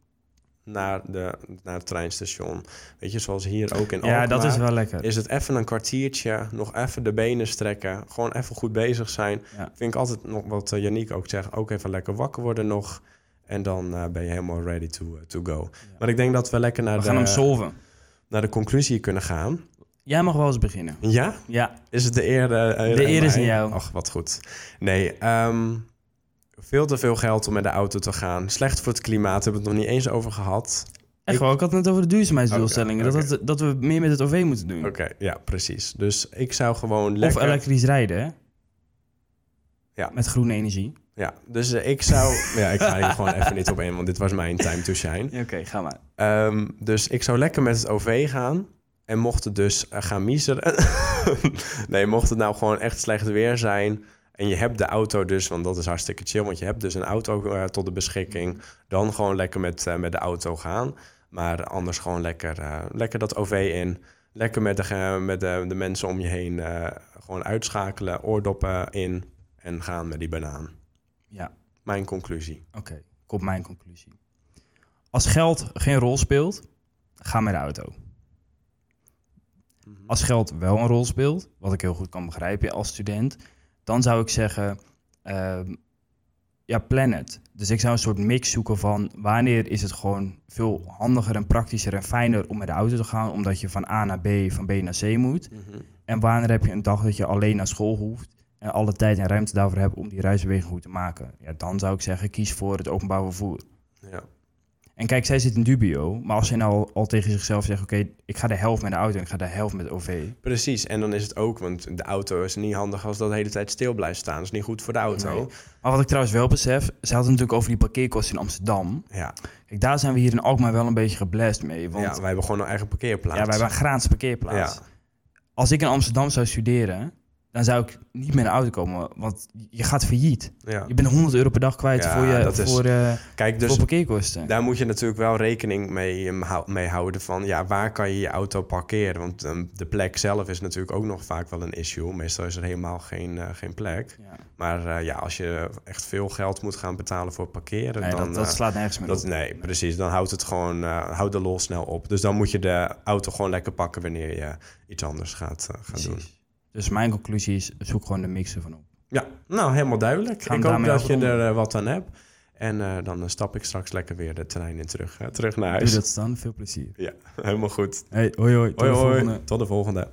naar, 0.64 1.00
de, 1.06 1.32
naar 1.62 1.74
het 1.74 1.86
treinstation. 1.86 2.64
Weet 2.98 3.12
je, 3.12 3.18
zoals 3.18 3.44
hier 3.44 3.74
ook 3.80 3.92
in 3.92 4.00
Ja, 4.02 4.26
dat 4.26 4.38
is 4.44 4.50
Alkmaar. 4.50 4.66
wel 4.66 4.74
lekker. 4.74 5.04
Is 5.04 5.16
het 5.16 5.28
even 5.28 5.54
een 5.54 5.64
kwartiertje, 5.64 6.46
nog 6.50 6.74
even 6.74 7.02
de 7.02 7.12
benen 7.12 7.46
strekken, 7.46 8.04
gewoon 8.08 8.32
even 8.32 8.56
goed 8.56 8.72
bezig 8.72 9.08
zijn. 9.10 9.42
Ja. 9.56 9.70
Vind 9.74 9.94
ik 9.94 10.00
altijd 10.00 10.24
nog 10.24 10.42
wat 10.46 10.72
uh, 10.72 10.82
Yannick 10.82 11.10
ook 11.12 11.28
zegt, 11.28 11.52
ook 11.52 11.70
even 11.70 11.90
lekker 11.90 12.14
wakker 12.14 12.42
worden 12.42 12.66
nog. 12.66 13.02
En 13.46 13.62
dan 13.62 13.94
uh, 13.94 14.06
ben 14.06 14.22
je 14.22 14.28
helemaal 14.28 14.62
ready 14.62 14.86
to, 14.86 15.04
uh, 15.04 15.20
to 15.26 15.40
go. 15.42 15.70
Maar 15.98 16.08
ik 16.08 16.16
denk 16.16 16.32
dat 16.32 16.50
we 16.50 16.58
lekker 16.58 16.82
naar, 16.82 16.94
We 16.96 17.00
de, 17.00 17.06
gaan 17.06 17.16
hem 17.16 17.26
solven. 17.26 17.72
naar 18.28 18.40
de 18.40 18.48
conclusie 18.48 18.98
kunnen 18.98 19.22
gaan. 19.22 19.60
Jij 20.02 20.22
mag 20.22 20.34
wel 20.36 20.46
eens 20.46 20.58
beginnen. 20.58 20.96
Ja? 21.00 21.34
Ja, 21.46 21.74
Is 21.90 22.04
het 22.04 22.14
de 22.14 22.28
eer? 22.28 22.48
de 22.48 23.06
eer 23.08 23.22
is 23.22 23.34
aan 23.34 23.42
jou. 23.42 23.72
Ach, 23.72 23.90
wat 23.90 24.10
goed. 24.10 24.40
Nee, 24.78 25.24
um, 25.28 25.86
veel 26.60 26.86
te 26.86 26.96
veel 26.98 27.16
geld 27.16 27.46
om 27.46 27.52
met 27.54 27.62
de 27.62 27.68
auto 27.68 27.98
te 27.98 28.12
gaan. 28.12 28.48
Slecht 28.50 28.80
voor 28.80 28.92
het 28.92 29.02
klimaat, 29.02 29.44
hebben 29.44 29.62
we 29.62 29.68
het 29.68 29.76
nog 29.76 29.86
niet 29.86 29.94
eens 29.94 30.08
over 30.08 30.32
gehad. 30.32 30.84
Echt 31.24 31.38
wel, 31.38 31.52
ik 31.52 31.60
had 31.60 31.72
het 31.72 31.82
net 31.84 31.92
over 31.92 32.02
de 32.02 32.08
duurzaamheidsdoelstellingen. 32.14 33.06
Oké. 33.06 33.16
dat, 33.16 33.30
het- 33.30 33.46
dat 33.46 33.60
we 33.60 33.76
meer 33.80 34.00
met 34.00 34.10
het 34.10 34.22
OV 34.22 34.42
moeten 34.44 34.66
doen. 34.68 34.78
Oké, 34.78 34.88
okay, 34.88 35.12
ja, 35.18 35.38
precies. 35.44 35.92
Dus 35.92 36.28
ik 36.28 36.52
zou 36.52 36.76
gewoon 36.76 37.12
Of 37.12 37.18
lekker... 37.18 37.42
elektrisch 37.42 37.84
rijden, 37.84 38.22
hè? 38.22 38.28
Ja. 39.94 40.10
Met 40.14 40.26
groene 40.26 40.54
energie. 40.54 40.92
Ja, 41.14 41.34
dus 41.46 41.72
uh, 41.72 41.86
ik 41.88 42.02
zou... 42.02 42.34
ja, 42.60 42.68
ik 42.68 42.80
ga 42.80 42.96
hier 42.96 43.10
gewoon 43.10 43.32
even 43.32 43.54
niet 43.54 43.70
op 43.70 43.80
in, 43.80 43.94
want 43.94 44.06
dit 44.06 44.18
was 44.18 44.32
mijn 44.32 44.56
time 44.56 44.82
to 44.82 44.92
shine. 44.94 45.40
Oké, 45.40 45.64
ga 45.64 45.82
maar. 45.82 46.46
Um, 46.46 46.76
dus 46.80 47.08
ik 47.08 47.22
zou 47.22 47.38
lekker 47.38 47.62
met 47.62 47.76
het 47.76 47.88
OV 47.88 48.30
gaan. 48.30 48.66
En 49.04 49.18
mocht 49.18 49.44
het 49.44 49.54
dus 49.54 49.86
uh, 49.92 50.02
gaan 50.02 50.24
miseren... 50.24 50.74
nee, 51.88 52.06
mocht 52.06 52.28
het 52.28 52.38
nou 52.38 52.54
gewoon 52.54 52.80
echt 52.80 53.00
slecht 53.00 53.26
weer 53.26 53.58
zijn... 53.58 54.04
en 54.34 54.48
je 54.48 54.56
hebt 54.56 54.78
de 54.78 54.86
auto 54.86 55.24
dus, 55.24 55.48
want 55.48 55.64
dat 55.64 55.76
is 55.76 55.86
hartstikke 55.86 56.24
chill... 56.24 56.42
want 56.42 56.58
je 56.58 56.64
hebt 56.64 56.80
dus 56.80 56.94
een 56.94 57.04
auto 57.04 57.44
uh, 57.44 57.64
tot 57.64 57.84
de 57.84 57.92
beschikking... 57.92 58.62
dan 58.88 59.12
gewoon 59.12 59.36
lekker 59.36 59.60
met, 59.60 59.86
uh, 59.86 59.96
met 59.96 60.12
de 60.12 60.18
auto 60.18 60.56
gaan. 60.56 60.94
Maar 61.28 61.64
anders 61.64 61.98
gewoon 61.98 62.20
lekker, 62.20 62.58
uh, 62.58 62.84
lekker 62.90 63.18
dat 63.18 63.36
OV 63.36 63.70
in... 63.74 64.02
Lekker 64.32 64.62
met 64.62 64.76
de, 64.76 65.18
met 65.20 65.40
de, 65.40 65.64
de 65.68 65.74
mensen 65.74 66.08
om 66.08 66.20
je 66.20 66.28
heen 66.28 66.62
gewoon 67.20 67.44
uitschakelen, 67.44 68.22
oordoppen 68.22 68.90
in 68.90 69.24
en 69.56 69.82
gaan 69.82 70.08
met 70.08 70.18
die 70.18 70.28
banaan. 70.28 70.70
Ja. 71.28 71.52
Mijn 71.82 72.04
conclusie. 72.04 72.66
Oké, 72.68 72.78
okay, 72.78 73.02
komt 73.26 73.42
mijn 73.42 73.62
conclusie. 73.62 74.12
Als 75.10 75.26
geld 75.26 75.70
geen 75.72 75.98
rol 75.98 76.16
speelt, 76.16 76.62
ga 77.14 77.40
met 77.40 77.52
de 77.52 77.58
auto. 77.58 77.92
-hmm. 79.82 80.02
Als 80.06 80.22
geld 80.22 80.50
wel 80.58 80.78
een 80.78 80.86
rol 80.86 81.04
speelt, 81.04 81.48
wat 81.58 81.72
ik 81.72 81.80
heel 81.80 81.94
goed 81.94 82.08
kan 82.08 82.26
begrijpen 82.26 82.70
als 82.70 82.88
student, 82.88 83.36
dan 83.84 84.02
zou 84.02 84.22
ik 84.22 84.28
zeggen, 84.28 84.78
uh, 85.24 85.60
ja, 86.64 86.78
plan 86.78 87.12
het. 87.12 87.40
Dus 87.52 87.70
ik 87.70 87.80
zou 87.80 87.92
een 87.92 87.98
soort 87.98 88.18
mix 88.18 88.50
zoeken 88.50 88.78
van 88.78 89.10
wanneer 89.16 89.70
is 89.70 89.82
het 89.82 89.92
gewoon 89.92 90.38
veel 90.46 90.84
handiger 90.86 91.36
en 91.36 91.46
praktischer 91.46 91.94
en 91.94 92.02
fijner 92.02 92.48
om 92.48 92.58
met 92.58 92.66
de 92.66 92.72
auto 92.72 92.96
te 92.96 93.04
gaan, 93.04 93.30
omdat 93.30 93.60
je 93.60 93.68
van 93.68 93.88
A 93.90 94.04
naar 94.04 94.20
B, 94.20 94.28
van 94.52 94.66
B 94.66 94.72
naar 94.72 94.96
C 95.00 95.16
moet. 95.16 95.50
Mm 95.50 95.58
-hmm. 95.70 95.80
En 96.04 96.20
wanneer 96.20 96.50
heb 96.50 96.64
je 96.64 96.72
een 96.72 96.82
dag 96.82 97.02
dat 97.02 97.16
je 97.16 97.26
alleen 97.26 97.56
naar 97.56 97.66
school 97.66 97.96
hoeft 97.96 98.34
en 98.58 98.72
alle 98.72 98.92
tijd 98.92 99.18
en 99.18 99.26
ruimte 99.26 99.52
daarvoor 99.52 99.78
hebt 99.78 99.94
om 99.94 100.08
die 100.08 100.20
reisbeweging 100.20 100.70
goed 100.70 100.82
te 100.82 100.88
maken? 100.88 101.34
Ja, 101.38 101.52
dan 101.56 101.78
zou 101.78 101.94
ik 101.94 102.00
zeggen, 102.00 102.30
kies 102.30 102.52
voor 102.52 102.76
het 102.76 102.88
openbaar 102.88 103.22
vervoer. 103.22 103.60
Ja. 104.10 104.22
En 104.94 105.06
kijk, 105.06 105.26
zij 105.26 105.38
zit 105.38 105.54
in 105.54 105.62
dubio, 105.62 106.20
maar 106.22 106.36
als 106.36 106.48
zij 106.48 106.56
nou 106.56 106.88
al 106.94 107.06
tegen 107.06 107.30
zichzelf 107.30 107.64
zegt, 107.64 107.82
oké, 107.82 108.08
ik 108.24 108.36
ga 108.36 108.46
de 108.46 108.54
helft 108.54 108.82
met 108.82 108.90
de 108.90 108.96
auto 108.96 109.16
en 109.16 109.22
ik 109.22 109.28
ga 109.28 109.36
de 109.36 109.44
helft 109.44 109.74
met 109.74 109.90
OV. 109.90 110.22
Precies, 110.40 110.86
en 110.86 111.00
dan 111.00 111.12
is 111.14 111.22
het 111.22 111.36
ook, 111.36 111.58
want 111.58 111.96
de 111.96 112.02
auto 112.02 112.42
is 112.42 112.56
niet 112.56 112.74
handig 112.74 113.06
als 113.06 113.18
dat 113.18 113.28
de 113.28 113.34
hele 113.34 113.50
tijd 113.50 113.70
stil 113.70 113.94
blijft 113.94 114.18
staan. 114.18 114.34
Dat 114.34 114.44
is 114.44 114.50
niet 114.50 114.62
goed 114.62 114.82
voor 114.82 114.92
de 114.92 114.98
auto. 114.98 115.34
Nee. 115.34 115.46
Maar 115.82 115.92
wat 115.92 116.00
ik 116.00 116.06
trouwens 116.06 116.34
wel 116.34 116.48
besef, 116.48 116.84
ze 116.84 116.90
hadden 116.90 117.16
het 117.16 117.24
natuurlijk 117.24 117.52
over 117.52 117.68
die 117.68 117.78
parkeerkosten 117.78 118.34
in 118.34 118.40
Amsterdam. 118.40 119.04
Ja. 119.10 119.32
Kijk, 119.66 119.80
daar 119.80 119.98
zijn 119.98 120.14
we 120.14 120.20
hier 120.20 120.32
in 120.32 120.40
Alkmaar 120.40 120.72
wel 120.72 120.86
een 120.86 120.94
beetje 120.94 121.16
geblest 121.16 121.62
mee. 121.62 121.90
Want 121.90 122.04
ja, 122.04 122.16
wij 122.16 122.26
hebben 122.26 122.44
gewoon 122.44 122.60
een 122.60 122.66
eigen 122.66 122.88
parkeerplaats. 122.88 123.38
Ja, 123.38 123.44
wij 123.44 123.56
hebben 123.56 123.70
een 123.70 123.82
gratis 123.82 124.06
parkeerplaats. 124.06 124.74
Ja. 124.74 124.82
Als 125.54 125.72
ik 125.72 125.80
in 125.80 125.88
Amsterdam 125.88 126.30
zou 126.30 126.46
studeren, 126.46 127.12
dan 127.54 127.64
zou 127.64 127.82
ik 127.82 127.98
niet 128.12 128.34
met 128.34 128.44
een 128.44 128.50
auto 128.50 128.70
komen, 128.70 129.08
want 129.16 129.46
je 129.70 129.82
gaat 129.82 130.04
failliet. 130.04 130.52
Ja. 130.58 130.84
Je 130.86 130.94
bent 130.94 131.08
100 131.08 131.34
euro 131.34 131.48
per 131.48 131.60
dag 131.60 131.76
kwijt 131.76 132.04
Ja, 132.04 132.16
voor, 132.18 132.26
je, 132.26 132.42
dat 132.44 132.58
is- 132.58 132.70
voor, 132.70 132.84
eh, 132.84 133.12
Kijk, 133.34 133.58
dus 133.58 133.68
voor 133.68 133.76
parkeerkosten. 133.78 134.46
daar 134.46 134.62
moet 134.62 134.78
je 134.78 134.84
natuurlijk 134.84 135.18
wel 135.18 135.36
rekening 135.36 135.90
mee, 135.90 136.32
hou- 136.32 136.70
mee 136.72 136.88
houden 136.88 137.20
van, 137.20 137.44
ja, 137.44 137.66
waar 137.66 137.92
kan 137.92 138.10
je 138.10 138.18
je 138.18 138.28
auto 138.28 138.62
parkeren? 138.62 139.20
Want 139.20 139.44
um, 139.44 139.70
de 139.74 139.86
plek 139.86 140.16
zelf 140.16 140.48
is 140.48 140.60
natuurlijk 140.60 140.92
ook 140.96 141.04
nog 141.04 141.24
vaak 141.24 141.50
wel 141.50 141.62
een 141.62 141.72
issue. 141.72 142.14
Meestal 142.14 142.44
is 142.44 142.56
er 142.56 142.62
helemaal 142.62 142.98
geen, 142.98 143.38
eh, 143.38 143.48
geen 143.52 143.74
plek. 143.74 144.16
Ja. 144.20 144.36
Maar 144.56 144.86
eh, 144.86 145.04
ja, 145.04 145.14
als 145.14 145.36
je 145.36 145.70
echt 145.84 146.04
veel 146.04 146.28
geld 146.28 146.62
moet 146.62 146.76
gaan 146.76 146.96
betalen 146.96 147.32
voor 147.32 147.46
parkeren, 147.46 148.02
Nee, 148.02 148.10
dan... 148.10 148.20
dat, 148.26 148.34
dat 148.34 148.46
eh, 148.46 148.52
slaat 148.52 148.74
nergens 148.74 148.98
meer 148.98 149.08
dat, 149.08 149.22
op. 149.22 149.28
nee, 149.28 149.54
precies. 149.54 149.96
Dan 149.96 150.10
houdt 150.10 150.30
het 150.30 150.42
gewoon, 150.44 150.84
eh 150.84 151.10
houdt 151.10 151.32
de 151.32 151.40
lol 151.40 151.58
snel 151.58 151.82
op. 151.84 152.08
Dus 152.08 152.20
dan 152.20 152.36
moet 152.36 152.50
je 152.50 152.58
de 152.58 152.94
auto 153.04 153.32
gewoon 153.32 153.50
lekker 153.50 153.72
pakken 153.72 154.02
wanneer 154.02 154.36
je 154.36 154.54
iets 154.88 155.02
anders 155.04 155.34
gaat, 155.34 155.68
eh, 155.70 155.80
gaan 155.82 156.02
doen. 156.10 156.18
Dus 156.74 156.88
mijn 156.88 157.10
conclusie 157.10 157.54
is, 157.56 157.72
zoek 157.78 158.02
gewoon 158.06 158.20
de 158.20 158.26
mix 158.28 158.54
ervan 158.54 158.74
op. 158.74 158.82
Ja, 159.08 159.26
nou 159.46 159.72
helemaal 159.72 159.98
duidelijk. 159.98 160.42
Gaan 160.42 160.56
ik 160.56 160.64
hoop 160.64 160.84
dat 160.84 161.06
je 161.06 161.16
er 161.16 161.48
eh, 161.48 161.54
wat 161.54 161.74
aan 161.74 161.86
hebt. 161.86 162.10
En 162.54 162.80
eh, 162.80 162.96
dan 163.04 163.22
eh, 163.22 163.28
stap 163.28 163.56
ik 163.56 163.64
straks 163.64 163.92
lekker 163.92 164.16
weer 164.16 164.34
de 164.34 164.46
trein 164.46 164.78
in 164.78 164.86
terug, 164.86 165.20
terug 165.32 165.56
naar 165.56 165.70
Doe 165.70 165.78
huis. 165.78 165.92
dat 165.92 166.12
dan, 166.14 166.36
veel 166.36 166.52
plezier. 166.54 166.88
Ja, 166.96 167.12
helemaal 167.42 167.68
goed. 167.68 168.04
Hey, 168.08 168.32
hoi 168.36 168.54
hoi, 168.54 168.70
tot 168.70 168.80
Hoi 168.80 168.92
de 168.92 168.96
hoi, 168.98 169.14
volgende. 169.18 169.44
tot 169.44 169.58
de 169.58 169.66
volgende. 169.66 170.08